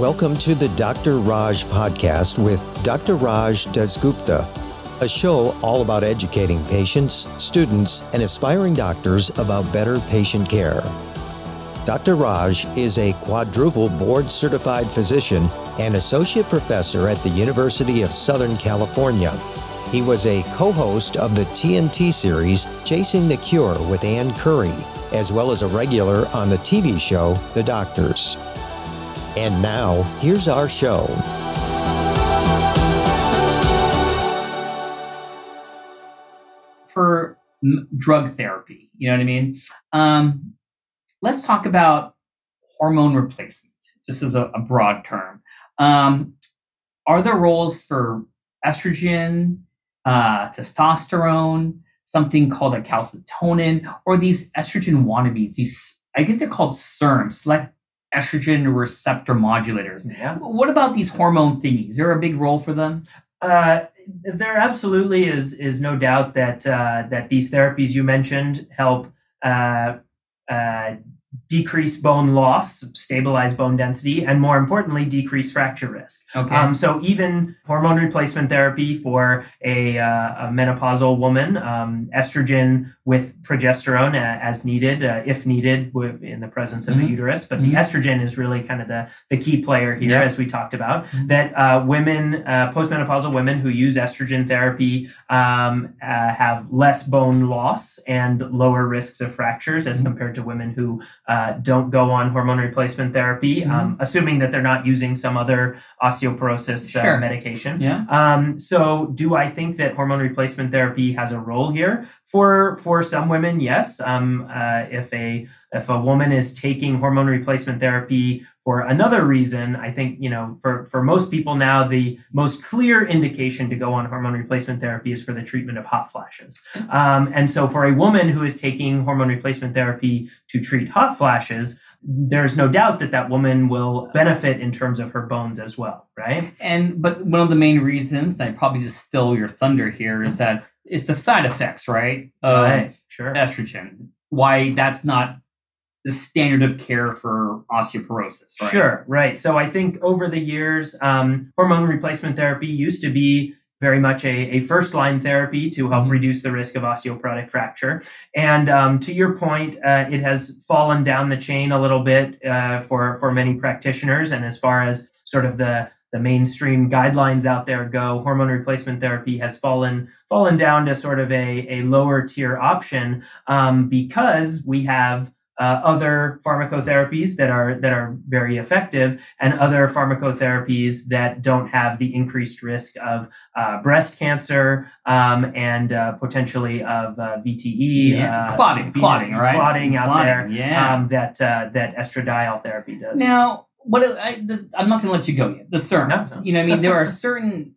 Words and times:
Welcome 0.00 0.34
to 0.36 0.54
the 0.54 0.70
Dr. 0.76 1.18
Raj 1.18 1.64
podcast 1.64 2.42
with 2.42 2.62
Dr. 2.82 3.16
Raj 3.16 3.66
Dasgupta, 3.66 4.48
a 5.02 5.06
show 5.06 5.54
all 5.60 5.82
about 5.82 6.04
educating 6.04 6.64
patients, 6.64 7.26
students, 7.36 8.02
and 8.14 8.22
aspiring 8.22 8.72
doctors 8.72 9.28
about 9.38 9.70
better 9.74 10.00
patient 10.08 10.48
care. 10.48 10.80
Dr. 11.84 12.14
Raj 12.14 12.64
is 12.78 12.96
a 12.96 13.12
quadruple 13.24 13.90
board 13.90 14.30
certified 14.30 14.86
physician 14.86 15.46
and 15.78 15.94
associate 15.94 16.46
professor 16.46 17.06
at 17.06 17.18
the 17.18 17.28
University 17.28 18.00
of 18.00 18.10
Southern 18.10 18.56
California. 18.56 19.32
He 19.90 20.00
was 20.00 20.24
a 20.24 20.42
co 20.54 20.72
host 20.72 21.18
of 21.18 21.36
the 21.36 21.44
TNT 21.52 22.10
series 22.10 22.66
Chasing 22.86 23.28
the 23.28 23.36
Cure 23.36 23.78
with 23.90 24.02
Ann 24.04 24.32
Curry, 24.36 24.72
as 25.12 25.30
well 25.30 25.50
as 25.50 25.60
a 25.60 25.68
regular 25.68 26.26
on 26.28 26.48
the 26.48 26.56
TV 26.56 26.98
show 26.98 27.34
The 27.52 27.62
Doctors. 27.62 28.38
And 29.36 29.62
now, 29.62 30.02
here's 30.18 30.48
our 30.48 30.68
show. 30.68 31.06
For 36.92 37.38
m- 37.62 37.88
drug 37.96 38.36
therapy, 38.36 38.90
you 38.98 39.08
know 39.08 39.14
what 39.16 39.20
I 39.20 39.24
mean? 39.24 39.60
Um, 39.92 40.54
let's 41.22 41.46
talk 41.46 41.64
about 41.64 42.16
hormone 42.78 43.14
replacement, 43.14 43.74
just 44.04 44.22
as 44.24 44.34
a, 44.34 44.46
a 44.46 44.58
broad 44.58 45.04
term. 45.04 45.42
Um, 45.78 46.34
are 47.06 47.22
there 47.22 47.36
roles 47.36 47.82
for 47.82 48.24
estrogen, 48.66 49.60
uh, 50.04 50.48
testosterone, 50.50 51.78
something 52.04 52.50
called 52.50 52.74
a 52.74 52.80
calcitonin, 52.80 53.94
or 54.04 54.16
these 54.16 54.52
estrogen 54.54 55.04
wannabes? 55.04 55.54
These 55.54 56.04
I 56.16 56.24
think 56.24 56.40
they're 56.40 56.48
called 56.48 56.74
SERMs, 56.74 57.34
select 57.34 57.72
estrogen 58.14 58.74
receptor 58.74 59.34
modulators. 59.34 60.06
Yeah. 60.10 60.36
What 60.38 60.68
about 60.68 60.94
these 60.94 61.10
hormone 61.10 61.60
thingies? 61.60 61.90
Is 61.90 61.96
there 61.96 62.12
a 62.12 62.20
big 62.20 62.36
role 62.36 62.58
for 62.58 62.72
them? 62.72 63.04
Uh, 63.40 63.86
there 64.24 64.56
absolutely 64.56 65.28
is 65.28 65.54
is 65.54 65.80
no 65.80 65.96
doubt 65.96 66.34
that 66.34 66.66
uh, 66.66 67.04
that 67.10 67.28
these 67.28 67.52
therapies 67.52 67.90
you 67.94 68.02
mentioned 68.02 68.66
help 68.76 69.12
uh, 69.42 69.98
uh, 70.50 70.96
decrease 71.48 72.00
bone 72.00 72.34
loss, 72.34 72.80
stabilize 72.94 73.54
bone 73.54 73.76
density, 73.76 74.24
and 74.24 74.40
more 74.40 74.56
importantly, 74.56 75.04
decrease 75.04 75.52
fracture 75.52 75.90
risk. 75.90 76.26
Okay. 76.34 76.54
Um, 76.54 76.74
so 76.74 77.00
even 77.02 77.56
hormone 77.66 77.96
replacement 77.98 78.48
therapy 78.50 78.98
for 78.98 79.44
a, 79.64 79.98
uh, 79.98 80.48
a 80.48 80.50
menopausal 80.52 81.18
woman, 81.18 81.56
um, 81.56 82.10
estrogen 82.16 82.92
with 83.04 83.40
progesterone 83.42 84.14
uh, 84.14 84.38
as 84.42 84.64
needed, 84.64 85.04
uh, 85.04 85.22
if 85.24 85.46
needed, 85.46 85.92
with, 85.94 86.22
in 86.22 86.40
the 86.40 86.48
presence 86.48 86.88
of 86.88 86.96
Mhm. 86.96 87.00
the 87.00 87.06
uterus. 87.10 87.48
But 87.48 87.60
Mhm. 87.60 87.62
the 87.62 87.72
estrogen 87.74 88.20
is 88.22 88.36
really 88.36 88.62
kind 88.62 88.82
of 88.82 88.88
the, 88.88 89.06
the 89.28 89.36
key 89.36 89.62
player 89.62 89.94
here, 89.94 90.10
Yeah. 90.10 90.22
as 90.22 90.36
we 90.38 90.46
talked 90.46 90.74
about. 90.74 91.06
Mhm. 91.06 91.28
That 91.28 91.52
uh, 91.56 91.84
women, 91.86 92.42
uh, 92.46 92.72
postmenopausal 92.72 93.32
women 93.32 93.60
who 93.60 93.68
use 93.68 93.96
estrogen 93.96 94.46
therapy 94.48 95.08
um, 95.28 95.90
uh, 96.02 96.34
have 96.34 96.66
less 96.70 97.06
bone 97.06 97.48
loss 97.48 98.00
and 98.08 98.40
lower 98.50 98.86
risks 98.86 99.20
of 99.20 99.32
fractures 99.34 99.86
as 99.86 100.00
Mhm. 100.02 100.06
compared 100.06 100.34
to 100.34 100.42
women 100.42 100.70
who 100.70 101.00
uh, 101.28 101.52
don't 101.62 101.90
go 101.90 102.10
on 102.10 102.30
hormone 102.30 102.58
replacement 102.58 103.12
therapy, 103.14 103.60
Mm-hmm. 103.62 103.70
um, 103.70 103.96
assuming 104.00 104.38
that 104.40 104.50
they're 104.52 104.62
not 104.62 104.84
using 104.86 105.14
some 105.16 105.36
other 105.36 105.78
osteoporosis 106.02 106.96
uh, 106.96 107.02
medication. 107.20 107.80
yeah. 107.80 108.04
Um, 108.08 108.58
so, 108.58 109.06
do 109.14 109.34
I 109.36 109.48
think 109.48 109.76
that 109.76 109.94
hormone 109.94 110.20
replacement 110.20 110.72
therapy 110.72 111.12
has 111.14 111.32
a 111.32 111.38
role 111.38 111.70
here? 111.72 112.08
For 112.24 112.76
for 112.78 113.02
some 113.02 113.28
women, 113.28 113.60
yes. 113.60 114.00
Um, 114.00 114.46
uh, 114.50 114.86
if 114.90 115.12
a 115.12 115.46
if 115.72 115.88
a 115.88 116.00
woman 116.00 116.32
is 116.32 116.54
taking 116.54 116.98
hormone 116.98 117.26
replacement 117.26 117.80
therapy 117.80 118.46
for 118.70 118.82
another 118.82 119.24
reason, 119.24 119.74
I 119.74 119.90
think 119.90 120.18
you 120.20 120.30
know 120.30 120.56
for 120.62 120.86
for 120.86 121.02
most 121.02 121.28
people 121.32 121.56
now 121.56 121.88
the 121.88 122.20
most 122.32 122.62
clear 122.64 123.04
indication 123.04 123.68
to 123.68 123.74
go 123.74 123.92
on 123.92 124.06
hormone 124.06 124.34
replacement 124.34 124.80
therapy 124.80 125.10
is 125.10 125.24
for 125.24 125.32
the 125.32 125.42
treatment 125.42 125.76
of 125.76 125.86
hot 125.86 126.12
flashes. 126.12 126.64
Um, 126.88 127.32
and 127.34 127.50
so, 127.50 127.66
for 127.66 127.84
a 127.84 127.92
woman 127.92 128.28
who 128.28 128.44
is 128.44 128.60
taking 128.60 129.02
hormone 129.02 129.26
replacement 129.26 129.74
therapy 129.74 130.30
to 130.50 130.60
treat 130.60 130.90
hot 130.90 131.18
flashes, 131.18 131.80
there's 132.00 132.56
no 132.56 132.68
doubt 132.68 133.00
that 133.00 133.10
that 133.10 133.28
woman 133.28 133.68
will 133.68 134.08
benefit 134.14 134.60
in 134.60 134.70
terms 134.70 135.00
of 135.00 135.10
her 135.10 135.22
bones 135.22 135.58
as 135.58 135.76
well, 135.76 136.08
right? 136.16 136.54
And 136.60 137.02
but 137.02 137.26
one 137.26 137.40
of 137.40 137.50
the 137.50 137.56
main 137.56 137.80
reasons, 137.80 138.38
and 138.38 138.50
I 138.50 138.52
probably 138.52 138.82
just 138.82 139.04
stole 139.04 139.36
your 139.36 139.48
thunder 139.48 139.90
here, 139.90 140.22
is 140.22 140.38
that 140.38 140.64
it's 140.84 141.08
the 141.08 141.14
side 141.14 141.44
effects, 141.44 141.88
right? 141.88 142.30
Of 142.40 142.62
right. 142.62 142.90
Sure. 143.08 143.34
estrogen. 143.34 144.10
Why 144.28 144.74
that's 144.74 145.04
not 145.04 145.38
the 146.04 146.10
standard 146.10 146.62
of 146.70 146.78
care 146.78 147.08
for 147.08 147.62
osteoporosis, 147.70 148.60
right? 148.60 148.70
Sure, 148.70 149.04
right. 149.06 149.38
So 149.38 149.58
I 149.58 149.68
think 149.68 149.98
over 150.02 150.28
the 150.28 150.40
years, 150.40 151.00
um, 151.02 151.52
hormone 151.56 151.88
replacement 151.88 152.36
therapy 152.36 152.66
used 152.66 153.02
to 153.02 153.10
be 153.10 153.54
very 153.80 153.98
much 153.98 154.24
a, 154.26 154.28
a 154.56 154.60
first 154.64 154.94
line 154.94 155.20
therapy 155.20 155.70
to 155.70 155.88
help 155.90 156.04
Mhm. 156.06 156.10
reduce 156.10 156.42
the 156.42 156.52
risk 156.52 156.76
of 156.76 156.82
osteoporotic 156.82 157.50
fracture. 157.50 158.02
And 158.36 158.68
um, 158.68 159.00
to 159.00 159.12
your 159.12 159.36
point, 159.36 159.76
uh, 159.84 160.06
it 160.10 160.20
has 160.20 160.62
fallen 160.68 161.02
down 161.02 161.30
the 161.30 161.38
chain 161.38 161.72
a 161.72 161.80
little 161.80 162.04
bit 162.04 162.44
uh, 162.44 162.82
for, 162.82 163.18
for 163.20 163.32
many 163.32 163.54
practitioners. 163.54 164.32
And 164.32 164.44
as 164.44 164.58
far 164.58 164.82
as 164.82 165.10
sort 165.24 165.44
of 165.44 165.56
the 165.58 165.90
the 166.12 166.18
mainstream 166.18 166.90
guidelines 166.90 167.46
out 167.46 167.66
there 167.66 167.84
go, 167.84 168.20
hormone 168.24 168.48
replacement 168.48 169.00
therapy 169.00 169.38
has 169.38 169.56
fallen 169.56 170.08
fallen 170.28 170.56
down 170.56 170.84
to 170.86 170.94
sort 170.96 171.20
of 171.20 171.30
a, 171.30 171.66
a 171.70 171.82
lower 171.82 172.26
tier 172.26 172.58
option 172.58 173.22
um, 173.46 173.88
because 173.88 174.64
we 174.66 174.86
have 174.86 175.32
uh, 175.60 175.80
other 175.84 176.40
pharmacotherapies 176.46 177.36
that 177.36 177.50
are 177.50 177.78
that 177.82 177.92
are 177.92 178.16
very 178.26 178.56
effective, 178.56 179.22
and 179.38 179.52
other 179.58 179.86
pharmacotherapies 179.88 181.08
that 181.08 181.42
don't 181.42 181.68
have 181.68 181.98
the 181.98 182.14
increased 182.14 182.62
risk 182.62 182.96
of 183.04 183.28
uh, 183.56 183.82
breast 183.82 184.18
cancer 184.18 184.90
um, 185.06 185.52
and 185.54 185.92
uh, 185.92 186.12
potentially 186.12 186.82
of 186.82 187.18
uh, 187.18 187.36
VTE, 187.44 188.10
Yeah. 188.16 188.46
uh, 188.46 188.56
Clotting, 188.56 188.92
clotting, 188.92 189.34
right? 189.34 189.54
Clotting 189.54 189.96
out 189.96 190.22
there. 190.24 190.48
Yeah. 190.48 190.94
Um, 190.94 191.08
that 191.08 191.40
uh, 191.40 191.68
that 191.74 191.96
estradiol 191.96 192.62
therapy 192.62 192.98
does. 192.98 193.20
Now, 193.20 193.66
what 193.82 194.02
I, 194.18 194.40
I'm 194.74 194.88
not 194.88 195.02
going 195.02 195.12
to 195.12 195.18
let 195.18 195.28
you 195.28 195.36
go 195.36 195.48
yet. 195.54 195.70
The 195.70 195.78
SERMs, 195.78 196.08
No, 196.08 196.16
no. 196.16 196.42
you 196.44 196.52
know, 196.52 196.60
I 196.62 196.66
mean, 196.66 196.82
there 196.82 196.94
are 196.94 197.06
certain 197.26 197.74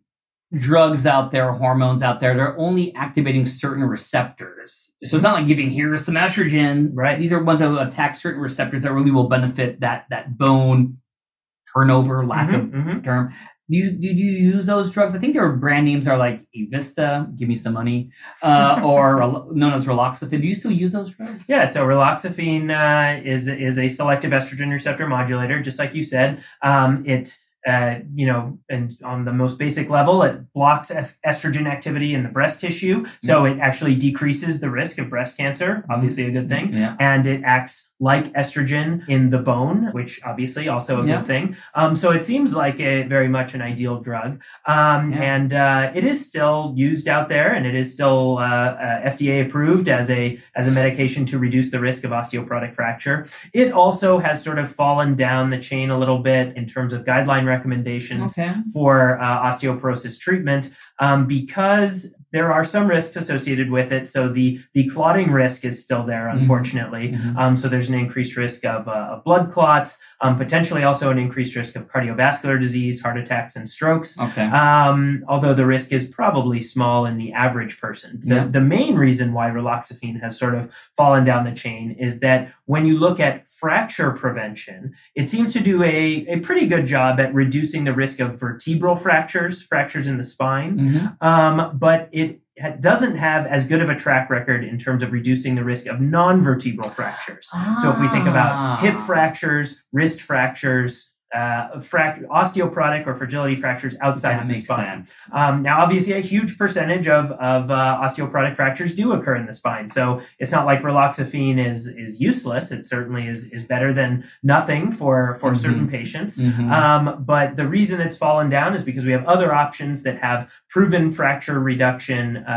drugs 0.56 1.06
out 1.06 1.30
there, 1.32 1.52
hormones 1.52 2.02
out 2.02 2.20
there, 2.20 2.34
they're 2.36 2.58
only 2.58 2.94
activating 2.94 3.46
certain 3.46 3.84
receptors. 3.84 4.96
So 5.04 5.16
it's 5.16 5.22
not 5.24 5.34
like 5.34 5.46
giving 5.46 5.70
here 5.70 5.96
some 5.98 6.14
estrogen, 6.14 6.90
Right. 6.92 7.18
These 7.18 7.32
are 7.32 7.42
ones 7.42 7.60
that 7.60 7.68
will 7.70 7.78
attack 7.80 8.16
certain 8.16 8.40
receptors 8.40 8.82
that 8.84 8.92
really 8.92 9.10
will 9.10 9.28
benefit 9.28 9.80
that 9.80 10.06
that 10.10 10.38
bone 10.38 10.98
turnover, 11.74 12.24
lack 12.26 12.48
Mhm, 12.50 12.54
of 12.54 12.70
mhm. 12.70 13.04
term. 13.04 13.32
Do 13.70 13.78
you, 13.78 13.92
do 13.92 14.06
you 14.06 14.30
use 14.52 14.66
those 14.66 14.90
drugs? 14.90 15.14
I 15.14 15.18
think 15.18 15.32
their 15.32 15.50
brand 15.50 15.86
names 15.86 16.06
are 16.06 16.18
like 16.18 16.42
Evista, 16.54 17.34
give 17.34 17.48
me 17.48 17.56
some 17.56 17.72
money, 17.72 18.10
uh, 18.42 18.78
or 18.84 19.46
known 19.52 19.72
as 19.72 19.86
Raloxifene. 19.86 20.42
Do 20.42 20.46
you 20.46 20.54
still 20.54 20.70
use 20.70 20.92
those 20.92 21.14
drugs? 21.14 21.48
Yeah, 21.48 21.64
so 21.64 21.86
raloxifene 21.86 22.68
uh, 22.70 23.22
is 23.24 23.48
is 23.48 23.78
a 23.78 23.88
selective 23.88 24.32
estrogen 24.32 24.70
receptor 24.70 25.06
modulator, 25.06 25.62
just 25.62 25.78
like 25.78 25.94
you 25.94 26.04
said. 26.04 26.44
Um, 26.62 27.04
it 27.06 27.34
uh, 27.66 27.96
you 28.14 28.26
know, 28.26 28.58
and 28.68 28.92
on 29.04 29.24
the 29.24 29.32
most 29.32 29.58
basic 29.58 29.88
level, 29.88 30.22
it 30.22 30.52
blocks 30.52 30.90
es- 30.90 31.18
estrogen 31.26 31.66
activity 31.66 32.14
in 32.14 32.22
the 32.22 32.28
breast 32.28 32.60
tissue, 32.60 33.06
so 33.22 33.44
it 33.44 33.58
actually 33.58 33.94
decreases 33.94 34.60
the 34.60 34.70
risk 34.70 34.98
of 34.98 35.08
breast 35.10 35.36
cancer. 35.38 35.84
Obviously, 35.90 36.26
a 36.26 36.30
good 36.30 36.48
thing. 36.48 36.74
Yeah. 36.74 36.96
And 37.00 37.26
it 37.26 37.42
acts 37.44 37.94
like 38.00 38.32
estrogen 38.34 39.08
in 39.08 39.30
the 39.30 39.38
bone, 39.38 39.88
which 39.92 40.20
obviously 40.24 40.68
also 40.68 41.02
a 41.02 41.06
Yeah. 41.06 41.16
good 41.18 41.26
thing. 41.26 41.56
Um, 41.74 41.96
so 41.96 42.10
it 42.10 42.22
seems 42.24 42.54
like 42.54 42.78
a 42.80 43.02
very 43.04 43.28
much 43.28 43.54
an 43.54 43.62
ideal 43.62 44.00
drug, 44.00 44.42
um, 44.66 45.12
Yeah. 45.12 45.22
and 45.34 45.54
uh, 45.54 45.90
it 45.94 46.04
is 46.04 46.26
still 46.26 46.72
used 46.76 47.08
out 47.08 47.28
there, 47.28 47.52
and 47.52 47.66
it 47.66 47.74
is 47.74 47.92
still 47.92 48.38
uh, 48.38 48.42
uh, 48.42 49.00
FDA 49.14 49.46
approved 49.46 49.88
as 49.88 50.10
a 50.10 50.38
as 50.54 50.68
a 50.68 50.70
medication 50.70 51.24
to 51.26 51.38
reduce 51.38 51.70
the 51.70 51.80
risk 51.80 52.04
of 52.04 52.10
osteoporotic 52.10 52.74
fracture. 52.74 53.26
It 53.52 53.72
also 53.72 54.18
has 54.18 54.42
sort 54.42 54.58
of 54.58 54.70
fallen 54.70 55.14
down 55.16 55.50
the 55.50 55.58
chain 55.58 55.90
a 55.90 55.98
little 55.98 56.18
bit 56.18 56.56
in 56.56 56.66
terms 56.66 56.92
of 56.92 57.04
guideline 57.04 57.46
recommendations 57.54 58.38
Okay. 58.38 58.52
for 58.74 59.20
uh, 59.20 59.48
osteoporosis 59.48 60.14
treatment 60.24 60.64
um, 61.00 61.26
because 61.26 62.16
there 62.32 62.52
are 62.52 62.64
some 62.64 62.88
risks 62.88 63.14
associated 63.16 63.70
with 63.70 63.92
it. 63.92 64.08
So 64.08 64.28
the 64.28 64.60
the 64.72 64.88
clotting 64.88 65.30
risk 65.30 65.64
is 65.64 65.84
still 65.84 66.04
there, 66.04 66.26
Mhm. 66.26 66.40
unfortunately. 66.40 67.12
Mhm. 67.16 67.36
Um, 67.36 67.56
so 67.56 67.68
there's 67.68 67.88
an 67.88 67.94
increased 67.94 68.36
risk 68.36 68.64
of, 68.64 68.88
uh, 68.88 69.10
of 69.12 69.22
blood 69.24 69.52
clots, 69.52 70.02
um, 70.20 70.36
potentially 70.36 70.82
also 70.82 71.12
an 71.12 71.18
increased 71.18 71.54
risk 71.54 71.76
of 71.76 71.88
cardiovascular 71.88 72.58
disease, 72.58 73.02
heart 73.02 73.18
attacks, 73.18 73.54
and 73.54 73.68
strokes. 73.68 74.20
Okay. 74.20 74.46
Um, 74.46 75.22
although 75.28 75.54
the 75.54 75.64
risk 75.64 75.92
is 75.92 76.08
probably 76.08 76.60
small 76.60 77.06
in 77.06 77.18
the 77.18 77.32
average 77.32 77.80
person. 77.80 78.20
The, 78.24 78.34
Yeah. 78.34 78.46
the 78.50 78.60
main 78.60 78.96
reason 78.96 79.32
why 79.32 79.48
raloxifene 79.50 80.20
has 80.20 80.36
sort 80.36 80.56
of 80.56 80.72
fallen 80.96 81.24
down 81.24 81.44
the 81.44 81.52
chain 81.52 81.94
is 82.00 82.18
that 82.18 82.50
when 82.66 82.84
you 82.84 82.98
look 82.98 83.20
at 83.20 83.46
fracture 83.48 84.10
prevention, 84.10 84.92
it 85.14 85.28
seems 85.28 85.52
to 85.52 85.60
do 85.60 85.84
a, 85.84 86.26
a 86.28 86.40
pretty 86.40 86.66
good 86.66 86.86
job 86.86 87.20
at 87.20 87.32
reducing 87.32 87.84
the 87.84 87.92
risk 87.92 88.18
of 88.18 88.40
vertebral 88.40 88.96
fractures, 88.96 89.62
fractures 89.62 90.08
in 90.08 90.16
the 90.16 90.24
spine. 90.24 90.83
Mhm. 90.84 91.16
Um, 91.20 91.76
but 91.78 92.08
it 92.12 92.40
doesn't 92.80 93.16
have 93.16 93.46
as 93.46 93.66
good 93.66 93.80
of 93.82 93.88
a 93.88 93.96
track 93.96 94.30
record 94.30 94.62
in 94.64 94.78
terms 94.78 95.02
of 95.02 95.10
reducing 95.12 95.56
the 95.56 95.64
risk 95.64 95.88
of 95.88 96.00
non-vertebral 96.00 96.88
fractures. 96.90 97.50
So 97.82 97.90
if 97.90 97.98
we 98.00 98.06
think 98.08 98.26
Ah. 98.26 98.30
about 98.30 98.80
hip 98.80 98.98
fractures, 99.00 99.84
wrist 99.92 100.22
fractures, 100.22 101.13
uh, 101.34 101.78
frac- 101.80 102.24
osteoporotic 102.28 103.06
or 103.06 103.14
fragility 103.16 103.56
fractures 103.56 103.96
outside 104.00 104.34
that 104.36 104.42
of 104.42 104.48
the 104.48 104.56
spine. 104.56 105.04
Um, 105.32 105.62
now, 105.62 105.82
obviously, 105.82 106.14
a 106.14 106.20
huge 106.20 106.56
percentage 106.56 107.08
of, 107.08 107.32
of 107.32 107.70
uh, 107.70 108.00
osteoporotic 108.02 108.54
fractures 108.56 108.94
do 108.94 109.12
occur 109.12 109.34
in 109.36 109.46
the 109.46 109.52
spine. 109.52 109.88
So 109.88 110.22
it's 110.38 110.52
not 110.52 110.64
like 110.66 110.82
raloxifene 110.82 111.58
is 111.64 111.86
is 111.88 112.20
useless. 112.20 112.70
It 112.72 112.86
certainly 112.86 113.26
is 113.28 113.52
is 113.52 113.64
better 113.64 113.92
than 113.92 114.24
nothing 114.42 114.92
for 114.92 115.36
for 115.40 115.52
Mhm. 115.52 115.56
certain 115.56 115.88
patients. 115.88 116.42
Mhm. 116.42 116.70
Um, 116.70 117.24
but 117.24 117.56
the 117.56 117.66
reason 117.66 118.00
it's 118.00 118.16
fallen 118.16 118.48
down 118.50 118.74
is 118.74 118.84
because 118.84 119.04
we 119.04 119.12
have 119.12 119.24
other 119.26 119.52
options 119.54 120.02
that 120.04 120.18
have 120.18 120.48
proven 120.68 121.10
fracture 121.10 121.58
reduction 121.60 122.36
uh, 122.38 122.50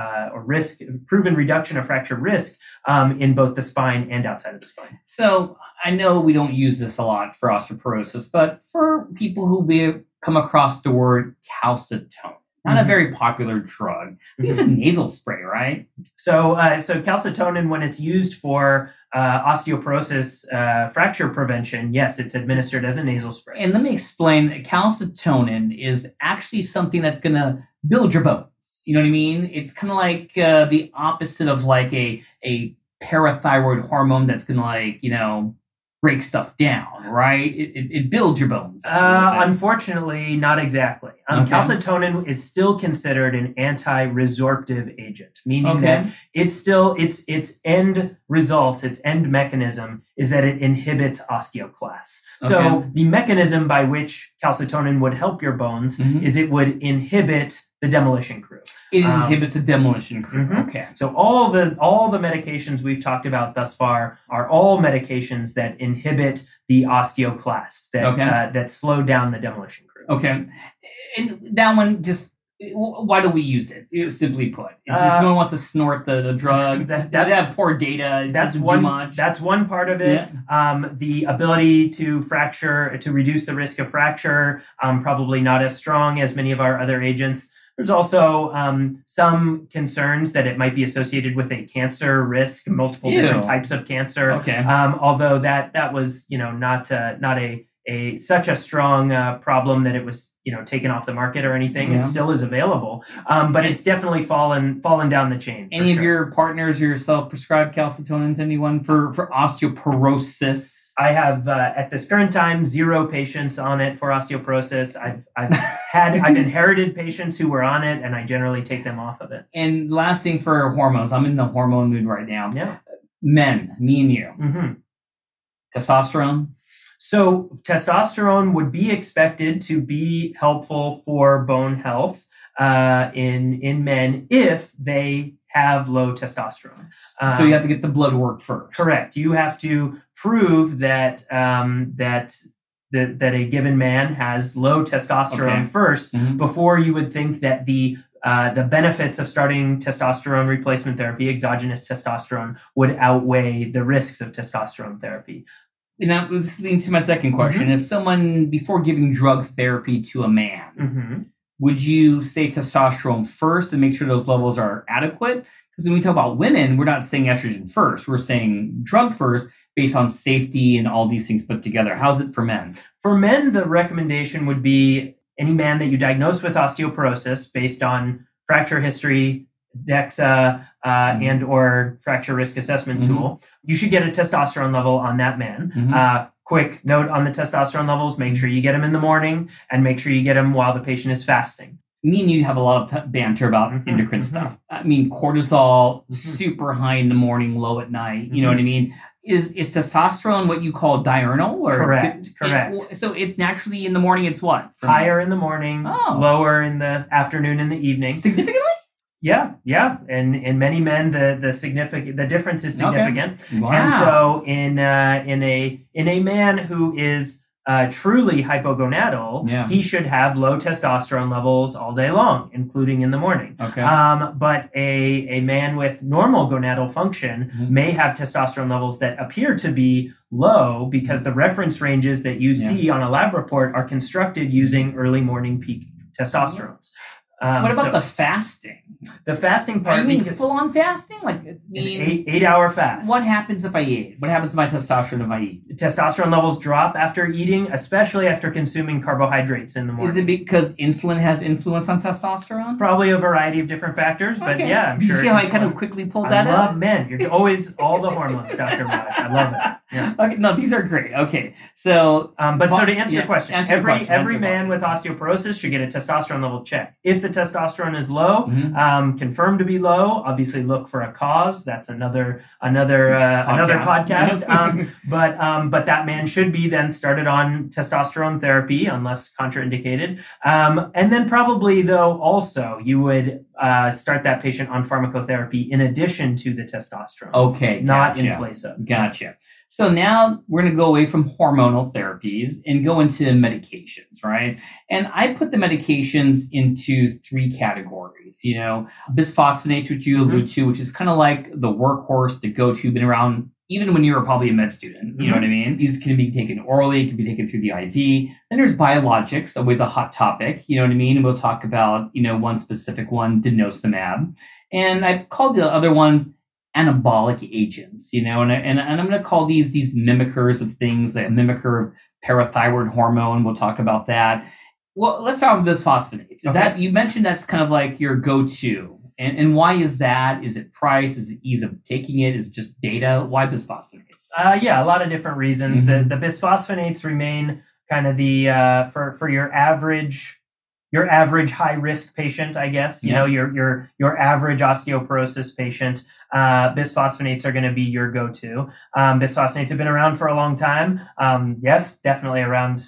uh, 0.00 0.34
or 0.34 0.42
risk, 0.42 0.80
proven 1.06 1.34
reduction 1.34 1.76
of 1.78 1.86
fracture 1.86 2.16
risk 2.16 2.58
um, 2.86 3.20
in 3.20 3.34
both 3.34 3.54
the 3.54 3.62
spine 3.62 4.08
and 4.10 4.26
outside 4.26 4.54
of 4.54 4.60
the 4.60 4.66
spine. 4.66 4.98
So 5.06 5.56
I 5.84 5.90
know 5.90 6.20
we 6.20 6.32
don't 6.32 6.52
use 6.54 6.78
this 6.78 6.98
a 6.98 7.04
lot 7.04 7.36
for 7.36 7.48
osteoporosis, 7.48 8.30
but 8.32 8.62
for 8.62 9.06
people 9.14 9.46
who 9.46 9.60
we 9.60 9.94
come 10.22 10.36
across 10.36 10.82
the 10.82 10.90
word 10.92 11.34
calcitonin, 11.62 12.36
not 12.66 12.76
a 12.76 12.82
Mhm. 12.82 12.86
very 12.86 13.12
popular 13.12 13.58
drug. 13.60 14.16
I 14.38 14.42
think 14.42 14.50
it's 14.50 14.60
a 14.60 14.66
nasal 14.66 15.08
spray, 15.08 15.42
right? 15.42 15.88
So, 16.18 16.52
uh, 16.52 16.80
so 16.82 17.00
calcitonin, 17.00 17.68
when 17.70 17.82
it's 17.82 17.98
used 18.00 18.34
for 18.34 18.90
uh, 19.14 19.42
osteoporosis 19.50 20.52
uh, 20.52 20.90
fracture 20.90 21.28
prevention, 21.30 21.92
yes, 21.94 22.18
it's 22.20 22.34
administered 22.34 22.84
as 22.84 22.96
a 22.98 23.04
nasal 23.04 23.32
spray. 23.32 23.58
And 23.58 23.72
let 23.72 23.82
me 23.82 23.92
explain 23.92 24.62
calcitonin 24.62 25.76
is 25.76 26.14
actually 26.20 26.62
something 26.62 27.00
that's 27.02 27.20
going 27.20 27.34
to 27.34 27.62
build 27.88 28.12
your 28.14 28.22
bones. 28.22 28.82
You 28.84 28.94
know 28.94 29.00
what 29.00 29.06
I 29.06 29.10
mean? 29.10 29.50
It's 29.52 29.72
kind 29.72 29.90
of 29.90 29.96
like 29.96 30.36
uh, 30.38 30.66
the 30.66 30.90
opposite 30.94 31.48
of 31.48 31.64
like 31.64 31.92
a, 31.92 32.22
a 32.44 32.76
parathyroid 33.02 33.88
hormone 33.88 34.26
that's 34.26 34.44
going 34.44 34.58
to 34.58 34.64
like, 34.64 34.98
you 35.02 35.10
know, 35.10 35.56
break 36.02 36.22
stuff 36.22 36.56
down, 36.56 37.04
right? 37.04 37.52
It, 37.54 37.72
it, 37.76 37.86
it 37.90 38.10
builds 38.10 38.40
your 38.40 38.48
bones. 38.48 38.86
Uh, 38.86 39.40
unfortunately, 39.42 40.36
not 40.36 40.58
exactly. 40.58 41.10
Um, 41.28 41.40
Okay. 41.42 41.52
Calcitonin 41.52 42.26
is 42.26 42.42
still 42.42 42.78
considered 42.78 43.34
an 43.34 43.54
anti-resorptive 43.58 44.94
agent, 44.98 45.38
meaning 45.44 45.76
Okay. 45.76 45.80
that 46.04 46.12
it's 46.34 46.54
still 46.54 46.94
its 46.98 47.24
its 47.28 47.60
end 47.64 48.16
result, 48.28 48.82
its 48.82 49.04
end 49.04 49.30
mechanism 49.30 50.02
is 50.16 50.30
that 50.30 50.44
it 50.44 50.60
inhibits 50.62 51.24
osteoclasts. 51.28 52.22
So 52.42 52.58
Okay. 52.78 52.88
the 52.94 53.04
mechanism 53.04 53.68
by 53.68 53.84
which 53.84 54.32
calcitonin 54.42 55.00
would 55.00 55.14
help 55.14 55.42
your 55.42 55.52
bones 55.52 55.98
Mhm. 55.98 56.22
is 56.22 56.36
it 56.36 56.50
would 56.50 56.82
inhibit 56.82 57.62
the 57.82 57.88
demolition 57.88 58.40
crew. 58.42 58.60
It 58.92 59.04
um, 59.04 59.22
inhibits 59.22 59.54
the 59.54 59.60
demolition 59.60 60.22
crew. 60.22 60.46
Mhm. 60.46 60.68
Okay. 60.68 60.88
So 60.94 61.14
all 61.14 61.50
the 61.50 61.76
all 61.78 62.10
the 62.10 62.18
medications 62.18 62.82
we've 62.82 63.02
talked 63.02 63.24
about 63.26 63.54
thus 63.54 63.76
far 63.76 64.18
are 64.28 64.48
all 64.48 64.80
medications 64.80 65.54
that 65.54 65.80
inhibit 65.80 66.46
the 66.68 66.82
osteoclast 66.84 67.90
that 67.92 68.04
Okay. 68.04 68.22
uh, 68.22 68.50
that 68.50 68.70
slow 68.70 69.02
down 69.02 69.30
the 69.32 69.38
demolition 69.38 69.86
crew. 69.86 70.06
Okay. 70.08 70.46
And 71.16 71.40
that 71.52 71.76
one 71.76 72.02
just 72.02 72.36
why 72.72 73.22
do 73.22 73.30
we 73.30 73.40
use 73.40 73.70
it? 73.72 73.86
Simply 74.12 74.50
put, 74.50 74.72
it's 74.84 75.00
just 75.00 75.14
Uh, 75.16 75.22
no 75.22 75.28
one 75.28 75.36
wants 75.36 75.52
to 75.52 75.58
snort 75.58 76.04
the, 76.04 76.20
the 76.20 76.34
drug. 76.34 76.86
that- 76.88 77.10
that's- 77.10 77.34
have 77.34 77.56
poor 77.56 77.72
data? 77.78 78.28
That's 78.30 78.54
one. 78.58 78.82
much. 78.82 79.16
That's 79.16 79.40
one 79.40 79.66
part 79.66 79.88
of 79.88 80.02
it. 80.02 80.28
Um, 80.46 80.90
the 80.98 81.24
ability 81.24 81.88
to 81.90 82.20
fracture 82.20 82.98
to 82.98 83.12
reduce 83.12 83.46
the 83.46 83.54
risk 83.54 83.78
of 83.78 83.88
fracture 83.90 84.62
um, 84.82 85.02
probably 85.02 85.40
not 85.40 85.62
as 85.62 85.74
strong 85.76 86.20
as 86.20 86.36
many 86.36 86.52
of 86.52 86.60
our 86.60 86.78
other 86.78 87.00
agents. 87.02 87.56
There's 87.80 87.88
also 87.88 88.52
um, 88.52 89.02
some 89.06 89.66
concerns 89.72 90.34
that 90.34 90.46
it 90.46 90.58
might 90.58 90.74
be 90.74 90.84
associated 90.84 91.34
with 91.34 91.50
a 91.50 91.64
cancer 91.64 92.22
risk, 92.22 92.68
multiple 92.68 93.10
Ew. 93.10 93.22
different 93.22 93.44
types 93.44 93.70
of 93.70 93.86
cancer. 93.86 94.32
okay. 94.32 94.58
Um, 94.58 94.98
although 95.00 95.38
that 95.38 95.72
that 95.72 95.94
was 95.94 96.26
you 96.28 96.36
know 96.36 96.52
not 96.52 96.92
uh, 96.92 97.16
not 97.20 97.38
a 97.38 97.64
a 97.86 98.16
such 98.16 98.46
a 98.46 98.54
strong 98.54 99.10
uh, 99.10 99.38
problem 99.38 99.84
that 99.84 99.94
it 99.94 100.04
was 100.04 100.36
you 100.44 100.52
know 100.52 100.64
taken 100.64 100.90
off 100.90 101.06
the 101.06 101.14
market 101.14 101.44
or 101.44 101.54
anything. 101.54 101.92
Yeah. 101.92 102.00
It 102.00 102.06
still 102.06 102.30
is 102.30 102.42
available, 102.42 103.04
um, 103.26 103.52
but 103.52 103.64
it's 103.64 103.82
definitely 103.82 104.22
fallen 104.22 104.80
fallen 104.82 105.08
down 105.08 105.30
the 105.30 105.38
chain. 105.38 105.68
Any 105.72 105.92
of 105.92 105.96
sure. 105.96 106.04
your 106.04 106.26
partners 106.32 106.80
or 106.80 106.86
yourself 106.86 107.28
prescribe 107.28 107.74
calcitonin 107.74 108.36
to 108.36 108.42
anyone 108.42 108.84
for, 108.84 109.12
for 109.12 109.28
osteoporosis? 109.28 110.92
I 110.98 111.12
have 111.12 111.48
uh, 111.48 111.72
at 111.74 111.90
this 111.90 112.08
current 112.08 112.32
time 112.32 112.66
zero 112.66 113.06
patients 113.06 113.58
on 113.58 113.80
it 113.80 113.98
for 113.98 114.08
osteoporosis. 114.08 114.96
I've 114.96 115.26
I've 115.36 115.52
had 115.92 116.18
I've 116.18 116.36
inherited 116.36 116.94
patients 116.94 117.38
who 117.38 117.50
were 117.50 117.62
on 117.62 117.82
it, 117.82 118.02
and 118.02 118.14
I 118.14 118.24
generally 118.24 118.62
take 118.62 118.84
them 118.84 118.98
off 118.98 119.20
of 119.20 119.32
it. 119.32 119.46
And 119.54 119.90
last 119.90 120.22
thing 120.22 120.38
for 120.38 120.70
hormones, 120.70 121.12
I'm 121.12 121.24
in 121.24 121.36
the 121.36 121.46
hormone 121.46 121.90
mood 121.90 122.06
right 122.06 122.26
now. 122.26 122.52
Yeah. 122.54 122.78
Men, 123.22 123.76
me 123.78 124.00
and 124.00 124.12
you, 124.12 124.26
hmm 124.28 124.72
testosterone. 125.74 126.48
So 127.02 127.58
testosterone 127.62 128.52
would 128.52 128.70
be 128.70 128.90
expected 128.90 129.62
to 129.62 129.80
be 129.80 130.34
helpful 130.38 130.96
for 131.06 131.42
bone 131.46 131.76
health 131.76 132.26
uh, 132.58 133.10
in 133.14 133.58
in 133.62 133.84
men 133.84 134.26
if 134.28 134.72
they 134.78 135.34
have 135.48 135.88
low 135.88 136.12
testosterone. 136.12 136.88
so 137.00 137.42
you 137.42 137.46
Um, 137.46 137.52
have 137.52 137.62
to 137.62 137.68
get 137.68 137.80
the 137.80 137.88
blood 137.88 138.12
work 138.14 138.40
first. 138.42 138.76
Correct. 138.76 139.16
You 139.16 139.32
have 139.32 139.58
to 139.60 139.98
prove 140.14 140.78
that 140.80 141.24
um, 141.32 141.94
that 141.96 142.36
that 142.92 143.18
that 143.18 143.34
a 143.34 143.44
given 143.48 143.78
man 143.78 144.14
has 144.14 144.54
low 144.54 144.84
testosterone 144.84 145.62
Okay. 145.62 145.64
first 145.78 146.14
Mhm. 146.14 146.36
before 146.36 146.78
you 146.78 146.92
would 146.92 147.10
think 147.12 147.40
that 147.40 147.64
the 147.64 147.96
uh, 148.22 148.52
the 148.52 148.64
benefits 148.64 149.18
of 149.18 149.26
starting 149.26 149.80
testosterone 149.80 150.46
replacement 150.46 150.98
therapy, 150.98 151.30
exogenous 151.30 151.88
testosterone, 151.88 152.58
would 152.76 152.94
outweigh 152.98 153.64
the 153.76 153.82
risks 153.82 154.20
of 154.20 154.28
testosterone 154.32 155.00
therapy. 155.00 155.46
That 156.00 156.30
was 156.30 156.60
leading 156.62 156.78
to 156.80 156.90
my 156.90 157.00
second 157.00 157.32
question. 157.32 157.64
Mm-hmm. 157.64 157.72
If 157.72 157.82
someone, 157.82 158.46
before 158.46 158.80
giving 158.80 159.12
drug 159.12 159.46
therapy 159.46 160.02
to 160.02 160.24
a 160.24 160.28
man, 160.28 160.70
hmm 160.76 161.22
would 161.60 161.84
you 161.84 162.24
say 162.24 162.48
testosterone 162.48 163.28
first 163.28 163.72
and 163.72 163.80
make 163.82 163.94
sure 163.94 164.08
those 164.08 164.26
levels 164.26 164.58
are 164.58 164.84
adequate? 164.88 165.44
Because 165.70 165.84
when 165.84 165.92
we 165.92 166.00
talk 166.00 166.12
about 166.12 166.38
women, 166.38 166.76
we're 166.76 166.86
not 166.86 167.04
saying 167.04 167.26
estrogen 167.26 167.70
first. 167.70 168.08
We're 168.08 168.18
saying 168.18 168.80
drug 168.82 169.12
first 169.12 169.52
based 169.76 169.94
on 169.94 170.08
safety 170.08 170.78
and 170.78 170.88
all 170.88 171.06
these 171.06 171.28
things 171.28 171.44
put 171.44 171.62
together. 171.62 171.96
How's 171.96 172.20
it 172.20 172.34
for 172.34 172.42
men? 172.42 172.76
For 173.02 173.16
men, 173.16 173.52
the 173.52 173.66
recommendation 173.66 174.46
would 174.46 174.62
be 174.62 175.16
any 175.38 175.52
man 175.52 175.78
that 175.78 175.86
you 175.86 175.98
diagnose 175.98 176.42
with 176.42 176.54
osteoporosis 176.54 177.52
based 177.52 177.82
on 177.82 178.26
fracture 178.46 178.80
history, 178.80 179.46
DEXA, 179.86 180.64
uh, 180.84 180.88
Mhm. 180.88 181.24
and 181.30 181.44
or 181.44 181.98
fracture 182.02 182.34
risk 182.34 182.56
assessment 182.56 183.00
Mhm. 183.00 183.06
tool. 183.06 183.42
You 183.64 183.74
should 183.74 183.90
get 183.90 184.02
a 184.02 184.10
testosterone 184.10 184.72
level 184.72 184.96
on 184.98 185.16
that 185.18 185.38
man. 185.38 185.72
Mhm. 185.76 185.94
Uh, 185.94 186.26
quick 186.44 186.84
note 186.84 187.08
on 187.10 187.24
the 187.24 187.30
testosterone 187.30 187.86
levels: 187.88 188.18
make 188.18 188.36
sure 188.36 188.48
you 188.48 188.60
get 188.62 188.72
them 188.72 188.84
in 188.84 188.92
the 188.92 188.98
morning, 189.00 189.48
and 189.70 189.84
make 189.84 189.98
sure 190.00 190.12
you 190.12 190.22
get 190.22 190.34
them 190.34 190.52
while 190.54 190.74
the 190.74 190.80
patient 190.80 191.12
is 191.12 191.24
fasting. 191.24 191.78
Me 192.02 192.22
and 192.22 192.30
you 192.30 192.44
have 192.44 192.56
a 192.56 192.60
lot 192.60 192.82
of 192.82 192.90
t- 192.90 193.08
banter 193.08 193.46
about 193.46 193.72
Mhm, 193.72 193.86
endocrine 193.86 194.20
mhm. 194.22 194.24
stuff. 194.24 194.58
I 194.70 194.82
mean, 194.82 195.10
cortisol 195.10 196.04
super 196.10 196.72
high 196.72 196.94
in 196.94 197.08
the 197.10 197.14
morning, 197.14 197.56
low 197.58 197.78
at 197.80 197.90
night. 197.92 198.30
You 198.32 198.42
know 198.42 198.48
what 198.48 198.58
I 198.58 198.62
mean? 198.62 198.94
Is 199.22 199.52
is 199.52 199.76
testosterone 199.76 200.48
what 200.48 200.62
you 200.62 200.72
call 200.72 201.02
diurnal? 201.02 201.60
Or 201.60 201.76
Correct, 201.76 202.26
it- 202.28 202.32
correct. 202.38 202.96
so 202.96 203.12
it's 203.12 203.36
naturally 203.36 203.84
in 203.84 203.92
the 203.92 203.98
morning. 204.00 204.24
It's 204.24 204.40
what 204.40 204.70
Higher 204.82 205.20
in 205.20 205.28
the 205.28 205.36
morning, 205.36 205.84
Oh. 205.86 206.16
lower 206.18 206.62
in 206.62 206.78
the 206.78 207.04
afternoon 207.12 207.60
and 207.60 207.70
the 207.70 207.76
evening. 207.86 208.16
significantly. 208.16 208.62
Yeah, 209.22 209.52
yeah, 209.64 209.98
and 210.08 210.34
in 210.34 210.58
many 210.58 210.80
men, 210.80 211.10
the 211.12 211.36
the 211.40 211.52
significant 211.52 212.16
the 212.16 212.26
difference 212.26 212.64
is 212.64 212.82
Okay. 212.82 213.04
significant. 213.04 213.46
Wow. 213.62 213.70
And 213.72 213.92
so 213.92 214.42
in 214.46 214.78
uh, 214.78 215.22
in 215.26 215.42
a 215.42 215.84
in 215.92 216.08
a 216.08 216.20
man 216.22 216.56
who 216.56 216.96
is 216.96 217.46
uh, 217.66 217.88
truly 217.90 218.42
hypogonadal, 218.42 219.46
Yeah. 219.48 219.68
he 219.68 219.82
should 219.82 220.06
have 220.06 220.38
low 220.38 220.58
testosterone 220.58 221.30
levels 221.30 221.76
all 221.76 221.92
day 221.94 222.10
long, 222.10 222.48
including 222.54 223.02
in 223.02 223.10
the 223.10 223.18
morning. 223.18 223.56
okay. 223.60 223.82
Um, 223.82 224.38
but 224.38 224.70
a 224.74 225.28
a 225.36 225.40
man 225.42 225.76
with 225.76 226.02
normal 226.02 226.48
gonadal 226.48 226.90
function 226.90 227.50
Mhm. 227.54 227.68
may 227.68 227.90
have 227.92 228.14
testosterone 228.14 228.70
levels 228.70 228.98
that 229.00 229.18
appear 229.20 229.54
to 229.56 229.70
be 229.70 230.12
low 230.30 230.86
because 230.86 231.24
the 231.24 231.32
reference 231.32 231.82
ranges 231.82 232.22
that 232.22 232.40
you 232.40 232.50
Yeah. 232.50 232.68
see 232.68 232.88
on 232.88 233.02
a 233.02 233.10
lab 233.10 233.34
report 233.34 233.74
are 233.74 233.84
constructed 233.84 234.50
using 234.50 234.94
early 234.96 235.20
morning 235.20 235.60
peak 235.60 235.82
testosterones. 236.18 236.92
Um, 237.42 237.62
what 237.62 237.72
about 237.72 237.84
so 237.86 237.92
the 237.92 238.00
fasting? 238.02 238.89
The 239.24 239.34
fasting 239.36 239.82
part? 239.82 239.98
you 240.00 240.04
mean 240.04 240.24
full 240.24 240.50
on 240.52 240.70
fasting? 240.72 241.18
Like, 241.22 241.40
I 241.40 241.56
mean, 241.68 242.00
eight 242.00 242.24
eight 242.28 242.42
hour 242.42 242.70
fast. 242.70 243.08
what 243.08 243.22
happens 243.24 243.64
if 243.64 243.74
I 243.74 243.82
eat? 243.82 244.16
What 244.18 244.30
happens 244.30 244.52
to 244.52 244.56
my 244.56 244.66
testosterone 244.66 245.24
if 245.24 245.30
I 245.30 245.40
eat? 245.42 245.76
testosterone 245.76 246.30
levels 246.30 246.58
drop 246.60 246.94
after 246.96 247.26
eating, 247.26 247.70
especially 247.72 248.26
after 248.26 248.50
consuming 248.50 249.00
carbohydrates 249.00 249.76
in 249.76 249.86
the 249.86 249.92
morning. 249.92 250.10
Is 250.10 250.16
it 250.16 250.26
because 250.26 250.76
insulin 250.76 251.18
has 251.20 251.40
influence 251.42 251.88
on 251.88 252.00
testosterone? 252.00 252.60
It's 252.62 252.76
probably 252.76 253.10
a 253.10 253.18
variety 253.18 253.60
of 253.60 253.66
different 253.68 253.96
factors, 253.96 254.38
but 254.38 254.56
Okay. 254.56 254.68
yeah, 254.68 254.92
I'm 254.92 255.00
You 255.00 255.06
sure. 255.06 255.16
see 255.16 255.26
how 255.28 255.36
I 255.36 255.46
kind 255.46 255.64
of 255.64 255.74
quickly 255.74 256.04
pulled 256.06 256.26
I 256.26 256.30
that 256.30 256.46
love 256.46 256.70
out? 256.70 256.76
men. 256.78 257.08
You're 257.08 257.30
always 257.30 257.74
all 257.76 258.00
the 258.02 258.10
hormones, 258.10 258.56
Dr. 258.56 258.84
Raj. 258.84 259.18
I 259.18 259.32
love 259.32 259.52
it. 259.54 259.58
Yeah. 259.92 260.14
Okay, 260.20 260.36
no, 260.36 260.54
these 260.54 260.72
are 260.72 260.82
great. 260.82 261.12
Okay, 261.14 261.54
so 261.74 262.32
Um, 262.38 262.58
but 262.58 262.70
Well, 262.70 262.80
so 262.80 262.86
to 262.86 262.92
answer 262.92 263.14
yeah, 263.14 263.20
your 263.22 263.26
question, 263.26 263.54
answer 263.56 263.72
every 263.74 263.92
question, 263.92 264.12
every 264.14 264.38
man 264.38 264.68
with 264.68 264.82
osteoporosis 264.82 265.60
should 265.60 265.70
get 265.72 265.80
a 265.80 265.86
testosterone 265.86 266.42
level 266.42 266.62
check. 266.62 266.94
If 267.02 267.22
the 267.22 267.28
testosterone 267.28 267.98
is 267.98 268.08
low, 268.10 268.46
Mhm. 268.46 268.76
Um, 268.90 269.18
confirmed 269.18 269.58
to 269.60 269.64
be 269.64 269.78
low, 269.78 270.22
obviously 270.24 270.62
look 270.62 270.88
for 270.88 271.02
a 271.02 271.12
cause. 271.12 271.64
That's 271.64 271.88
another 271.88 272.42
another 272.60 273.14
uh, 273.14 273.52
another 273.52 273.78
podcast. 273.78 274.48
Um, 274.48 274.90
but 275.08 275.40
um, 275.40 275.70
but 275.70 275.86
that 275.86 276.06
man 276.06 276.26
should 276.26 276.52
be 276.52 276.68
then 276.68 276.92
started 276.92 277.26
on 277.26 277.68
testosterone 277.68 278.40
therapy 278.40 278.86
unless 278.86 279.34
contraindicated. 279.34 280.22
Um, 280.44 280.90
and 280.94 281.12
then 281.12 281.28
probably 281.28 281.82
though 281.82 282.20
also 282.20 282.78
you 282.82 283.00
would 283.00 283.44
uh, 283.60 283.92
start 283.92 284.22
that 284.24 284.40
patient 284.40 284.70
on 284.70 284.88
pharmacotherapy 284.88 285.68
in 285.70 285.80
addition 285.80 286.34
to 286.36 286.54
the 286.54 286.62
testosterone, 286.62 287.34
okay, 287.34 287.80
not 287.80 288.18
in 288.18 288.26
gotcha. 288.26 288.38
place 288.38 288.64
of. 288.64 288.84
Gotcha. 288.84 289.36
So 289.68 289.88
now 289.88 290.42
we're 290.48 290.62
going 290.62 290.72
to 290.72 290.76
go 290.76 290.86
away 290.86 291.06
from 291.06 291.28
hormonal 291.28 291.92
therapies 291.92 292.54
and 292.66 292.84
go 292.84 292.98
into 292.98 293.24
medications, 293.24 294.24
right? 294.24 294.60
And 294.88 295.08
I 295.14 295.34
put 295.34 295.52
the 295.52 295.58
medications 295.58 296.46
into 296.52 297.10
three 297.10 297.56
categories. 297.56 298.40
You 298.42 298.56
know, 298.56 298.88
bisphosphonates, 299.12 299.90
which 299.90 300.06
you 300.06 300.24
allude 300.24 300.48
to, 300.48 300.66
which 300.66 300.80
is 300.80 300.90
kind 300.90 301.10
of 301.10 301.18
like 301.18 301.52
the 301.52 301.68
workhorse, 301.68 302.40
the 302.40 302.50
go-to, 302.50 302.90
been 302.90 303.04
around 303.04 303.50
even 303.70 303.94
when 303.94 304.04
you 304.04 304.14
were 304.14 304.22
probably 304.22 304.50
a 304.50 304.52
med 304.52 304.72
student. 304.72 305.14
You 305.18 305.28
know 305.28 305.34
mm-hmm. 305.36 305.42
what 305.42 305.46
I 305.46 305.48
mean? 305.48 305.76
These 305.78 305.98
can 306.00 306.16
be 306.16 306.30
taken 306.30 306.58
orally, 306.58 307.06
can 307.06 307.16
be 307.16 307.24
taken 307.24 307.48
through 307.48 307.60
the 307.60 307.70
IV. 307.70 307.94
Then 307.94 308.58
there's 308.58 308.76
biologics, 308.76 309.56
always 309.56 309.80
a 309.80 309.86
hot 309.86 310.12
topic. 310.12 310.64
You 310.66 310.76
know 310.76 310.82
what 310.82 310.90
I 310.90 310.94
mean? 310.94 311.16
And 311.16 311.24
we'll 311.24 311.36
talk 311.36 311.64
about 311.64 312.10
you 312.12 312.22
know 312.22 312.36
one 312.36 312.58
specific 312.58 313.10
one, 313.10 313.40
denosumab, 313.40 314.34
and 314.72 315.04
I 315.04 315.26
called 315.30 315.56
the 315.56 315.72
other 315.72 315.94
ones 315.94 316.34
anabolic 316.76 317.48
agents, 317.52 318.12
you 318.12 318.22
know, 318.22 318.42
and, 318.42 318.52
I- 318.52 318.56
and, 318.56 318.78
and 318.78 319.00
I'm 319.00 319.08
going 319.08 319.18
to 319.20 319.28
call 319.28 319.46
these 319.46 319.72
these 319.72 319.96
mimickers 319.96 320.62
of 320.62 320.74
things, 320.74 321.16
a 321.16 321.24
mimicker 321.26 321.86
of 321.86 321.92
parathyroid 322.24 322.92
hormone. 322.92 323.44
We'll 323.44 323.56
talk 323.56 323.78
about 323.78 324.06
that. 324.06 324.46
Well, 324.94 325.22
let's 325.22 325.38
start 325.38 325.62
with 325.62 325.72
bisphosphonates. 325.78 326.44
Is 326.44 326.46
Okay. 326.48 326.58
that 326.58 326.78
you 326.78 326.92
mentioned 326.92 327.24
that's 327.24 327.46
kind 327.46 327.62
of 327.62 327.70
like 327.70 328.00
your 328.00 328.16
go-to, 328.16 328.98
and 329.20 329.38
and 329.38 329.54
why 329.54 329.74
is 329.74 329.98
that? 329.98 330.42
Is 330.42 330.56
it 330.56 330.72
price? 330.72 331.16
Is 331.16 331.30
it 331.30 331.38
ease 331.42 331.62
of 331.62 331.72
taking 331.84 332.18
it? 332.20 332.34
Is 332.34 332.48
it 332.48 332.54
just 332.54 332.80
data? 332.80 333.24
Why 333.28 333.46
bisphosphonates? 333.46 334.28
Uh, 334.36 334.58
yeah, 334.60 334.82
a 334.82 334.86
lot 334.86 335.02
of 335.02 335.08
different 335.10 335.36
reasons. 335.36 335.86
Mhm. 335.86 336.08
The, 336.08 336.16
the 336.16 336.26
bisphosphonates 336.26 337.04
remain 337.04 337.62
kind 337.90 338.06
of 338.06 338.16
the 338.16 338.48
uh, 338.48 338.90
for 338.90 339.16
for 339.18 339.28
your 339.28 339.52
average 339.52 340.38
your 340.92 341.08
average 341.08 341.52
high 341.52 341.74
risk 341.74 342.16
patient, 342.16 342.56
I 342.56 342.68
guess. 342.68 343.04
You 343.04 343.12
Yeah. 343.12 343.18
know, 343.20 343.26
your 343.26 343.54
your 343.54 343.90
your 343.98 344.18
average 344.18 344.60
osteoporosis 344.60 345.56
patient. 345.56 346.02
Uh, 346.34 346.74
bisphosphonates 346.74 347.44
are 347.44 347.52
going 347.52 347.64
to 347.64 347.72
be 347.72 347.82
your 347.82 348.10
go 348.10 348.28
to. 348.28 348.68
Um, 348.96 349.20
bisphosphonates 349.20 349.68
have 349.68 349.78
been 349.78 349.88
around 349.88 350.16
for 350.16 350.26
a 350.28 350.34
long 350.34 350.56
time. 350.56 351.00
Um, 351.18 351.58
yes, 351.62 352.00
definitely 352.00 352.40
around. 352.40 352.82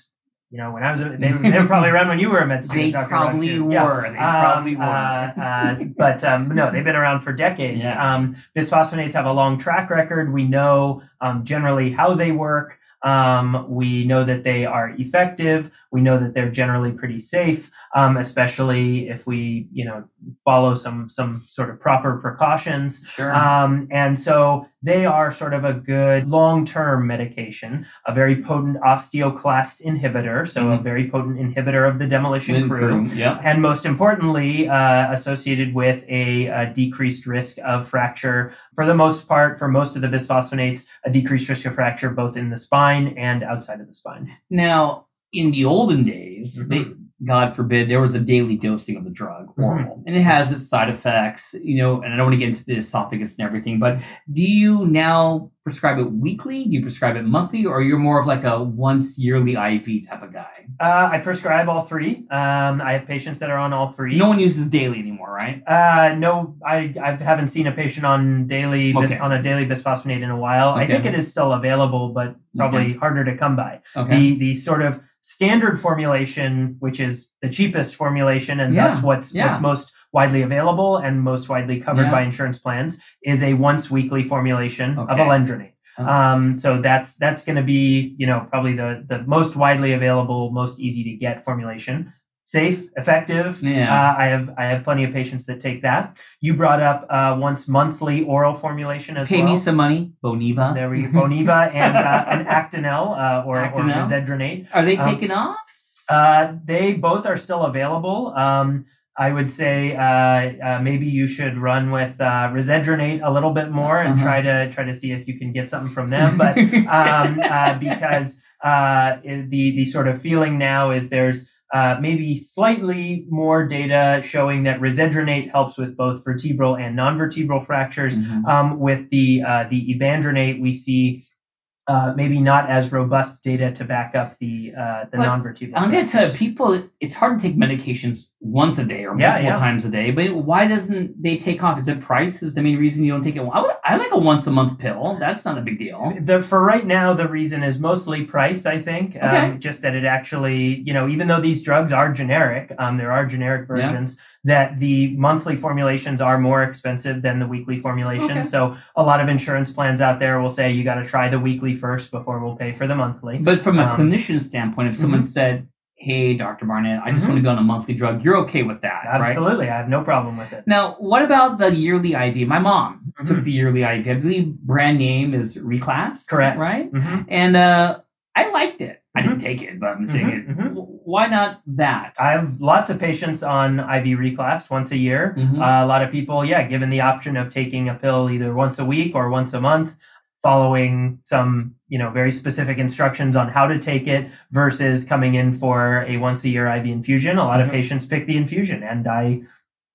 You 0.52 0.59
know, 0.59 0.71
when 0.71 0.82
I 0.85 0.92
was 0.92 1.00
a- 1.00 1.16
they, 1.16 1.32
were- 1.32 1.38
they 1.38 1.59
were 1.59 1.66
probably 1.66 1.88
around 1.94 2.09
when 2.09 2.18
you 2.21 2.28
were 2.30 2.38
a 2.40 2.47
med 2.47 2.62
student. 2.64 2.87
They 2.88 2.92
Dr. 2.92 3.09
probably 3.09 3.49
too. 3.49 3.68
Yeah. 3.73 3.85
were. 3.85 4.02
They 4.02 4.16
probably 4.16 4.76
Um, 4.76 4.80
were. 4.80 4.85
uh, 4.87 5.42
uh, 5.42 5.85
but 5.97 6.23
um, 6.25 6.49
no, 6.54 6.71
they've 6.71 6.85
been 6.85 6.94
around 6.94 7.23
for 7.23 7.32
decades. 7.32 7.80
Yeah. 7.80 8.14
Um, 8.14 8.37
bisphosphonates 8.54 9.14
have 9.14 9.25
a 9.26 9.32
long 9.32 9.56
track 9.59 9.88
record. 9.88 10.30
We 10.32 10.44
know 10.47 11.02
um, 11.23 11.44
generally 11.44 11.90
how 11.90 12.14
they 12.14 12.32
work. 12.32 12.78
Um, 13.02 13.66
we 13.68 14.04
know 14.04 14.25
that 14.25 14.44
they 14.44 14.64
are 14.66 14.90
effective. 14.90 15.73
We 15.93 16.01
know 16.01 16.19
that 16.19 16.33
they're 16.35 16.51
generally 16.51 16.91
pretty 16.93 17.21
safe, 17.21 17.71
um, 17.95 18.17
especially 18.17 19.09
if 19.11 19.27
we, 19.27 19.69
you 19.73 19.85
know, 19.85 20.05
follow 20.45 20.75
some 20.75 21.09
some 21.11 21.45
sort 21.47 21.69
of 21.71 21.79
proper 21.81 22.17
precautions. 22.17 23.07
sure. 23.09 23.35
Um, 23.35 23.89
and 23.91 24.19
so 24.19 24.67
they 24.83 25.05
are 25.07 25.31
sort 25.33 25.55
of 25.55 25.65
a 25.65 25.75
good 25.75 26.29
long 26.29 26.65
term 26.65 27.07
medication, 27.07 27.87
a 28.07 28.15
very 28.15 28.43
potent 28.43 28.79
osteoclast 28.81 29.85
inhibitor, 29.85 30.49
so 30.49 30.73
a 30.73 30.79
Mhm. 30.79 30.83
very 30.83 31.11
potent 31.11 31.39
inhibitor 31.39 31.89
of 31.89 31.99
the 31.99 32.07
demolition 32.07 32.69
crew, 32.69 33.07
Yeah. 33.15 33.39
and 33.45 33.61
most 33.63 33.85
importantly, 33.87 34.69
uh, 34.69 35.13
associated 35.13 35.75
with 35.75 36.05
a, 36.09 36.47
a 36.47 36.67
decreased 36.73 37.27
risk 37.27 37.59
of 37.65 37.89
fracture. 37.89 38.53
For 38.75 38.87
the 38.87 38.95
most 38.95 39.29
part, 39.29 39.59
for 39.59 39.69
most 39.69 39.95
of 39.97 40.03
the 40.03 40.09
bisphosphonates, 40.09 40.89
a 41.05 41.11
decreased 41.11 41.49
risk 41.49 41.67
of 41.67 41.75
fracture 41.75 42.11
both 42.11 42.37
in 42.37 42.51
the 42.51 42.57
spine 42.57 43.15
and 43.19 43.43
outside 43.45 43.81
of 43.81 43.87
the 43.87 43.93
spine. 43.93 44.33
Now, 44.51 45.07
in 45.33 45.51
the 45.51 45.65
olden 45.65 46.05
days, 46.05 46.65
Mhm. 46.65 46.69
they, 46.69 46.85
God 47.25 47.55
forbid, 47.55 47.89
there 47.89 48.01
was 48.01 48.15
a 48.15 48.21
daily 48.21 48.57
dosing 48.57 48.97
of 48.97 49.05
the 49.05 49.11
drug, 49.11 49.55
Mm-hmm. 49.57 50.03
and 50.07 50.17
it 50.17 50.23
has 50.23 50.51
its 50.53 50.69
side 50.69 50.89
effects, 50.91 51.55
you 51.62 51.77
know, 51.79 52.03
and 52.03 52.12
I 52.12 52.17
don't 52.17 52.27
want 52.27 52.35
to 52.35 52.39
get 52.39 52.49
into 52.49 52.65
the 52.65 52.77
esophagus 52.79 53.39
and 53.39 53.47
everything, 53.47 53.79
but 53.79 53.99
do 54.33 54.43
you 54.43 54.87
now 54.87 55.51
prescribe 55.62 55.99
it 56.01 56.11
weekly? 56.12 56.65
Do 56.65 56.71
you 56.71 56.83
prescribe 56.83 57.15
it 57.15 57.23
monthly, 57.25 57.65
or 57.65 57.81
you're 57.81 58.01
more 58.01 58.21
of 58.21 58.27
like 58.27 58.43
a 58.43 58.61
once 58.61 59.17
yearly 59.21 59.53
IV 59.55 60.09
type 60.09 60.25
of 60.25 60.33
guy? 60.33 60.51
Uh, 60.81 61.11
I 61.12 61.21
prescribe 61.21 61.69
all 61.69 61.83
three. 61.83 62.27
Um, 62.33 62.81
I 62.83 62.95
have 62.95 63.07
patients 63.07 63.39
that 63.39 63.51
are 63.51 63.59
on 63.59 63.73
all 63.73 63.93
three. 63.93 64.19
No 64.19 64.27
one 64.31 64.41
uses 64.41 64.69
daily 64.69 64.99
anymore, 64.99 65.33
right? 65.33 65.62
Uh, 65.65 66.17
no, 66.19 66.57
I, 66.67 66.93
I 67.01 67.12
haven't 67.23 67.49
seen 67.49 67.69
a 67.69 67.73
patient 67.73 68.05
on 68.05 68.49
daily 68.49 68.93
bis- 68.93 69.21
on 69.21 69.31
a 69.31 69.41
daily 69.41 69.65
bisphosphonate 69.65 70.23
in 70.25 70.31
a 70.31 70.37
while. 70.37 70.71
I 70.71 70.89
think 70.89 71.05
it 71.05 71.15
is 71.15 71.31
still 71.31 71.53
available, 71.53 72.09
but 72.09 72.35
probably 72.57 72.95
harder 72.95 73.25
to 73.27 73.37
come 73.37 73.55
by. 73.55 73.83
Okay. 73.97 74.11
The 74.33 74.39
the 74.39 74.55
sort 74.55 74.83
of 74.83 75.01
standard 75.23 75.81
formulation, 75.81 76.76
which 76.81 77.00
is 77.00 77.35
the 77.43 77.49
cheapest 77.49 77.95
formulation 77.97 78.61
and 78.61 78.75
Yeah, 78.75 78.88
thus 78.88 79.02
what's 79.02 79.35
yeah. 79.35 79.47
what's 79.47 79.61
most 79.61 79.93
widely 80.12 80.43
available 80.43 80.99
and 80.99 81.23
most 81.23 81.49
widely 81.49 81.81
covered 81.81 82.05
Yeah. 82.05 82.11
by 82.11 82.23
insurance 82.23 82.61
plans, 82.61 83.02
is 83.25 83.43
a 83.43 83.55
once 83.55 83.91
weekly 83.91 84.23
formulation 84.25 84.99
of 84.99 85.09
Okay. 85.09 85.23
alendronate. 85.23 85.73
Oh. 85.99 86.05
Um, 86.07 86.59
so 86.59 86.81
that's 86.81 87.17
that's 87.17 87.45
going 87.47 87.57
to 87.57 87.62
be 87.62 88.14
you 88.19 88.26
know 88.26 88.47
probably 88.50 88.75
the 88.76 89.05
the 89.09 89.23
most 89.26 89.57
widely 89.57 89.93
available, 89.93 90.50
most 90.50 90.81
easy 90.81 91.02
to 91.05 91.12
get 91.17 91.45
formulation. 91.45 92.12
Safe, 92.45 92.89
effective. 92.97 93.63
Yeah. 93.63 93.87
Uh, 93.93 94.15
I 94.19 94.27
have 94.27 94.51
I 94.59 94.65
have 94.67 94.83
plenty 94.83 95.05
of 95.05 95.13
patients 95.13 95.47
that 95.47 95.61
take 95.61 95.83
that. 95.83 96.19
You 96.41 96.55
brought 96.57 96.83
up 96.83 97.07
uh, 97.09 97.37
once 97.39 97.69
monthly 97.69 98.25
oral 98.25 98.57
formulation 98.57 99.17
as 99.17 99.29
Pay 99.29 99.43
well. 99.43 99.53
me 99.53 99.57
some 99.57 99.77
money, 99.77 100.13
Boniva. 100.25 100.75
There 100.75 100.91
we 100.91 101.03
go. 101.03 101.09
Boniva 101.21 101.73
and 101.73 101.97
uh, 101.97 102.25
and 102.29 102.47
Actonel 102.49 103.17
uh, 103.17 103.45
or, 103.47 103.61
or 103.61 103.69
Actonel? 103.69 104.09
Zedronate. 104.09 104.67
Are 104.75 104.85
they 104.85 104.97
Um, 104.97 105.31
off? 105.31 105.57
Uh, 106.09 106.55
they 106.65 106.95
both 106.95 107.27
are 107.27 107.37
still 107.37 107.63
available. 107.65 108.35
Um, 108.37 108.87
I 109.17 109.31
would 109.33 109.51
say 109.51 109.95
uh, 109.95 110.03
uh, 110.03 110.81
maybe 110.83 111.07
you 111.07 111.29
should 111.29 111.57
run 111.59 111.91
with 111.93 112.21
uh, 112.21 112.49
Risedronate 112.53 113.21
a 113.23 113.31
little 113.31 113.53
bit 113.53 113.71
more 113.71 114.01
and 114.01 114.15
Uh-huh. 114.15 114.25
try 114.25 114.43
to 114.43 114.71
try 114.73 114.85
to 114.85 114.93
see 114.95 115.13
if 115.13 115.29
you 115.29 115.39
can 115.39 115.53
get 115.53 115.69
something 115.69 115.93
from 115.93 116.11
them. 116.11 116.37
But 116.39 116.59
um, 116.99 117.39
uh, 117.41 117.79
because 117.79 118.43
uh, 118.65 119.17
the 119.23 119.77
the 119.77 119.85
sort 119.85 120.09
of 120.09 120.21
feeling 120.21 120.59
now 120.59 120.91
is 120.91 121.09
there's 121.11 121.51
uh, 121.73 121.97
maybe 122.00 122.37
slightly 122.37 123.25
more 123.31 123.67
data 123.67 124.21
showing 124.25 124.64
that 124.64 124.81
Risedronate 124.81 125.50
helps 125.50 125.79
with 125.79 125.97
both 125.97 126.23
vertebral 126.25 126.76
and 126.76 126.95
non-vertebral 126.95 127.62
fractures. 127.62 128.23
Mhm. 128.23 128.45
Um, 128.47 128.79
with 128.79 129.09
the 129.11 129.43
uh, 129.47 129.64
the 129.71 129.95
ibandronate, 129.95 130.61
we 130.61 130.73
see 130.73 131.25
uh, 131.89 132.12
maybe 132.17 132.41
not 132.41 132.71
as 132.71 132.93
robust 132.93 133.43
data 133.43 133.73
to 133.73 133.85
back 133.85 134.15
up 134.15 134.39
the 134.39 134.73
uh, 134.79 135.05
the 135.11 135.19
non-vertebral. 135.19 135.83
I'm 135.83 135.91
gonna 135.91 136.07
tell 136.07 136.29
you, 136.29 136.33
people, 136.33 136.89
it's 137.01 137.15
hard 137.15 137.41
to 137.41 137.49
take 137.49 137.57
medications 137.57 138.29
once 138.41 138.79
a 138.79 138.85
day 138.85 139.05
or 139.05 139.15
multiple 139.15 139.45
yeah. 139.45 139.59
times 139.59 139.85
a 139.85 139.91
day. 139.91 140.11
But 140.11 140.35
why 140.35 140.69
doesn't 140.69 141.21
they 141.21 141.37
take 141.37 141.62
off? 141.62 141.79
Is 141.79 141.89
it 141.89 142.01
price? 142.01 142.43
Is 142.43 142.55
the 142.55 142.62
main 142.62 142.79
reason 142.79 143.05
you 143.05 143.12
don't 143.12 143.23
take 143.25 143.37
it? 143.37 143.41
I, 143.41 143.61
would, 143.61 143.73
I 143.85 143.97
like 143.97 144.12
a 144.12 144.19
once 144.19 144.47
a 144.47 144.53
month 144.53 144.79
pill. 144.79 145.17
That's 145.19 145.45
not 145.45 145.59
a 145.59 145.61
big 145.61 145.79
deal. 145.79 146.17
The, 146.21 146.43
for 146.43 146.62
right 146.62 146.87
now, 146.87 147.15
the 147.15 147.29
reason 147.29 147.62
is 147.62 147.81
mostly 147.81 148.25
price. 148.25 148.65
I 148.65 148.81
think, 148.81 149.17
Okay. 149.17 149.37
um, 149.37 149.61
just 149.61 149.83
that 149.83 149.95
it 149.95 150.05
actually, 150.05 150.83
you 150.87 150.93
know, 150.93 151.09
even 151.09 151.29
though 151.29 151.41
these 151.41 151.62
drugs 151.62 151.93
are 151.93 152.12
generic, 152.12 152.73
um, 152.79 152.97
there 152.97 153.12
are 153.12 153.27
generic 153.27 153.69
Yeah. 153.69 154.07
Versions 154.45 154.73
that 154.73 154.79
the 154.79 155.17
monthly 155.17 155.57
formulations 155.57 156.21
are 156.21 156.39
more 156.39 156.63
expensive 156.63 157.23
than 157.23 157.39
the 157.39 157.47
weekly 157.47 157.81
formulation. 157.81 158.39
Okay. 158.39 158.43
So 158.43 158.77
a 158.97 159.03
lot 159.03 159.21
of 159.21 159.29
insurance 159.29 159.73
plans 159.73 160.01
out 160.01 160.19
there 160.19 160.41
will 160.41 160.51
say 160.51 160.73
you 160.73 160.85
got 160.85 160.97
to 160.97 161.05
try 161.05 161.29
the 161.29 161.39
weekly 161.39 161.75
first 161.75 162.11
before 162.11 162.41
we'll 162.45 162.57
pay 162.57 162.73
for 162.75 162.87
the 162.87 162.95
monthly. 162.95 163.39
But 163.39 163.63
from 163.63 163.79
a 163.79 163.85
Um, 163.85 163.91
clinician 163.93 164.41
standpoint, 164.41 164.89
if 164.89 164.97
someone 164.97 165.23
said, 165.23 165.69
"Hey, 165.95 166.35
Doctor 166.37 166.67
Barnett, 166.67 167.01
I 167.05 167.13
just 167.13 167.25
Mhm. 167.25 167.29
want 167.31 167.39
to 167.39 167.43
go 167.45 167.51
on 167.51 167.59
a 167.59 167.63
monthly 167.63 167.95
drug," 167.95 168.25
you're 168.25 168.37
okay 168.39 168.65
with 168.65 168.81
that, 168.83 169.03
right? 169.05 169.31
Absolutely, 169.31 169.71
I 169.71 169.77
have 169.77 169.89
no 169.89 170.03
problem 170.03 170.37
with 170.37 170.53
it. 170.53 170.65
Now, 170.67 170.97
what 170.99 171.23
about 171.23 171.59
the 171.59 171.71
yearly 171.73 172.17
ID? 172.17 172.45
My 172.45 172.59
mom 172.59 173.13
Mhm. 173.21 173.27
took 173.27 173.45
the 173.45 173.53
yearly 173.53 173.85
ID. 173.85 174.11
I 174.11 174.15
believe 174.15 174.55
brand 174.59 174.99
name 174.99 175.35
is 175.35 175.57
Reclast. 175.59 176.29
Correct. 176.29 176.59
Right. 176.59 176.91
hmm 176.91 177.23
And 177.29 177.57
uh, 177.57 178.01
I 178.35 178.51
liked 178.51 178.81
it. 178.81 178.99
I 179.15 179.21
didn't 179.23 179.41
take 179.41 179.63
it, 179.63 179.79
but 179.79 179.91
I'm 179.91 180.07
saying 180.09 180.27
Mhm, 180.49 180.67
it. 180.71 180.72
Why 181.04 181.26
not 181.26 181.61
that? 181.66 182.14
I 182.21 182.32
have 182.32 182.61
lots 182.61 182.90
of 182.90 182.99
patients 183.00 183.42
on 183.42 183.80
IV 183.80 184.18
Reclast 184.18 184.71
once 184.71 184.92
a 184.92 184.99
year. 184.99 185.35
Mhm. 185.37 185.59
Uh, 185.59 185.85
a 185.85 185.87
lot 185.87 186.02
of 186.02 186.11
people, 186.11 186.44
yeah, 186.44 186.62
given 186.66 186.90
the 186.90 187.00
option 187.00 187.37
of 187.37 187.50
taking 187.50 187.88
a 187.88 187.94
pill 187.94 188.30
either 188.30 188.54
once 188.54 188.78
a 188.78 188.85
week 188.85 189.14
or 189.14 189.28
once 189.30 189.54
a 189.54 189.61
month, 189.61 189.97
following 190.42 191.18
some, 191.25 191.75
you 191.88 191.99
know, 191.99 192.11
very 192.11 192.32
specific 192.32 192.78
instructions 192.78 193.37
on 193.37 193.49
how 193.49 193.66
to 193.66 193.78
take 193.78 194.06
it 194.09 194.30
versus 194.50 195.04
coming 195.04 195.35
in 195.35 195.54
for 195.54 196.04
a 196.09 196.16
once 196.16 196.44
a 196.44 196.49
year 196.49 196.66
IV 196.68 196.87
infusion. 196.87 197.38
A 197.38 197.44
lot 197.44 197.61
Mhm. 197.61 197.64
of 197.66 197.71
patients 197.71 198.06
pick 198.06 198.26
the 198.26 198.37
infusion, 198.37 198.82
and 198.82 199.06
I 199.06 199.42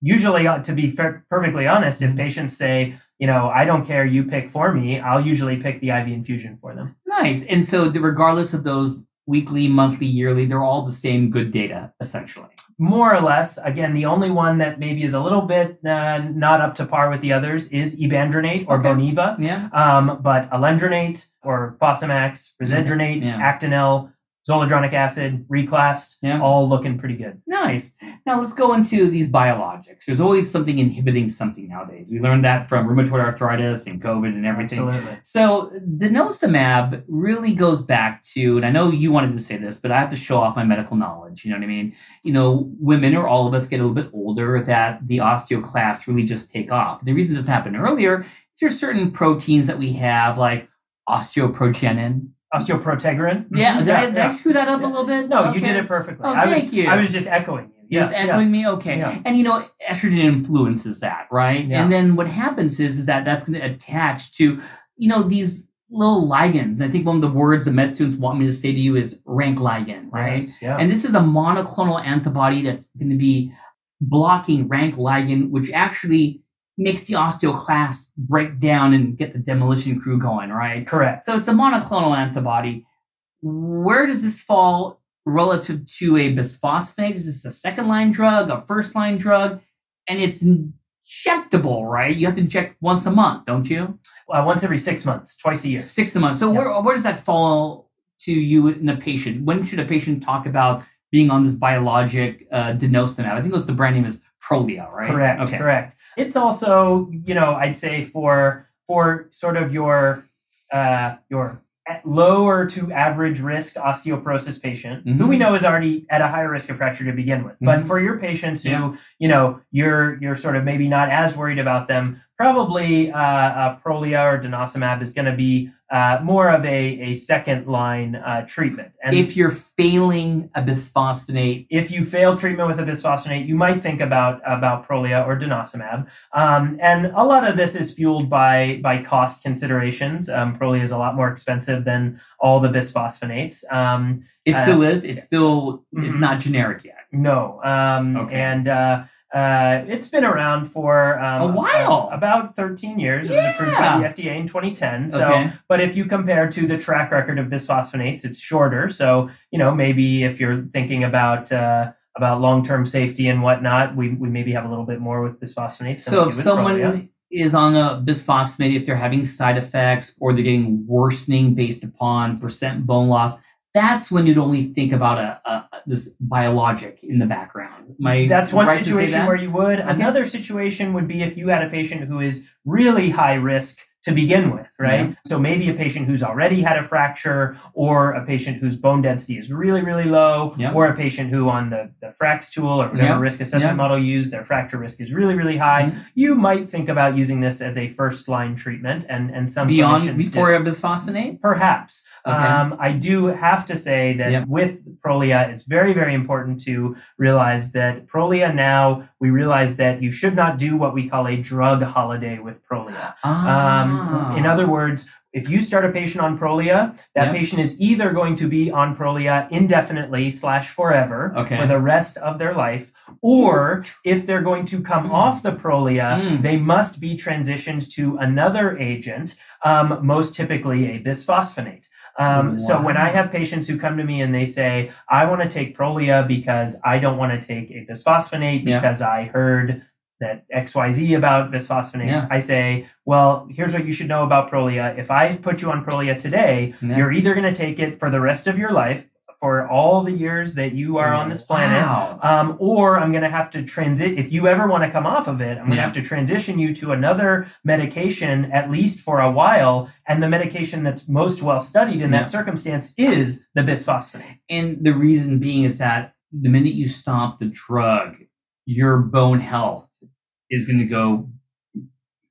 usually, 0.01 0.47
uh, 0.47 0.59
to 0.59 0.73
be 0.73 0.91
perfectly 1.29 1.67
honest, 1.67 2.01
if 2.01 2.11
Mhm. 2.11 2.17
patients 2.17 2.55
say, 2.55 2.95
you 3.19 3.25
know, 3.27 3.49
I 3.49 3.65
don't 3.65 3.85
care, 3.85 4.05
you 4.05 4.23
pick 4.23 4.51
for 4.51 4.71
me, 4.71 4.99
I'll 4.99 5.25
usually 5.25 5.57
pick 5.57 5.81
the 5.81 5.89
IV 5.91 6.13
infusion 6.13 6.57
for 6.61 6.75
them. 6.75 6.95
Nice. 7.07 7.43
And 7.45 7.65
so, 7.65 7.89
the, 7.89 7.99
regardless 7.99 8.53
of 8.53 8.63
those 8.63 9.06
weekly, 9.27 9.67
monthly, 9.67 10.07
yearly. 10.07 10.45
They're 10.45 10.63
all 10.63 10.83
the 10.85 10.91
same 10.91 11.29
good 11.29 11.51
data, 11.51 11.93
essentially. 11.99 12.47
More 12.79 13.13
or 13.13 13.21
less. 13.21 13.57
Again, 13.57 13.93
the 13.93 14.05
only 14.05 14.31
one 14.31 14.59
that 14.59 14.79
maybe 14.79 15.03
is 15.03 15.13
a 15.13 15.21
little 15.21 15.41
bit 15.41 15.79
uh, 15.85 16.19
not 16.19 16.61
up 16.61 16.75
to 16.75 16.85
par 16.85 17.09
with 17.09 17.21
the 17.21 17.33
others 17.33 17.71
is 17.73 17.99
ibandronate 17.99 18.65
or 18.67 18.79
Okay. 18.79 18.89
Boniva. 18.89 19.35
Yeah. 19.39 19.69
Um, 19.73 20.19
but 20.21 20.49
alendronate 20.51 21.27
or 21.43 21.75
Fosamax, 21.81 22.55
Risedronate, 22.61 23.21
Yeah. 23.23 23.39
Actonel, 23.59 24.11
zoledronic 24.47 24.93
acid, 24.93 25.45
Reclast, 25.49 26.17
Yeah. 26.21 26.39
all 26.41 26.69
looking 26.69 26.97
pretty 26.97 27.15
good. 27.17 27.41
Nice. 27.47 27.97
Now 28.25 28.39
let's 28.39 28.53
go 28.53 28.73
into 28.73 29.09
these 29.09 29.31
biologics. 29.31 30.05
There's 30.05 30.21
always 30.21 30.49
something 30.49 30.79
inhibiting 30.79 31.29
something 31.29 31.67
nowadays. 31.67 32.09
We 32.11 32.19
learned 32.19 32.45
that 32.45 32.67
from 32.67 32.87
rheumatoid 32.87 33.19
arthritis 33.19 33.87
and 33.87 34.01
COVID 34.01 34.29
and 34.29 34.45
everything. 34.45 34.87
Absolutely. 34.87 35.19
So 35.23 35.71
denosumab 35.99 37.03
really 37.07 37.53
goes 37.53 37.81
back 37.81 38.23
to, 38.33 38.57
and 38.57 38.65
I 38.65 38.71
know 38.71 38.89
you 38.91 39.11
wanted 39.11 39.33
to 39.33 39.41
say 39.41 39.57
this, 39.57 39.79
but 39.79 39.91
I 39.91 39.99
have 39.99 40.09
to 40.09 40.15
show 40.17 40.37
off 40.37 40.55
my 40.55 40.63
medical 40.63 40.95
knowledge. 40.97 41.43
You 41.43 41.51
know 41.51 41.57
what 41.57 41.63
I 41.63 41.67
mean? 41.67 41.93
You 42.23 42.33
know, 42.33 42.71
women 42.79 43.15
or 43.15 43.27
all 43.27 43.47
of 43.47 43.53
us 43.53 43.67
get 43.67 43.79
a 43.79 43.83
little 43.83 43.95
bit 43.95 44.09
older 44.13 44.63
that 44.65 45.07
the 45.07 45.17
osteoclasts 45.17 46.07
really 46.07 46.23
just 46.23 46.51
take 46.51 46.71
off. 46.71 47.03
The 47.03 47.13
reason 47.13 47.35
this 47.35 47.47
happened 47.47 47.75
earlier 47.75 48.21
is 48.21 48.25
there's 48.61 48.79
certain 48.79 49.11
proteins 49.11 49.67
that 49.67 49.77
we 49.77 49.93
have, 49.93 50.37
like 50.37 50.67
osteoprogenin. 51.09 52.29
Osteoprotegerin. 52.53 53.45
Yeah, 53.51 53.77
Mhm. 53.81 53.85
did, 53.85 53.89
I, 53.95 54.05
did 54.07 54.17
I 54.19 54.29
screw 54.29 54.53
that 54.53 54.67
up 54.67 54.81
a 54.81 54.85
little 54.85 55.05
bit? 55.05 55.27
No, 55.29 55.53
you 55.53 55.59
did 55.59 55.75
it 55.75 55.87
perfectly. 55.87 56.25
Oh, 56.25 56.33
I 56.33 56.45
was, 56.45 56.59
thank 56.61 56.73
you. 56.73 56.87
I 56.87 56.97
was 57.01 57.09
just 57.09 57.27
echoing 57.27 57.71
you. 57.89 57.99
Just 57.99 58.11
Yeah, 58.13 58.23
yeah. 58.25 58.31
echoing 58.33 58.51
me, 58.51 58.67
okay. 58.67 58.97
Yeah. 58.99 59.19
And 59.25 59.37
you 59.37 59.43
know, 59.43 59.65
estrogen 59.89 60.17
influences 60.19 60.99
that, 61.01 61.27
right? 61.31 61.65
Yeah. 61.65 61.81
And 61.83 61.91
then 61.91 62.15
what 62.15 62.27
happens 62.27 62.79
is, 62.79 62.99
is 62.99 63.05
that 63.05 63.25
that's 63.25 63.49
going 63.49 63.59
to 63.59 63.65
attach 63.65 64.33
to, 64.37 64.61
you 64.97 65.09
know, 65.09 65.23
these 65.23 65.71
little 65.89 66.27
ligands. 66.29 66.81
I 66.81 66.89
think 66.89 67.05
one 67.05 67.15
of 67.17 67.21
the 67.21 67.29
words 67.31 67.65
the 67.65 67.71
med 67.71 67.89
students 67.89 68.17
want 68.17 68.39
me 68.39 68.45
to 68.45 68.51
say 68.53 68.71
to 68.73 68.79
you 68.79 68.95
is 68.97 69.21
RANK 69.25 69.59
ligand, 69.59 70.11
right? 70.11 70.37
Yes, 70.37 70.61
yeah. 70.61 70.77
And 70.77 70.89
this 70.91 71.05
is 71.05 71.15
a 71.15 71.21
monoclonal 71.21 72.03
antibody 72.05 72.61
that's 72.61 72.89
going 72.97 73.09
to 73.09 73.15
be 73.17 73.53
blocking 74.01 74.67
RANK 74.67 74.95
ligand, 74.95 75.49
which 75.49 75.71
actually 75.71 76.41
makes 76.77 77.03
the 77.05 77.15
osteoclast 77.15 78.15
break 78.17 78.59
down 78.59 78.93
and 78.93 79.17
get 79.17 79.33
the 79.33 79.39
demolition 79.39 79.99
crew 79.99 80.19
going, 80.19 80.49
right? 80.51 80.85
Correct. 80.87 81.25
So 81.25 81.35
it's 81.35 81.47
a 81.47 81.53
monoclonal 81.53 82.15
antibody. 82.15 82.85
Where 83.41 84.05
does 84.05 84.23
this 84.23 84.39
fall 84.41 85.01
relative 85.25 85.85
to 85.97 86.17
a 86.17 86.33
bisphosphonate? 86.35 87.15
Is 87.15 87.25
this 87.25 87.45
a 87.45 87.51
second 87.51 87.87
line 87.87 88.11
drug, 88.11 88.49
a 88.49 88.61
first 88.61 88.95
line 88.95 89.17
drug? 89.17 89.61
And 90.07 90.19
it's 90.21 90.43
injectable, 90.43 91.83
right? 91.89 92.15
You 92.15 92.27
have 92.27 92.35
to 92.35 92.41
inject 92.41 92.77
once 92.81 93.05
a 93.05 93.11
month, 93.11 93.45
don't 93.45 93.69
you? 93.69 93.99
Uh, 94.31 94.43
once 94.45 94.63
every 94.63 94.77
six 94.77 95.05
months, 95.05 95.37
twice 95.37 95.65
a 95.65 95.69
year. 95.69 95.79
Six 95.79 96.15
a 96.15 96.19
month. 96.19 96.37
So 96.37 96.51
Yeah. 96.51 96.59
where, 96.59 96.81
where 96.81 96.95
does 96.95 97.03
that 97.03 97.19
fall 97.19 97.89
to 98.19 98.31
you 98.33 98.67
in 98.67 98.87
a 98.89 98.97
patient? 98.97 99.43
When 99.45 99.65
should 99.65 99.79
a 99.79 99.85
patient 99.85 100.23
talk 100.23 100.45
about 100.45 100.83
being 101.11 101.29
on 101.29 101.43
this 101.43 101.55
biologic 101.55 102.47
uh, 102.51 102.73
denosumab? 102.73 103.31
I 103.33 103.41
think 103.41 103.53
was 103.53 103.65
the 103.65 103.73
brand 103.73 103.95
name 103.95 104.05
is 104.05 104.23
Prolia, 104.47 104.89
right? 104.91 105.09
Correct. 105.11 105.41
Okay. 105.41 105.57
Correct. 105.57 105.95
It's 106.15 106.35
also, 106.35 107.09
you 107.11 107.33
know, 107.33 107.55
I'd 107.55 107.75
say 107.77 108.05
for 108.05 108.69
for 108.87 109.27
sort 109.31 109.57
of 109.57 109.73
your 109.73 110.25
uh, 110.71 111.15
your 111.29 111.61
lower 112.03 112.65
to 112.65 112.91
average 112.91 113.39
risk 113.39 113.77
osteoporosis 113.77 114.61
patient 114.61 115.07
who 115.07 115.13
Mhm. 115.23 115.27
we 115.29 115.37
know 115.37 115.55
is 115.55 115.63
already 115.63 116.05
at 116.09 116.19
a 116.21 116.27
higher 116.27 116.51
risk 116.51 116.69
of 116.69 116.75
fracture 116.75 117.05
to 117.05 117.13
begin 117.13 117.45
with. 117.45 117.55
But 117.61 117.79
Mhm. 117.83 117.87
for 117.87 117.97
your 117.99 118.17
patients 118.19 118.63
who, 118.65 118.69
Yeah. 118.71 118.95
you 119.19 119.29
know, 119.29 119.61
you're 119.71 120.17
you're 120.21 120.35
sort 120.35 120.57
of 120.57 120.65
maybe 120.65 120.89
not 120.89 121.09
as 121.09 121.37
worried 121.37 121.59
about 121.59 121.87
them, 121.87 122.21
probably 122.37 123.11
uh, 123.11 123.19
uh, 123.19 123.79
Prolia 123.79 124.33
or 124.33 124.39
denosumab 124.39 125.01
is 125.01 125.13
going 125.13 125.25
to 125.25 125.35
be 125.35 125.71
uh, 125.89 126.19
more 126.21 126.49
of 126.49 126.65
a, 126.65 126.85
a 126.99 127.13
second 127.13 127.65
line 127.65 128.15
uh, 128.15 128.45
treatment. 128.47 128.91
And 129.03 129.15
If 129.15 129.37
you're 129.37 129.51
failing 129.51 130.49
a 130.53 130.61
bisphosphonate, 130.61 131.65
if 131.69 131.91
you 131.91 132.03
fail 132.03 132.35
treatment 132.37 132.67
with 132.69 132.79
a 132.79 132.83
bisphosphonate, 132.83 133.47
you 133.47 133.55
might 133.55 133.81
think 133.81 134.01
about 134.01 134.41
about 134.45 134.87
Prolia 134.87 135.25
or 135.25 135.37
denosumab. 135.39 136.09
Um, 136.33 136.77
and 136.81 137.07
a 137.07 137.23
lot 137.23 137.47
of 137.47 137.55
this 137.57 137.75
is 137.75 137.93
fueled 137.93 138.29
by 138.29 138.79
by 138.83 139.01
cost 139.01 139.43
considerations. 139.43 140.29
Um, 140.29 140.57
Prolia 140.59 140.83
is 140.83 140.91
a 140.91 140.97
lot 140.97 141.15
more 141.15 141.29
expensive 141.29 141.85
than 141.85 142.19
all 142.39 142.59
the 142.59 142.69
bisphosphonates. 142.69 143.63
Um, 143.71 144.23
it 144.45 144.55
Uh, 144.55 144.61
still 144.61 144.81
is. 144.83 145.03
It's 145.03 145.23
still 145.23 145.85
it's 145.93 146.15
Mhm. 146.15 146.19
not 146.19 146.39
generic 146.39 146.83
yet. 146.83 146.95
no, 147.13 147.61
um, 147.63 148.17
Okay. 148.17 148.35
and 148.35 148.67
uh, 149.33 149.83
it's 149.87 150.07
been 150.07 150.23
around 150.23 150.67
for 150.67 151.19
um, 151.19 151.41
A 151.41 151.47
while. 151.53 152.09
uh, 152.11 152.15
about 152.15 152.55
13 152.55 152.97
years. 152.97 153.29
It 153.29 153.35
was 153.35 153.45
approved 153.55 153.77
by 153.77 153.99
the 153.99 154.23
FDA 154.23 154.39
in 154.39 154.47
2010. 154.47 155.09
So 155.09 155.27
okay. 155.27 155.51
but 155.67 155.81
if 155.81 155.97
you 155.97 156.05
compare 156.05 156.49
to 156.49 156.65
the 156.65 156.77
track 156.77 157.11
record 157.11 157.37
of 157.37 157.47
bisphosphonates, 157.47 158.23
it's 158.23 158.39
shorter. 158.39 158.89
So 158.89 159.29
you 159.51 159.59
know 159.59 159.75
maybe 159.75 160.23
if 160.23 160.39
you're 160.39 160.63
thinking 160.73 161.03
about 161.03 161.51
uh, 161.51 161.91
about 162.15 162.41
long 162.41 162.65
term 162.65 162.85
safety 162.85 163.27
and 163.27 163.41
whatnot, 163.41 163.95
we, 163.95 164.09
we 164.09 164.29
maybe 164.29 164.53
have 164.53 164.65
a 164.65 164.69
little 164.69 164.85
bit 164.85 164.99
more 164.99 165.21
with 165.21 165.39
bisphosphonates. 165.39 166.01
So 166.01 166.29
if 166.29 166.33
someone 166.33 167.09
is 167.29 167.53
on 167.53 167.75
a 167.75 168.01
bisphosphonate, 168.03 168.75
if 168.75 168.85
they're 168.85 168.95
having 168.95 169.25
side 169.25 169.57
effects 169.57 170.15
or 170.19 170.33
they're 170.33 170.43
getting 170.43 170.85
worsening 170.87 171.53
based 171.53 171.83
upon 171.83 172.39
percent 172.39 172.85
bone 172.85 173.09
loss, 173.09 173.39
that's 173.77 174.11
when 174.11 174.25
you'd 174.25 174.37
only 174.37 174.73
think 174.73 174.91
about 174.91 175.19
a, 175.19 175.41
a 175.49 175.81
this 175.85 176.15
biologic 176.19 176.99
in 177.03 177.19
the 177.19 177.25
background. 177.25 177.95
I 178.03 178.27
that's 178.27 178.51
one 178.51 178.65
right 178.65 178.83
situation 178.83 179.19
that? 179.19 179.27
where 179.27 179.37
you 179.37 179.51
would. 179.51 179.79
Okay. 179.79 179.89
Another 179.89 180.25
situation 180.25 180.93
would 180.93 181.07
be 181.07 181.21
if 181.21 181.37
you 181.37 181.49
had 181.49 181.63
a 181.63 181.69
patient 181.69 182.05
who 182.05 182.19
is 182.19 182.47
really 182.65 183.11
high 183.11 183.35
risk 183.35 183.85
to 184.07 184.13
begin 184.13 184.45
with, 184.55 184.67
right? 184.79 185.09
Yeah. 185.09 185.15
So 185.31 185.35
maybe 185.49 185.69
a 185.69 185.73
patient 185.73 186.07
who's 186.07 186.23
already 186.23 186.61
had 186.61 186.77
a 186.77 186.83
fracture, 186.83 187.57
or 187.73 188.11
a 188.13 188.25
patient 188.25 188.57
whose 188.57 188.75
bone 188.85 189.01
density 189.01 189.37
is 189.37 189.51
really, 189.51 189.83
really 189.89 190.05
low, 190.19 190.55
Yeah. 190.57 190.71
or 190.75 190.87
a 190.87 190.95
patient 190.95 191.29
who 191.29 191.49
on 191.49 191.69
the, 191.73 191.81
the 192.01 192.13
FRAX 192.19 192.51
tool 192.51 192.75
or 192.81 192.87
whatever 192.87 193.15
Yeah. 193.15 193.19
risk 193.27 193.41
assessment 193.41 193.75
model 193.77 193.97
you 193.99 194.09
use, 194.19 194.31
their 194.31 194.45
fracture 194.45 194.77
risk 194.85 195.01
is 195.01 195.09
really, 195.13 195.35
really 195.35 195.57
high. 195.57 195.83
Mhm. 195.91 195.95
You 196.15 196.35
might 196.35 196.69
think 196.69 196.87
about 196.89 197.11
using 197.17 197.39
this 197.41 197.61
as 197.61 197.77
a 197.77 197.89
first 197.99 198.27
line 198.27 198.55
treatment, 198.55 199.05
and 199.09 199.29
and 199.37 199.45
some 199.51 199.67
beyond 199.67 200.03
before 200.17 200.53
a 200.53 200.59
bisphosphonate? 200.61 201.41
Perhaps. 201.41 202.07
Okay. 202.25 202.35
Um, 202.35 202.75
I 202.79 202.91
do 202.91 203.27
have 203.27 203.65
to 203.71 203.75
say 203.87 204.13
that 204.19 204.47
with 204.47 204.73
Prolia, 205.03 205.39
it's 205.51 205.63
very, 205.63 205.93
very 205.93 206.13
important 206.13 206.55
to 206.69 206.95
realize 207.17 207.71
that 207.73 208.07
Prolia 208.07 208.53
now, 208.53 209.03
we 209.19 209.29
realize 209.29 209.77
that 209.77 210.01
you 210.01 210.11
should 210.11 210.35
not 210.35 210.57
do 210.57 210.77
what 210.77 210.93
we 210.93 211.09
call 211.09 211.27
a 211.27 211.35
drug 211.37 211.81
holiday 211.81 212.39
with 212.39 212.57
Prolia. 212.67 213.15
Ah. 213.23 213.81
Um, 214.31 214.37
in 214.37 214.45
other 214.45 214.67
words, 214.67 215.09
if 215.33 215.49
you 215.49 215.61
start 215.61 215.85
a 215.85 215.91
patient 215.91 216.23
on 216.23 216.37
Prolia, 216.37 216.97
that 217.13 217.25
Yep. 217.27 217.35
patient 217.35 217.61
is 217.61 217.79
either 217.81 218.11
going 218.11 218.35
to 218.35 218.47
be 218.47 218.71
on 218.71 218.95
Prolia 218.95 219.47
indefinitely 219.51 220.31
slash 220.31 220.69
forever 220.69 221.33
Okay. 221.35 221.57
for 221.57 221.67
the 221.67 221.79
rest 221.79 222.17
of 222.17 222.37
their 222.39 222.53
life, 222.53 222.91
or 223.21 223.83
if 224.05 224.25
they're 224.25 224.41
going 224.41 224.65
to 224.65 224.81
come 224.81 225.09
Mm. 225.09 225.13
off 225.13 225.43
the 225.43 225.51
Prolia, 225.51 226.19
Mm. 226.21 226.41
they 226.41 226.57
must 226.57 227.01
be 227.01 227.15
transitioned 227.17 227.91
to 227.95 228.17
another 228.17 228.77
agent, 228.77 229.35
um, 229.65 229.99
most 230.01 230.35
typically 230.35 230.91
a 230.91 230.99
bisphosphonate. 230.99 231.85
Um, 232.19 232.57
So 232.57 232.81
when 232.81 232.97
I 232.97 233.09
have 233.09 233.31
patients 233.31 233.67
who 233.67 233.77
come 233.77 233.97
to 233.97 234.03
me 234.03 234.21
and 234.21 234.33
they 234.33 234.45
say, 234.45 234.91
I 235.09 235.25
want 235.25 235.41
to 235.43 235.49
take 235.49 235.77
Prolia 235.77 236.27
because 236.27 236.81
I 236.83 236.97
don't 236.99 237.17
want 237.17 237.31
to 237.41 237.47
take 237.47 237.69
a 237.71 237.85
bisphosphonate 237.89 238.63
Yeah. 238.65 238.79
because 238.79 239.01
I 239.01 239.25
heard 239.25 239.83
that 240.19 240.45
XYZ 240.51 241.15
about 241.15 241.51
bisphosphonates, 241.51 242.07
Yeah. 242.23 242.25
I 242.31 242.39
say, 242.39 242.87
well, 243.05 243.47
here's 243.51 243.73
what 243.73 243.85
you 243.85 243.91
should 243.91 244.07
know 244.07 244.23
about 244.23 244.51
Prolia. 244.51 244.97
If 244.97 245.11
I 245.11 245.37
put 245.37 245.61
you 245.61 245.71
on 245.71 245.85
Prolia 245.85 246.17
today, 246.17 246.73
Yeah. 246.81 246.97
you're 246.97 247.11
either 247.11 247.35
going 247.35 247.53
to 247.53 247.57
take 247.65 247.77
it 247.79 247.99
for 247.99 248.09
the 248.09 248.19
rest 248.19 248.47
of 248.47 248.57
your 248.57 248.71
life, 248.71 249.03
for 249.39 249.67
all 249.69 250.01
the 250.03 250.11
years 250.11 250.55
that 250.55 250.73
you 250.73 250.97
are 250.97 251.13
on 251.13 251.29
this 251.29 251.45
planet, 251.45 251.83
Wow. 251.83 252.19
um, 252.23 252.57
or 252.59 252.99
I'm 252.99 253.11
going 253.11 253.23
to 253.23 253.29
have 253.29 253.49
to 253.51 253.61
transit. 253.63 254.17
If 254.17 254.31
you 254.31 254.47
ever 254.47 254.67
want 254.67 254.83
to 254.83 254.89
come 254.91 255.05
off 255.05 255.27
of 255.27 255.41
it, 255.41 255.51
I'm 255.59 255.65
going 255.65 255.69
to 255.71 255.75
Yeah. 255.75 255.81
have 255.83 255.93
to 255.93 256.01
transition 256.01 256.57
you 256.57 256.73
to 256.75 256.91
another 256.91 257.47
medication 257.63 258.51
at 258.51 258.71
least 258.71 259.03
for 259.03 259.19
a 259.21 259.31
while. 259.31 259.89
And 260.07 260.23
the 260.23 260.29
medication 260.29 260.83
that's 260.83 261.07
most 261.07 261.43
well 261.43 261.59
studied 261.59 262.01
in 262.01 262.11
Yeah. 262.11 262.21
that 262.21 262.31
circumstance 262.31 262.95
is 262.97 263.49
the 263.53 263.61
bisphosphonate. 263.61 264.39
And 264.49 264.77
the 264.83 264.93
reason 264.93 265.39
being 265.39 265.63
is 265.65 265.77
that 265.77 266.13
the 266.31 266.49
minute 266.49 266.73
you 266.73 266.89
stop 266.89 267.39
the 267.39 267.45
drug, 267.45 268.15
your 268.65 268.97
bone 268.97 269.39
health 269.39 269.89
is 270.49 270.65
going 270.65 270.79
to 270.79 270.85
go 270.85 271.29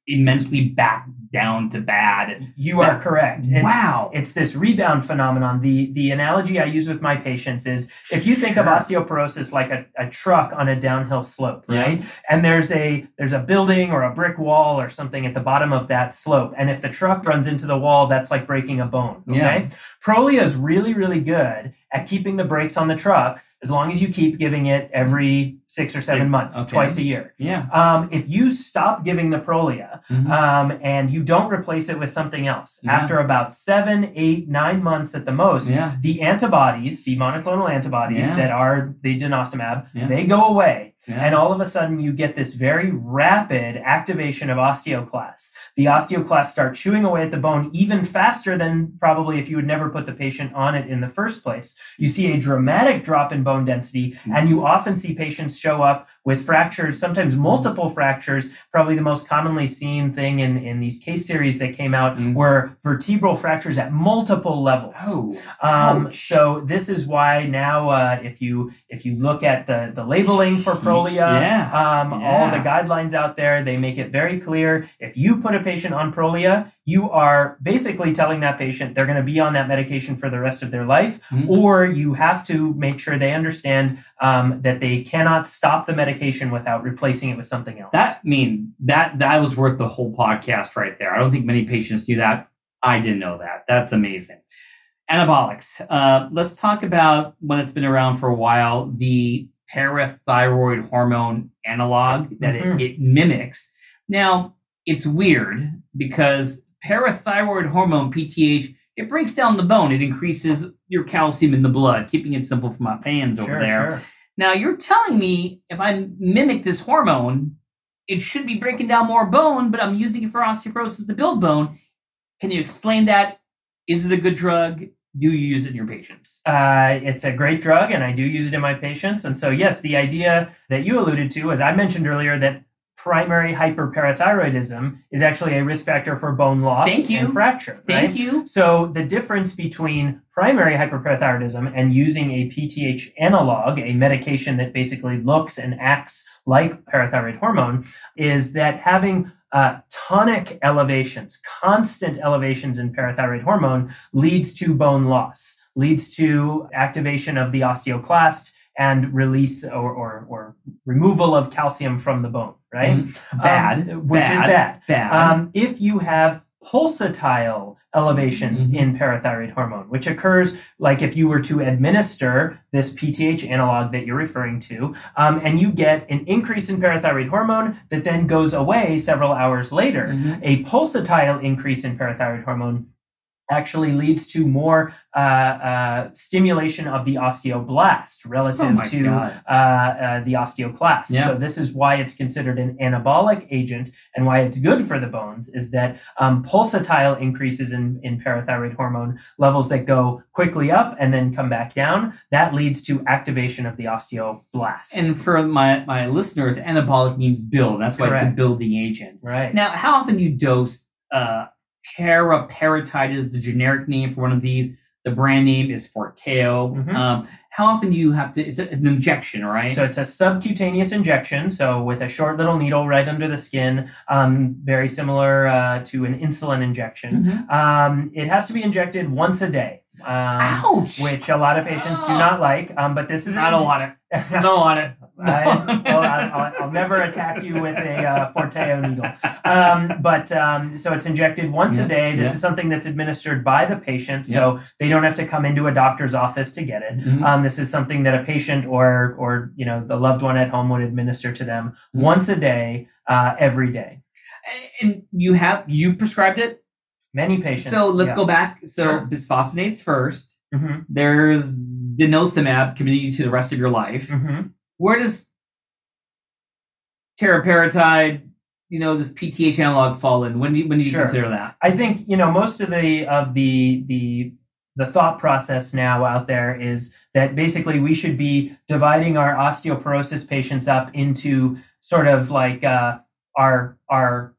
immensely 0.06 0.68
back 0.68 1.08
down 1.32 1.68
to 1.70 1.80
bad. 1.80 2.52
You 2.56 2.80
are 2.80 3.00
correct. 3.00 3.46
It's, 3.50 3.62
wow. 3.64 4.10
It's 4.14 4.32
this 4.32 4.54
rebound 4.54 5.04
phenomenon. 5.04 5.60
The 5.60 5.92
the 5.92 6.10
analogy 6.10 6.58
I 6.58 6.64
use 6.64 6.88
with 6.88 7.02
my 7.02 7.16
patients 7.16 7.66
is 7.66 7.92
if 8.12 8.26
you 8.26 8.36
think 8.36 8.56
of 8.56 8.66
osteoporosis 8.66 9.52
like 9.52 9.70
a, 9.70 9.86
a 9.98 10.08
truck 10.08 10.52
on 10.54 10.68
a 10.68 10.80
downhill 10.80 11.22
slope, 11.22 11.64
Yeah. 11.68 11.80
right? 11.80 12.04
And 12.30 12.44
there's 12.44 12.72
a 12.72 13.06
there's 13.18 13.32
a 13.32 13.40
building 13.40 13.90
or 13.90 14.02
a 14.02 14.14
brick 14.14 14.38
wall 14.38 14.80
or 14.80 14.88
something 14.88 15.26
at 15.26 15.34
the 15.34 15.40
bottom 15.40 15.72
of 15.72 15.88
that 15.88 16.14
slope. 16.14 16.54
And 16.56 16.70
if 16.70 16.80
the 16.80 16.88
truck 16.88 17.26
runs 17.26 17.48
into 17.48 17.66
the 17.66 17.76
wall, 17.78 18.06
that's 18.06 18.30
like 18.30 18.46
breaking 18.46 18.80
a 18.80 18.86
bone. 18.86 19.22
Okay. 19.28 19.38
Yeah. 19.38 19.68
Prolia 20.04 20.42
is 20.42 20.56
really, 20.56 20.94
really 20.94 21.20
good 21.20 21.74
at 21.92 22.06
keeping 22.06 22.36
the 22.36 22.44
brakes 22.44 22.76
on 22.76 22.88
the 22.88 22.96
truck 22.96 23.42
as 23.66 23.70
long 23.76 23.90
as 23.90 23.98
you 24.02 24.08
keep 24.20 24.32
giving 24.44 24.64
it 24.66 24.82
every 25.02 25.56
six 25.78 25.88
or 25.96 26.02
seven 26.10 26.28
months, 26.36 26.56
okay. 26.62 26.70
twice 26.74 26.94
a 26.98 27.02
year. 27.12 27.24
Yeah. 27.50 27.62
Um, 27.80 28.00
if 28.18 28.24
you 28.34 28.44
stop 28.50 28.94
giving 29.08 29.28
the 29.34 29.40
Prolia 29.48 29.90
Mhm. 30.08 30.30
um, 30.40 30.66
and 30.94 31.04
you 31.14 31.20
don't 31.32 31.50
replace 31.58 31.86
it 31.92 31.98
with 32.02 32.10
something 32.18 32.44
else, 32.54 32.70
Yeah. 32.84 32.92
after 32.98 33.16
about 33.26 33.46
seven, 33.70 33.98
eight, 34.24 34.42
nine 34.62 34.78
months 34.90 35.10
at 35.18 35.24
the 35.30 35.36
most, 35.46 35.66
yeah. 35.74 35.88
the 36.08 36.14
antibodies, 36.32 36.94
the 37.04 37.14
monoclonal 37.24 37.68
antibodies 37.78 38.28
Yeah. 38.30 38.36
that 38.40 38.50
are 38.62 38.76
the 39.02 39.12
denosumab, 39.20 39.78
they 40.10 40.22
go 40.26 40.40
away. 40.52 40.78
Yeah. 41.06 41.24
And 41.24 41.34
all 41.36 41.52
of 41.52 41.60
a 41.60 41.66
sudden, 41.66 42.00
you 42.00 42.12
get 42.12 42.34
this 42.34 42.54
very 42.54 42.90
rapid 42.90 43.76
activation 43.76 44.50
of 44.50 44.58
osteoclasts. 44.58 45.54
The 45.76 45.84
osteoclasts 45.84 46.46
start 46.46 46.74
chewing 46.74 47.04
away 47.04 47.22
at 47.22 47.30
the 47.30 47.36
bone 47.36 47.70
even 47.72 48.04
faster 48.04 48.58
than 48.58 48.94
probably 48.98 49.38
if 49.38 49.48
you 49.48 49.54
would 49.54 49.66
never 49.66 49.88
put 49.88 50.06
the 50.06 50.12
patient 50.12 50.52
on 50.52 50.74
it 50.74 50.88
in 50.88 51.00
the 51.00 51.08
first 51.08 51.44
place. 51.44 51.78
You 51.96 52.08
see 52.08 52.32
a 52.32 52.40
dramatic 52.40 53.04
drop 53.04 53.30
in 53.32 53.44
bone 53.44 53.64
density, 53.64 54.16
hmm. 54.24 54.32
and 54.34 54.48
you 54.48 54.66
often 54.66 54.96
see 54.96 55.14
patients 55.14 55.58
show 55.58 55.82
up 55.82 56.08
with 56.26 56.44
fractures, 56.44 56.98
sometimes 56.98 57.36
multiple 57.36 57.88
fractures. 57.88 58.52
Probably 58.72 58.96
the 58.96 59.00
most 59.12 59.28
commonly 59.28 59.66
seen 59.68 60.12
thing 60.12 60.40
in, 60.40 60.58
in 60.58 60.80
these 60.80 60.98
case 60.98 61.24
series 61.26 61.58
that 61.60 61.74
came 61.74 61.94
out 61.94 62.18
Mm. 62.18 62.34
were 62.34 62.76
vertebral 62.82 63.36
fractures 63.36 63.78
at 63.78 63.92
multiple 63.92 64.62
levels. 64.62 64.94
Oh. 65.06 65.36
Um, 65.62 66.12
so 66.12 66.60
this 66.66 66.88
is 66.88 67.06
why 67.06 67.46
now, 67.46 67.88
uh, 67.90 68.18
if 68.22 68.42
you 68.42 68.72
if 68.88 69.04
you 69.06 69.16
look 69.16 69.42
at 69.42 69.66
the 69.66 69.92
the 69.94 70.04
labeling 70.04 70.58
for 70.64 70.74
Prolia, 70.74 71.40
Yeah. 71.40 71.70
um, 71.72 72.12
all 72.12 72.50
the 72.50 72.58
guidelines 72.58 73.14
out 73.14 73.36
there, 73.36 73.62
they 73.64 73.76
make 73.76 73.96
it 73.98 74.10
very 74.10 74.40
clear. 74.40 74.88
If 74.98 75.16
you 75.16 75.40
put 75.40 75.54
a 75.54 75.60
patient 75.60 75.94
on 75.94 76.12
Prolia, 76.12 76.72
you 76.88 77.10
are 77.10 77.58
basically 77.60 78.12
telling 78.14 78.40
that 78.40 78.56
patient 78.58 78.94
they're 78.94 79.06
going 79.06 79.16
to 79.18 79.22
be 79.22 79.38
on 79.40 79.52
that 79.54 79.66
medication 79.68 80.16
for 80.16 80.30
the 80.30 80.38
rest 80.40 80.62
of 80.62 80.70
their 80.70 80.86
life, 80.86 81.20
Mhm. 81.30 81.48
or 81.48 81.84
you 81.84 82.14
have 82.14 82.46
to 82.46 82.72
make 82.74 83.00
sure 83.00 83.18
they 83.18 83.34
understand 83.34 83.98
um, 84.22 84.62
that 84.62 84.78
they 84.80 85.02
cannot 85.02 85.46
stop 85.48 85.86
the 85.86 85.94
medication 85.94 86.50
without 86.50 86.82
replacing 86.84 87.28
it 87.30 87.36
with 87.36 87.46
something 87.46 87.78
else. 87.80 87.90
That 87.92 88.24
mean 88.24 88.72
that 88.80 89.18
that 89.18 89.40
was 89.42 89.56
worth 89.56 89.76
the 89.78 89.88
whole 89.88 90.14
podcast 90.16 90.76
right 90.76 90.98
there. 90.98 91.14
I 91.14 91.18
don't 91.18 91.32
think 91.32 91.44
many 91.44 91.64
patients 91.64 92.04
do 92.06 92.16
that. 92.16 92.48
I 92.82 93.00
didn't 93.00 93.18
know 93.18 93.38
that. 93.38 93.64
That's 93.68 93.92
amazing. 93.92 94.40
Anabolics. 95.10 95.84
Uh, 95.90 96.28
let's 96.32 96.56
talk 96.56 96.82
about 96.82 97.34
when 97.40 97.58
it's 97.58 97.72
been 97.72 97.84
around 97.84 98.16
for 98.18 98.28
a 98.28 98.34
while. 98.34 98.92
The 98.96 99.48
parathyroid 99.74 100.88
hormone 100.88 101.50
analog 101.64 102.30
that 102.40 102.54
Mhm. 102.54 102.80
it, 102.80 102.84
it 102.92 103.00
mimics. 103.00 103.72
Now 104.08 104.54
it's 104.84 105.06
weird 105.06 105.82
because 105.96 106.65
parathyroid 106.86 107.70
hormone 107.70 108.12
(PTH) 108.12 108.74
it 108.96 109.08
breaks 109.08 109.34
down 109.34 109.56
the 109.56 109.62
bone. 109.62 109.92
It 109.92 110.02
increases 110.02 110.70
your 110.88 111.04
calcium 111.04 111.52
in 111.52 111.62
the 111.62 111.68
blood. 111.68 112.08
Keeping 112.10 112.32
it 112.32 112.44
simple 112.44 112.70
for 112.70 112.82
my 112.82 112.98
fans 113.02 113.38
over 113.38 113.58
there. 113.60 113.90
sure. 113.90 114.02
Now 114.38 114.52
you're 114.52 114.76
telling 114.76 115.18
me 115.18 115.62
if 115.68 115.80
I 115.80 116.08
mimic 116.18 116.64
this 116.64 116.80
hormone, 116.80 117.56
it 118.08 118.22
should 118.22 118.46
be 118.46 118.58
breaking 118.58 118.88
down 118.88 119.06
more 119.06 119.26
bone, 119.26 119.70
but 119.70 119.82
I'm 119.82 119.96
using 119.96 120.22
it 120.22 120.30
for 120.30 120.40
osteoporosis 120.40 121.06
to 121.06 121.14
build 121.14 121.40
bone. 121.40 121.78
Can 122.40 122.50
you 122.50 122.60
explain 122.60 123.06
that? 123.06 123.40
Is 123.88 124.06
it 124.06 124.12
a 124.12 124.20
good 124.20 124.36
drug? 124.36 124.80
Do 125.18 125.30
you 125.30 125.30
use 125.30 125.64
it 125.64 125.70
in 125.70 125.76
your 125.76 125.86
patients? 125.86 126.42
Uh, 126.44 127.00
it's 127.02 127.24
a 127.24 127.32
great 127.34 127.62
drug, 127.62 127.90
and 127.90 128.04
I 128.04 128.12
do 128.12 128.22
use 128.22 128.46
it 128.46 128.52
in 128.54 128.60
my 128.60 128.74
patients. 128.74 129.24
And 129.24 129.36
so, 129.38 129.48
yes, 129.48 129.80
the 129.80 129.96
idea 129.96 130.54
that 130.68 130.84
you 130.84 130.98
alluded 130.98 131.30
to, 131.32 131.52
as 131.52 131.62
I 131.62 131.74
mentioned 131.74 132.06
earlier, 132.06 132.38
that 132.38 132.64
primary 133.06 133.54
hyperparathyroidism 133.54 134.98
is 135.12 135.22
actually 135.22 135.56
a 135.56 135.62
risk 135.62 135.86
factor 135.86 136.16
for 136.16 136.32
bone 136.32 136.60
loss 136.60 136.88
Thank 136.88 137.08
you. 137.08 137.20
and 137.20 137.32
fracture. 137.32 137.76
Thank 137.86 138.10
right? 138.10 138.18
you. 138.18 138.44
So 138.48 138.86
the 138.86 139.04
difference 139.04 139.54
between 139.54 140.22
primary 140.32 140.74
hyperparathyroidism 140.74 141.72
and 141.72 141.94
using 141.94 142.32
a 142.32 142.50
PTH 142.50 143.12
analog, 143.20 143.78
a 143.78 143.92
medication 143.92 144.56
that 144.56 144.72
basically 144.72 145.18
looks 145.22 145.56
and 145.56 145.78
acts 145.78 146.28
like 146.46 146.84
parathyroid 146.86 147.38
hormone, 147.38 147.86
is 148.16 148.54
that 148.54 148.80
having 148.80 149.30
uh, 149.52 149.76
tonic 150.08 150.58
elevations, 150.60 151.40
constant 151.60 152.18
elevations 152.18 152.80
in 152.80 152.92
parathyroid 152.92 153.44
hormone 153.44 153.94
leads 154.12 154.52
to 154.56 154.74
bone 154.74 155.04
loss, 155.04 155.64
leads 155.76 156.10
to 156.16 156.68
activation 156.74 157.38
of 157.38 157.52
the 157.52 157.60
osteoclast 157.60 158.50
and 158.78 159.12
release 159.14 159.64
or, 159.66 159.90
or, 159.92 160.26
or 160.28 160.56
removal 160.84 161.34
of 161.34 161.50
calcium 161.50 161.98
from 161.98 162.22
the 162.22 162.28
bone, 162.28 162.54
right? 162.72 162.98
Mhm. 163.04 163.42
Bad. 163.42 163.90
Um, 163.90 164.08
which 164.08 164.22
is 164.24 164.28
bad. 164.30 164.46
bad. 164.48 164.80
Bad. 164.86 165.12
Um, 165.32 165.50
if 165.54 165.80
you 165.80 166.00
have 166.00 166.42
pulsatile 166.64 167.76
elevations 167.94 168.70
Mhm. 168.72 168.78
in 168.78 168.98
parathyroid 168.98 169.52
hormone, 169.52 169.88
which 169.88 170.06
occurs 170.06 170.60
like 170.78 171.00
if 171.00 171.16
you 171.16 171.28
were 171.28 171.40
to 171.40 171.60
administer 171.60 172.58
this 172.72 172.94
PTH 172.94 173.48
analog 173.48 173.92
that 173.92 174.04
you're 174.04 174.16
referring 174.16 174.60
to, 174.60 174.94
um, 175.16 175.40
and 175.42 175.58
you 175.60 175.70
get 175.72 176.04
an 176.10 176.24
increase 176.26 176.68
in 176.68 176.76
parathyroid 176.78 177.28
hormone 177.28 177.78
that 177.90 178.04
then 178.04 178.26
goes 178.26 178.52
away 178.52 178.98
several 178.98 179.32
hours 179.32 179.72
later, 179.72 180.08
Mhm. 180.12 180.38
a 180.42 180.62
pulsatile 180.64 181.42
increase 181.42 181.84
in 181.84 181.96
parathyroid 181.96 182.44
hormone 182.44 182.86
actually 183.50 183.92
leads 183.92 184.26
to 184.28 184.46
more 184.46 184.92
uh, 185.14 185.18
uh, 185.18 186.10
stimulation 186.12 186.86
of 186.88 187.04
the 187.04 187.14
osteoblast 187.14 188.28
relative 188.28 188.76
Oh 188.78 188.82
to 188.82 189.08
uh, 189.08 189.52
uh, 189.52 190.20
the 190.24 190.32
osteoclast. 190.32 191.06
Yeah. 191.10 191.28
So 191.28 191.34
this 191.38 191.58
is 191.58 191.72
why 191.72 191.96
it's 191.96 192.16
considered 192.16 192.58
an 192.58 192.76
anabolic 192.80 193.46
agent 193.50 193.90
and 194.14 194.26
why 194.26 194.40
it's 194.40 194.58
good 194.58 194.86
for 194.86 194.98
the 194.98 195.06
bones 195.06 195.48
is 195.54 195.70
that 195.70 196.00
um, 196.18 196.44
pulsatile 196.44 197.20
increases 197.20 197.72
in, 197.72 198.00
in 198.02 198.20
parathyroid 198.20 198.74
hormone 198.76 199.18
levels 199.38 199.68
that 199.68 199.86
go 199.86 200.22
quickly 200.32 200.70
up 200.70 200.96
and 200.98 201.14
then 201.14 201.34
come 201.34 201.48
back 201.48 201.74
down. 201.74 202.18
That 202.30 202.54
leads 202.54 202.82
to 202.84 203.04
activation 203.06 203.66
of 203.66 203.76
the 203.76 203.84
osteoblast. 203.84 204.96
And 204.96 205.16
for 205.16 205.42
my, 205.42 205.84
my 205.84 206.06
listeners, 206.06 206.58
anabolic 206.58 207.16
means 207.16 207.42
build. 207.42 207.80
That's 207.80 207.98
why 207.98 208.14
it's 208.14 208.26
a 208.26 208.30
building 208.30 208.74
agent. 208.74 209.20
right. 209.22 209.54
Now, 209.54 209.70
how 209.70 209.94
often 209.94 210.16
do 210.16 210.22
you 210.22 210.36
dose 210.36 210.88
uh, 211.12 211.46
paraparatitis, 211.98 213.32
the 213.32 213.38
generic 213.38 213.88
name 213.88 214.12
for 214.12 214.22
one 214.22 214.32
of 214.32 214.42
these? 214.42 214.76
The 215.04 215.12
brand 215.12 215.44
name 215.44 215.70
is 215.70 215.88
Forteo. 215.92 216.74
Mhm. 216.74 216.94
Um, 216.94 217.28
how 217.50 217.66
often 217.66 217.90
do 217.90 217.96
you 217.96 218.12
have 218.12 218.34
to? 218.34 218.42
It's 218.42 218.58
an 218.58 218.86
injection, 218.86 219.44
right? 219.46 219.72
So 219.72 219.84
it's 219.84 219.96
a 219.98 220.04
subcutaneous 220.04 220.92
injection, 220.92 221.50
so 221.50 221.82
with 221.82 222.02
a 222.02 222.08
short 222.08 222.36
little 222.38 222.58
needle 222.58 222.86
right 222.88 223.08
under 223.08 223.28
the 223.28 223.38
skin, 223.38 223.88
um, 224.08 224.56
very 224.64 224.88
similar 224.88 225.46
uh, 225.46 225.80
to 225.86 226.04
an 226.04 226.18
insulin 226.18 226.60
injection. 226.60 227.46
Mhm. 227.48 227.50
Um, 227.54 228.10
it 228.14 228.26
has 228.28 228.46
to 228.48 228.52
be 228.52 228.62
injected 228.62 229.10
once 229.10 229.40
a 229.42 229.50
day, 229.50 229.82
um, 230.04 230.40
Ouch! 230.42 231.00
which 231.00 231.28
a 231.28 231.36
lot 231.36 231.58
of 231.58 231.66
patients 231.66 232.04
do 232.04 232.12
not 232.12 232.40
like. 232.40 232.72
Um, 232.76 232.94
but 232.94 233.08
this 233.08 233.26
is 233.26 233.36
I 233.36 233.50
don't 233.50 233.64
want 233.64 233.82
it. 233.84 233.90
I 234.12 234.40
don't 234.42 234.60
want 234.60 234.78
it. 234.80 234.92
I, 235.18 235.82
well, 235.84 236.02
I, 236.02 236.28
I'll, 236.28 236.64
I'll 236.64 236.70
never 236.70 236.96
attack 236.96 237.42
you 237.42 237.54
with 237.62 237.76
a 237.78 238.04
uh, 238.04 238.32
Forteo 238.34 238.86
needle. 238.86 239.10
Um, 239.44 240.02
but 240.02 240.30
um, 240.30 240.76
so 240.76 240.92
it's 240.92 241.06
injected 241.06 241.50
once 241.50 241.78
Yeah, 241.78 241.86
a 241.86 241.88
day. 241.88 242.16
This 242.16 242.28
yeah. 242.28 242.32
is 242.32 242.40
something 242.40 242.68
that's 242.68 242.84
administered 242.86 243.42
by 243.42 243.64
the 243.64 243.76
patient, 243.76 244.26
so 244.26 244.58
they 244.78 244.88
don't 244.90 245.04
have 245.04 245.16
to 245.16 245.26
come 245.26 245.44
into 245.46 245.66
a 245.66 245.72
doctor's 245.74 246.14
office 246.14 246.54
to 246.56 246.64
get 246.64 246.82
it. 246.82 246.98
Mhm. 246.98 247.22
Um, 247.22 247.42
this 247.42 247.58
is 247.58 247.70
something 247.70 248.02
that 248.02 248.14
a 248.20 248.24
patient 248.24 248.66
or 248.66 249.14
or 249.18 249.52
you 249.56 249.64
know 249.64 249.82
the 249.86 249.96
loved 249.96 250.22
one 250.22 250.36
at 250.36 250.50
home 250.50 250.68
would 250.68 250.82
administer 250.82 251.32
to 251.32 251.44
them 251.44 251.72
Mhm. 251.96 252.00
once 252.02 252.28
a 252.28 252.38
day, 252.38 252.88
uh, 253.08 253.34
every 253.38 253.72
day. 253.72 254.02
and 254.80 255.02
you 255.12 255.32
have 255.32 255.64
you 255.66 255.96
prescribed 255.96 256.38
it. 256.38 256.62
Many 257.16 257.40
patients. 257.40 257.70
So 257.74 257.86
let's 257.86 258.10
yeah. 258.10 258.16
go 258.16 258.26
back. 258.26 258.60
So 258.66 258.82
Sure. 258.84 259.06
bisphosphonates 259.10 259.82
first. 259.82 260.38
Mhm, 260.54 260.84
There's 260.88 261.58
denosumab 261.58 262.76
committing 262.76 263.00
you 263.06 263.12
to 263.12 263.22
the 263.24 263.30
rest 263.30 263.52
of 263.54 263.58
your 263.58 263.70
life. 263.70 264.08
mhm. 264.10 264.50
Where 264.76 264.98
does 264.98 265.32
teriparatide, 267.20 268.20
you 268.68 268.78
know, 268.78 268.96
this 268.96 269.12
PTH 269.12 269.58
analog 269.58 269.98
fall 269.98 270.24
in? 270.24 270.38
When 270.38 270.52
do 270.52 270.58
you, 270.58 270.68
when 270.68 270.78
do 270.78 270.84
you 270.84 270.90
Sure. 270.90 271.00
consider 271.04 271.28
that? 271.30 271.56
I 271.62 271.70
think 271.70 272.04
you 272.06 272.16
know 272.18 272.30
most 272.30 272.60
of 272.60 272.70
the 272.70 273.06
of 273.06 273.34
the 273.34 273.84
the 273.86 274.34
the 274.78 274.86
thought 274.86 275.18
process 275.18 275.72
now 275.72 276.04
out 276.04 276.26
there 276.26 276.54
is 276.54 276.94
that 277.14 277.34
basically 277.34 277.80
we 277.80 277.94
should 277.94 278.18
be 278.18 278.54
dividing 278.68 279.16
our 279.16 279.34
osteoporosis 279.34 280.28
patients 280.28 280.68
up 280.68 280.90
into 280.94 281.56
sort 281.80 282.06
of 282.06 282.30
like 282.30 282.62
uh, 282.62 282.98
our 283.38 283.78
our 283.88 284.34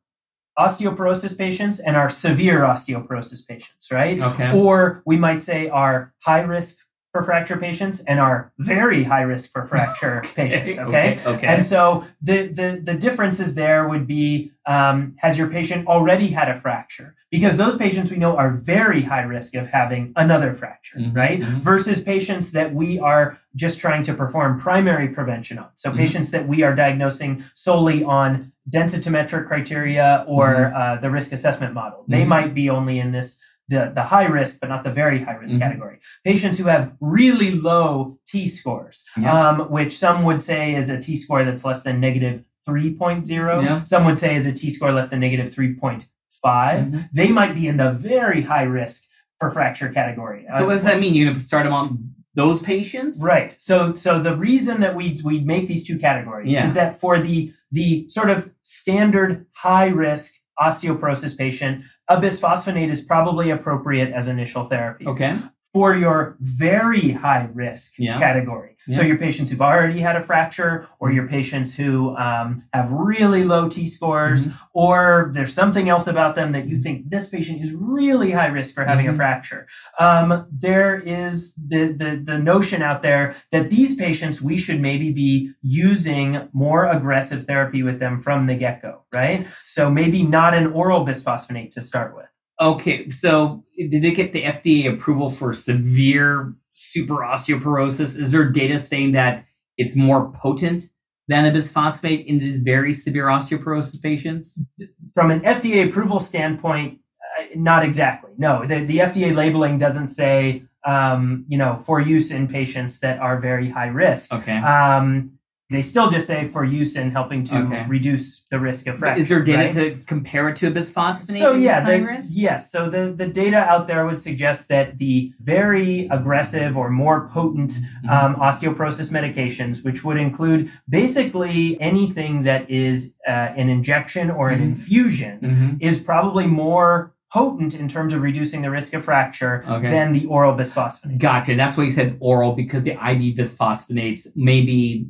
osteoporosis 0.58 1.38
patients 1.38 1.80
and 1.80 1.96
our 1.96 2.10
severe 2.10 2.62
osteoporosis 2.62 3.48
patients, 3.48 3.92
right? 3.92 4.20
Okay. 4.20 4.58
Or 4.58 5.04
we 5.06 5.18
might 5.18 5.44
say 5.44 5.70
our 5.70 6.14
high 6.20 6.42
risk 6.42 6.87
for 7.18 7.24
fracture 7.26 7.58
patients 7.58 8.04
and 8.06 8.20
are 8.20 8.52
very 8.60 9.04
high 9.06 9.22
risk 9.22 9.52
for 9.52 9.66
fracture 9.66 10.22
patients. 10.36 10.78
Okay. 10.80 11.14
Okay. 11.14 11.30
okay. 11.30 11.48
And 11.48 11.66
so 11.66 12.06
the, 12.22 12.48
the, 12.48 12.80
the 12.84 12.94
differences 12.94 13.56
there 13.56 13.88
would 13.90 14.06
be 14.08 14.52
um, 14.66 15.16
has 15.20 15.38
your 15.38 15.50
patient 15.50 15.88
already 15.88 16.28
had 16.30 16.50
a 16.50 16.60
fracture? 16.62 17.16
Because 17.32 17.58
those 17.58 17.78
patients 17.78 18.12
we 18.12 18.18
know 18.18 18.38
are 18.38 18.52
very 18.52 19.02
high 19.04 19.22
risk 19.24 19.56
of 19.56 19.68
having 19.68 20.14
another 20.16 20.54
fracture, 20.54 20.98
Mhm, 21.00 21.16
right? 21.16 21.40
mhm. 21.42 21.60
Versus 21.62 22.04
patients 22.04 22.52
that 22.54 22.74
we 22.74 23.00
are 23.00 23.38
just 23.56 23.80
trying 23.80 24.04
to 24.04 24.14
perform 24.14 24.60
primary 24.60 25.10
prevention 25.10 25.58
on. 25.60 25.70
So 25.76 25.92
Mhm. 25.92 25.98
patients 25.98 26.32
that 26.32 26.48
we 26.48 26.64
are 26.64 26.76
diagnosing 26.76 27.44
solely 27.54 28.04
on 28.04 28.52
densitometric 28.70 29.48
criteria 29.48 30.24
or 30.28 30.48
Mm-hmm. 30.56 30.76
uh, 30.82 30.96
the 31.02 31.10
risk 31.10 31.32
assessment 31.34 31.74
model. 31.74 32.04
They 32.08 32.24
Mhm. 32.24 32.28
might 32.28 32.54
be 32.54 32.70
only 32.70 33.00
in 33.00 33.12
this 33.12 33.42
the, 33.70 33.92
the 33.94 34.04
high 34.04 34.26
risk, 34.26 34.62
but 34.62 34.70
not 34.70 34.84
the 34.84 34.92
very 34.92 35.24
high 35.24 35.36
risk 35.36 35.56
Mhm. 35.56 35.60
category. 35.60 36.00
Patients 36.26 36.58
who 36.58 36.66
have 36.70 36.94
really 37.02 37.52
low 37.52 38.18
T 38.28 38.48
scores, 38.48 39.06
Yeah. 39.18 39.50
um, 39.50 39.60
which 39.70 39.98
some 39.98 40.24
would 40.24 40.42
say 40.42 40.74
is 40.76 40.90
a 40.90 41.00
T 41.00 41.16
score 41.16 41.44
that's 41.44 41.66
less 41.66 41.84
than 41.84 42.00
negative 42.00 42.44
3.0. 42.68 43.62
Yeah. 43.64 43.84
Some 43.84 44.06
would 44.06 44.20
say 44.20 44.36
is 44.36 44.46
a 44.48 44.54
T 44.54 44.70
score 44.70 44.92
less 44.92 45.10
than 45.10 45.20
negative 45.20 45.54
3.5. 45.54 46.86
Mhm. 46.88 47.10
They 47.14 47.30
might 47.32 47.56
be 47.56 47.68
in 47.68 47.78
the 47.78 47.92
very 47.94 48.44
high 48.44 48.64
risk 48.64 49.06
for 49.40 49.52
fracture 49.52 49.90
category. 49.90 50.46
So 50.58 50.66
what 50.66 50.74
does 50.74 50.84
that 50.86 51.00
mean? 51.00 51.14
You're 51.14 51.28
going 51.30 51.40
to 51.40 51.44
start 51.46 51.64
them 51.66 51.74
on 51.74 52.12
those 52.36 52.62
patients? 52.62 53.22
Right. 53.24 53.52
So 53.52 53.96
so 53.96 54.22
the 54.22 54.36
reason 54.36 54.80
that 54.82 54.96
we 54.96 55.20
we 55.24 55.42
make 55.42 55.68
these 55.68 55.86
two 55.86 55.98
categories 56.00 56.54
Yeah. 56.54 56.64
is 56.64 56.74
that 56.76 56.96
for 57.00 57.20
the 57.20 57.54
the 57.72 58.06
sort 58.10 58.30
of 58.30 58.50
standard 58.64 59.46
high 59.54 59.88
risk 59.88 60.36
osteoporosis 60.60 61.38
patient, 61.38 61.84
a 62.10 62.18
bisphosphonate 62.18 62.90
is 62.90 63.04
probably 63.04 63.50
appropriate 63.50 64.14
as 64.14 64.28
initial 64.28 64.64
therapy. 64.64 65.06
Okay. 65.08 65.38
For 65.78 65.96
your 65.96 66.20
very 66.40 67.12
high 67.12 67.46
risk 67.54 67.88
Yeah. 68.00 68.18
category, 68.26 68.72
so 68.96 69.02
your 69.04 69.18
patients 69.18 69.52
who've 69.52 69.62
already 69.72 70.00
had 70.08 70.16
a 70.16 70.24
fracture, 70.24 70.74
or 71.02 71.12
your 71.18 71.28
patients 71.28 71.78
who 71.78 72.16
um, 72.28 72.64
have 72.74 72.88
really 72.92 73.44
low 73.54 73.64
T 73.70 73.86
scores, 73.86 74.42
Mm-hmm. 74.48 74.58
or 74.88 74.98
there's 75.36 75.54
something 75.62 75.88
else 75.94 76.08
about 76.08 76.34
them 76.36 76.50
that 76.56 76.66
you 76.70 76.78
think 76.86 76.98
this 77.16 77.30
patient 77.30 77.62
is 77.62 77.72
really 77.98 78.32
high 78.32 78.48
risk 78.60 78.74
for 78.74 78.86
having 78.92 79.06
Mhm. 79.06 79.14
a 79.14 79.16
fracture. 79.22 79.62
Um, 80.00 80.28
there 80.68 80.94
is 81.24 81.34
the, 81.72 81.84
the 82.02 82.12
the 82.32 82.40
notion 82.54 82.80
out 82.90 83.00
there 83.08 83.36
that 83.54 83.70
these 83.76 83.92
patients 84.06 84.42
we 84.50 84.58
should 84.64 84.80
maybe 84.90 85.10
be 85.26 85.32
using 85.62 86.28
more 86.54 86.84
aggressive 86.98 87.42
therapy 87.50 87.82
with 87.88 88.00
them 88.00 88.16
from 88.26 88.40
the 88.48 88.56
get 88.64 88.82
go, 88.82 88.94
right? 89.14 89.46
So 89.58 89.82
maybe 90.00 90.24
not 90.24 90.52
an 90.60 90.68
oral 90.82 91.06
bisphosphonate 91.06 91.72
to 91.78 91.82
start 91.82 92.16
with. 92.18 92.26
Okay. 92.60 93.10
So 93.12 93.64
did 93.78 94.02
they 94.02 94.14
get 94.14 94.34
the 94.34 94.44
FDA 94.44 94.92
approval 94.92 95.30
for 95.30 95.54
severe 95.54 96.56
super 96.74 97.18
osteoporosis? 97.18 98.20
Is 98.20 98.32
there 98.32 98.50
data 98.50 98.80
saying 98.80 99.12
that 99.14 99.46
it's 99.78 99.96
more 99.96 100.32
potent 100.32 100.86
than 101.28 101.46
a 101.46 101.52
bisphosphate 101.52 102.26
in 102.26 102.40
these 102.40 102.62
very 102.62 102.94
severe 102.94 103.26
osteoporosis 103.26 104.02
patients? 104.02 104.70
From 105.14 105.30
an 105.30 105.42
FDA 105.42 105.88
approval 105.88 106.20
standpoint, 106.20 107.00
uh, 107.40 107.46
not 107.56 107.84
exactly. 107.84 108.32
No, 108.38 108.66
the, 108.66 108.84
the 108.84 109.00
FDA 109.00 109.36
labeling 109.36 109.78
doesn't 109.78 110.10
say, 110.10 110.64
um, 110.86 111.46
you 111.48 111.58
know, 111.58 111.80
for 111.86 112.00
use 112.00 112.32
in 112.32 112.48
patients 112.48 113.00
that 113.02 113.20
are 113.20 113.40
very 113.40 113.70
high 113.70 113.88
risk. 113.88 114.34
Okay. 114.34 114.58
Um, 114.58 115.37
they 115.70 115.82
still 115.82 116.10
just 116.10 116.28
say 116.28 116.48
for 116.48 116.64
use 116.64 116.96
in 116.96 117.12
helping 117.12 117.44
to 117.44 117.58
Okay. 117.58 117.86
reduce 117.90 118.46
the 118.46 118.58
risk 118.60 118.88
of 118.88 118.98
fracture. 119.00 119.20
Is 119.20 119.28
there 119.30 119.44
data 119.44 119.64
right? 119.64 119.74
to 119.74 120.04
compare 120.06 120.48
it 120.48 120.56
to 120.58 120.68
a 120.68 120.72
bisphosphonate? 120.72 121.40
So 121.40 121.52
yeah, 121.54 121.82
the, 121.82 122.06
risk? 122.06 122.32
yes. 122.34 122.72
So 122.72 122.90
the, 122.90 123.14
the 123.14 123.28
data 123.28 123.58
out 123.58 123.88
there 123.88 124.06
would 124.06 124.20
suggest 124.20 124.70
that 124.70 124.98
the 124.98 125.34
very 125.42 126.08
aggressive 126.10 126.78
or 126.78 126.90
more 126.90 127.28
potent 127.30 127.58
Mm-hmm. 127.68 128.10
um, 128.10 128.36
osteoporosis 128.36 129.12
medications, 129.12 129.84
which 129.84 130.04
would 130.06 130.18
include 130.18 130.72
basically 130.88 131.80
anything 131.82 132.44
that 132.44 132.70
is 132.70 133.18
uh, 133.28 133.32
an 133.32 133.68
injection 133.70 134.30
or 134.32 134.50
an 134.50 134.60
Mhm. 134.60 134.64
infusion, 134.70 135.40
Mhm. 135.42 135.78
is 135.82 136.00
probably 136.00 136.48
more 136.48 137.14
potent 137.34 137.78
in 137.78 137.88
terms 137.90 138.14
of 138.14 138.22
reducing 138.22 138.62
the 138.62 138.72
risk 138.72 138.94
of 138.94 139.04
fracture 139.04 139.64
Okay. 139.68 139.90
than 139.90 140.14
the 140.14 140.26
oral 140.28 140.54
bisphosphonates. 140.56 141.18
Gotcha. 141.18 141.56
That's 141.56 141.76
why 141.76 141.84
you 141.84 141.92
said 141.92 142.16
oral 142.22 142.54
because 142.54 142.84
the 142.84 142.92
IV 142.94 143.36
bisphosphonates 143.36 144.28
may 144.36 144.62
be 144.62 145.08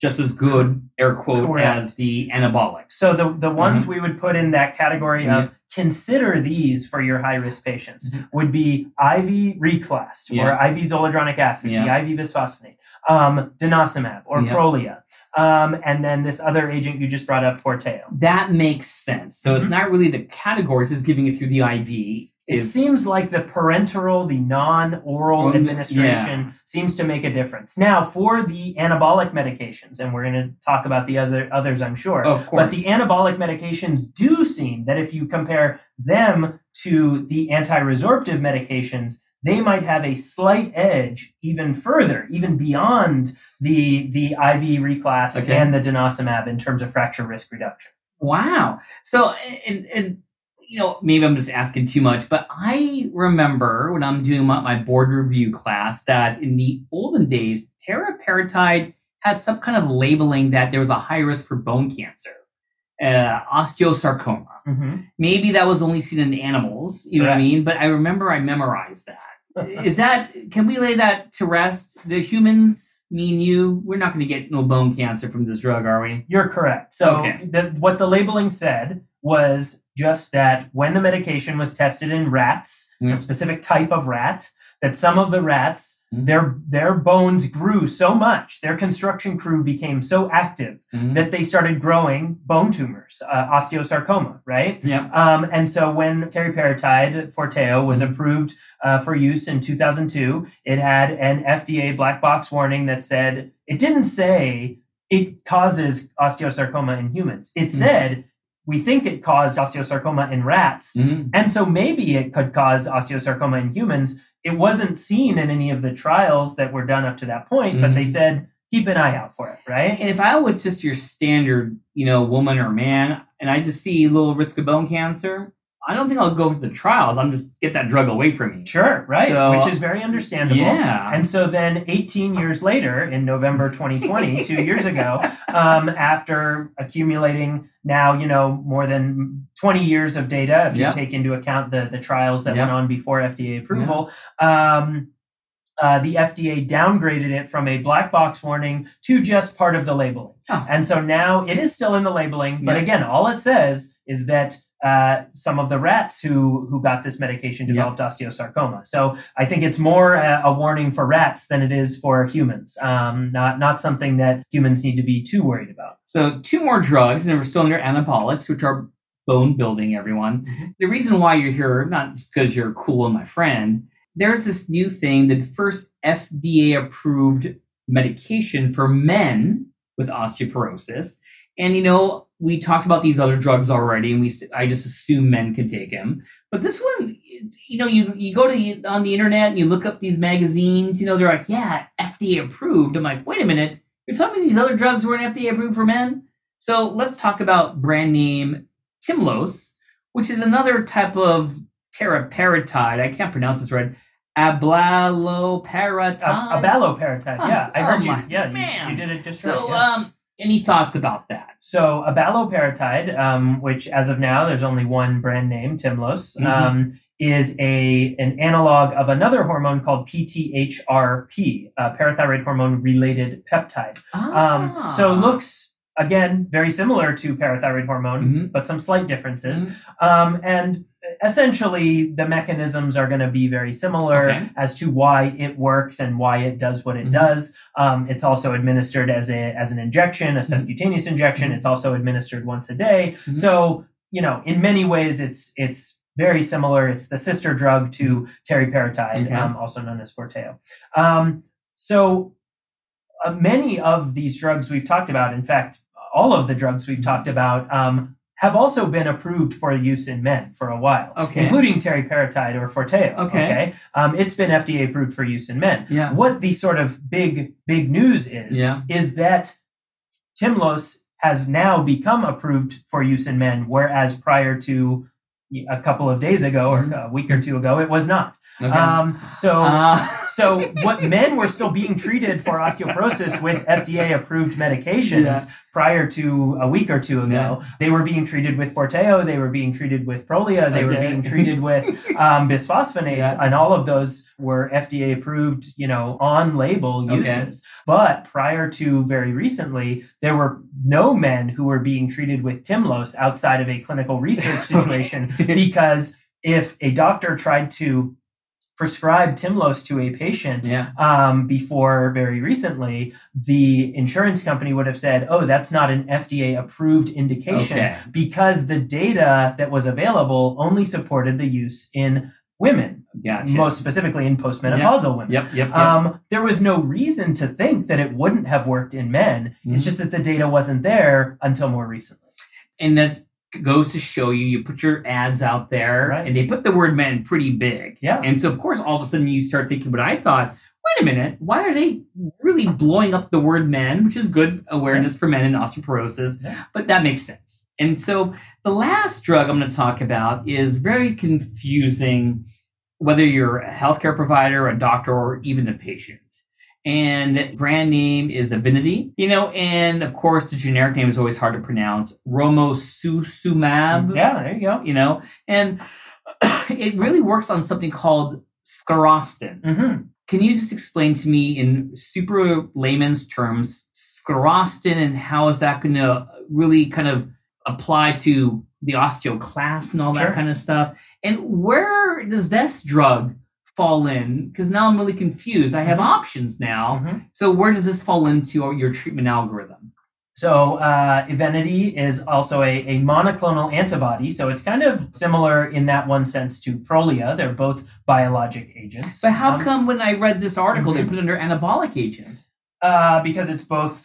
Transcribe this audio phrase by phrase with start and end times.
[0.00, 1.66] just as good, air quote, Correct.
[1.66, 2.92] as the anabolics.
[2.92, 3.90] So the the ones Mm-hmm.
[3.90, 8.28] we would put in that category of consider these for your high risk patients Mhm.
[8.32, 11.84] would be IV Reclast or IV zoledronic acid, Yeah.
[11.84, 12.76] the IV bisphosphonate,
[13.08, 14.52] um, denosumab or Yeah.
[14.54, 14.96] Prolia,
[15.36, 18.00] um, and then this other agent you just brought up, Forteo.
[18.12, 19.36] that makes sense.
[19.38, 19.70] So it's Mhm.
[19.70, 22.30] not really the categories; it's giving it through the IV.
[22.48, 27.76] It Is seems like the parenteral, the non-oral Well, administration seems to make a difference.
[27.76, 31.94] Now, for the anabolic medications, and we're going to talk about the other others, I'm
[31.94, 32.24] sure.
[32.24, 32.62] of course.
[32.64, 39.24] But the anabolic medications do seem that if you compare them to the anti-resorptive medications,
[39.42, 45.54] they might have a slight edge even further, even beyond the the IV Reclast Okay.
[45.56, 47.92] and the denosumab in terms of fracture risk reduction.
[48.20, 48.80] Wow.
[49.04, 49.30] So,
[49.66, 50.22] and, and,
[50.68, 54.60] you know, maybe I'm just asking too much, but I remember when I'm doing my,
[54.60, 60.50] my board review class that in the olden days, teriparatide had some kind of labeling
[60.50, 62.30] that there was a high risk for bone cancer,
[63.02, 64.46] uh, osteosarcoma.
[65.18, 67.64] Maybe that was only seen in animals, you know what I mean?
[67.64, 69.20] But I remember I memorized that.
[69.84, 72.06] Is that, can we lay that to rest?
[72.08, 75.60] The humans, me and you, we're not going to get no bone cancer from this
[75.60, 76.26] drug, are we?
[76.28, 76.94] You're correct.
[76.94, 77.48] So Okay.
[77.50, 82.94] the, what the labeling said was just that when the medication was tested in rats,
[83.00, 83.12] Yeah.
[83.14, 84.40] a specific type of rat,
[84.80, 86.26] that some of the rats, Mhm.
[86.26, 91.14] their their bones grew so much, their construction crew became so active Mhm.
[91.16, 94.78] that they started growing bone tumors, uh, osteosarcoma, right?
[94.84, 95.10] Yep.
[95.22, 101.10] Um, and so when teriparatide Forteo was approved uh, for use in 2002, it had
[101.28, 104.78] an FDA black box warning that said it didn't say
[105.10, 107.50] it causes osteosarcoma in humans.
[107.56, 108.24] It said
[108.68, 111.30] we think it caused osteosarcoma in rats, Mhm.
[111.32, 114.22] and so maybe it could cause osteosarcoma in humans.
[114.44, 117.80] It wasn't seen in any of the trials that were done up to that point,
[117.80, 118.08] but they Mhm.
[118.08, 119.96] said keep an eye out for it, right?
[119.98, 123.82] And if I was just your standard, you know, woman or man, and I just
[123.82, 125.54] see a little risk of bone cancer,
[125.88, 127.16] I don't think I'll go for the trials.
[127.16, 128.66] I'm just get that drug away from me.
[128.66, 130.60] Sure, right, So- which is very understandable.
[130.60, 131.10] Yeah.
[131.14, 137.70] And so then 18 years later, in November 2020, two years ago, um, after accumulating
[137.84, 140.88] now, you know, more than 20 years of data, if Yeah.
[140.88, 142.62] you take into account the, the trials that Yeah.
[142.62, 145.08] went on before FDA approval, um,
[145.80, 149.94] uh, the FDA downgraded it from a black box warning to just part of the
[149.94, 150.34] labeling.
[150.50, 150.66] Oh.
[150.68, 152.82] And so now it is still in the labeling, but Yeah.
[152.82, 157.18] again, all it says is that uh, some of the rats who who got this
[157.18, 158.86] medication developed osteosarcoma.
[158.86, 162.78] So I think it's more a, a warning for rats than it is for humans.
[162.82, 165.98] Um, not not something that humans need to be too worried about.
[166.06, 168.88] So two more drugs, and we're still under anabolics, which are
[169.26, 169.94] bone building.
[169.96, 170.46] Everyone.
[170.46, 170.74] Mhm.
[170.78, 173.84] The reason why you're here, not just because you're cool and my friend.
[174.16, 177.54] There's this new thing, the first FDA approved
[177.86, 181.18] medication for men with osteoporosis.
[181.58, 185.30] And you know, we talked about these other drugs already, and we I just assume
[185.30, 186.22] men could take them.
[186.50, 187.16] But this one,
[187.68, 191.00] you know, you you go to on the internet and you look up these magazines.
[191.00, 192.96] You know, they're like, yeah, FDA approved.
[192.96, 195.84] I'm like, wait a minute, you're telling me these other drugs weren't FDA approved for
[195.84, 196.24] men?
[196.60, 198.66] So let's talk about brand name
[199.06, 199.76] Tymlos,
[200.12, 201.54] which is another type of
[201.94, 203.00] teriparatide.
[203.00, 203.94] I can't pronounce this right.
[204.36, 206.22] Abaloparatide.
[206.22, 207.38] A, abaloparatide.
[207.48, 208.10] Yeah, I Oh, heard you.
[208.12, 209.76] my Yeah, you, you did it just So, right.
[209.76, 209.94] yeah.
[209.94, 211.56] um, any thoughts about that?
[211.60, 216.46] So abaloparatide, um, which as of now there's only one brand name, Tymlos, Mhm.
[216.46, 224.00] um, is a an analog of another hormone called PTHRP, uh, parathyroid hormone related peptide.
[224.14, 224.88] Um, Ah.
[224.88, 228.52] so looks again very similar to parathyroid hormone, Mhm.
[228.52, 229.68] but some slight differences.
[229.68, 229.74] Mhm.
[230.08, 230.84] Um, and
[231.24, 234.48] essentially, the mechanisms are going to be very similar Okay.
[234.56, 237.12] as to why it works and why it does what it Mhm.
[237.12, 237.56] does.
[237.76, 241.50] Um, it's also administered as a as an injection, a subcutaneous injection.
[241.50, 241.56] Mhm.
[241.56, 243.14] It's also administered once a day.
[243.26, 243.36] Mhm.
[243.36, 246.88] So you know, in many ways, it's it's very similar.
[246.88, 249.34] It's the sister drug to teriparatide, Okay.
[249.34, 250.56] um, also known as Forteo.
[250.96, 251.44] Um,
[251.76, 252.34] so
[253.24, 255.78] uh, many of these drugs we've talked about, in fact,
[256.14, 260.22] all of the drugs we've talked about, um, have also been approved for use in
[260.22, 261.42] men for a while, Okay.
[261.44, 263.16] including teriparatide or Forteo.
[263.26, 263.74] Okay.
[263.94, 265.86] Um, it's been FDA approved for use in men.
[265.90, 266.12] Yeah.
[266.12, 268.82] What the sort of big, big news is, Yeah.
[268.88, 269.56] is that
[270.40, 275.08] Tymlos has now become approved for use in men, whereas prior to
[275.68, 277.08] a couple of days ago or Mhm.
[277.08, 278.34] a week or two ago, it was not.
[278.60, 278.70] Okay.
[278.76, 284.58] Um, so, Uh, so what men were still being treated for osteoporosis with FDA approved
[284.58, 285.40] medications Yeah.
[285.72, 287.62] prior to a week or two ago.
[287.78, 291.22] They were being treated with Forteo, they were being treated with Prolia, they were being
[291.22, 291.84] treated with
[292.18, 293.44] um, bisphosphonates, Yeah.
[293.44, 297.16] and all of those were FDA approved, you know, on label Okay.
[297.16, 297.64] uses.
[297.86, 303.14] But prior to very recently, there were no men who were being treated with Tymlos
[303.16, 308.14] outside of a clinical research situation because if a doctor tried to
[308.78, 310.90] prescribe Tymlos to a patient yeah.
[310.96, 316.58] um, before very recently, the insurance company would have said, "Oh, that's not an FDA
[316.58, 317.96] approved indication," Okay.
[318.10, 323.52] because the data that was available only supported the use in women, Gotcha.
[323.52, 325.32] most specifically in postmenopausal women.
[325.32, 325.44] Yep.
[325.54, 325.68] Yep.
[325.68, 325.76] yep.
[325.76, 329.54] Um, there was no reason to think that it wouldn't have worked in men.
[329.64, 329.84] It's Mhm.
[329.84, 332.24] just that the data wasn't there until more recently.
[332.80, 333.18] and that
[333.62, 336.26] goes to show you you put your ads out there Right.
[336.26, 338.20] and they put the word men pretty big Yeah.
[338.22, 340.54] and so of course all of a sudden you start thinking but i thought
[340.96, 342.02] wait a minute why are they
[342.42, 346.64] really blowing up the word men which is good awareness for men in osteoporosis Yeah.
[346.74, 348.34] but that makes sense and so
[348.64, 352.44] the last drug i'm going to talk about is very confusing
[352.98, 356.20] whether you're a healthcare provider a doctor or even a patient
[356.88, 361.36] and brand name is Evenity, you know, and of course the generic name is always
[361.36, 364.82] hard to pronounce, Romosozumab, Yeah, there you go.
[364.82, 365.80] you know, and
[366.70, 369.64] it really works on something called sclerostin.
[369.64, 375.58] hmm Can you just explain to me in super layman's terms sclerostin and how is
[375.60, 377.28] that going to really kind of
[377.66, 380.34] apply to the osteoclast and all that Sure.
[380.34, 380.94] kind of stuff?
[381.22, 383.34] And where does this drug
[383.78, 384.28] fall in?
[384.48, 385.74] Because now I'm really confused.
[385.82, 386.16] I have Mhm.
[386.18, 386.84] options now.
[387.04, 387.16] Mhm.
[387.40, 389.82] So where does this fall into your treatment algorithm?
[390.44, 390.52] So
[390.90, 396.04] uh, Evenity is also a, a monoclonal antibody, so it's kind of similar in that
[396.14, 397.36] one sense to Prolia.
[397.36, 397.78] They're both
[398.14, 399.14] biologic agents.
[399.24, 401.08] But how Um, come when I read this article they Mhm.
[401.10, 402.36] put it under anabolic agent?
[402.88, 403.96] Uh, because it's both,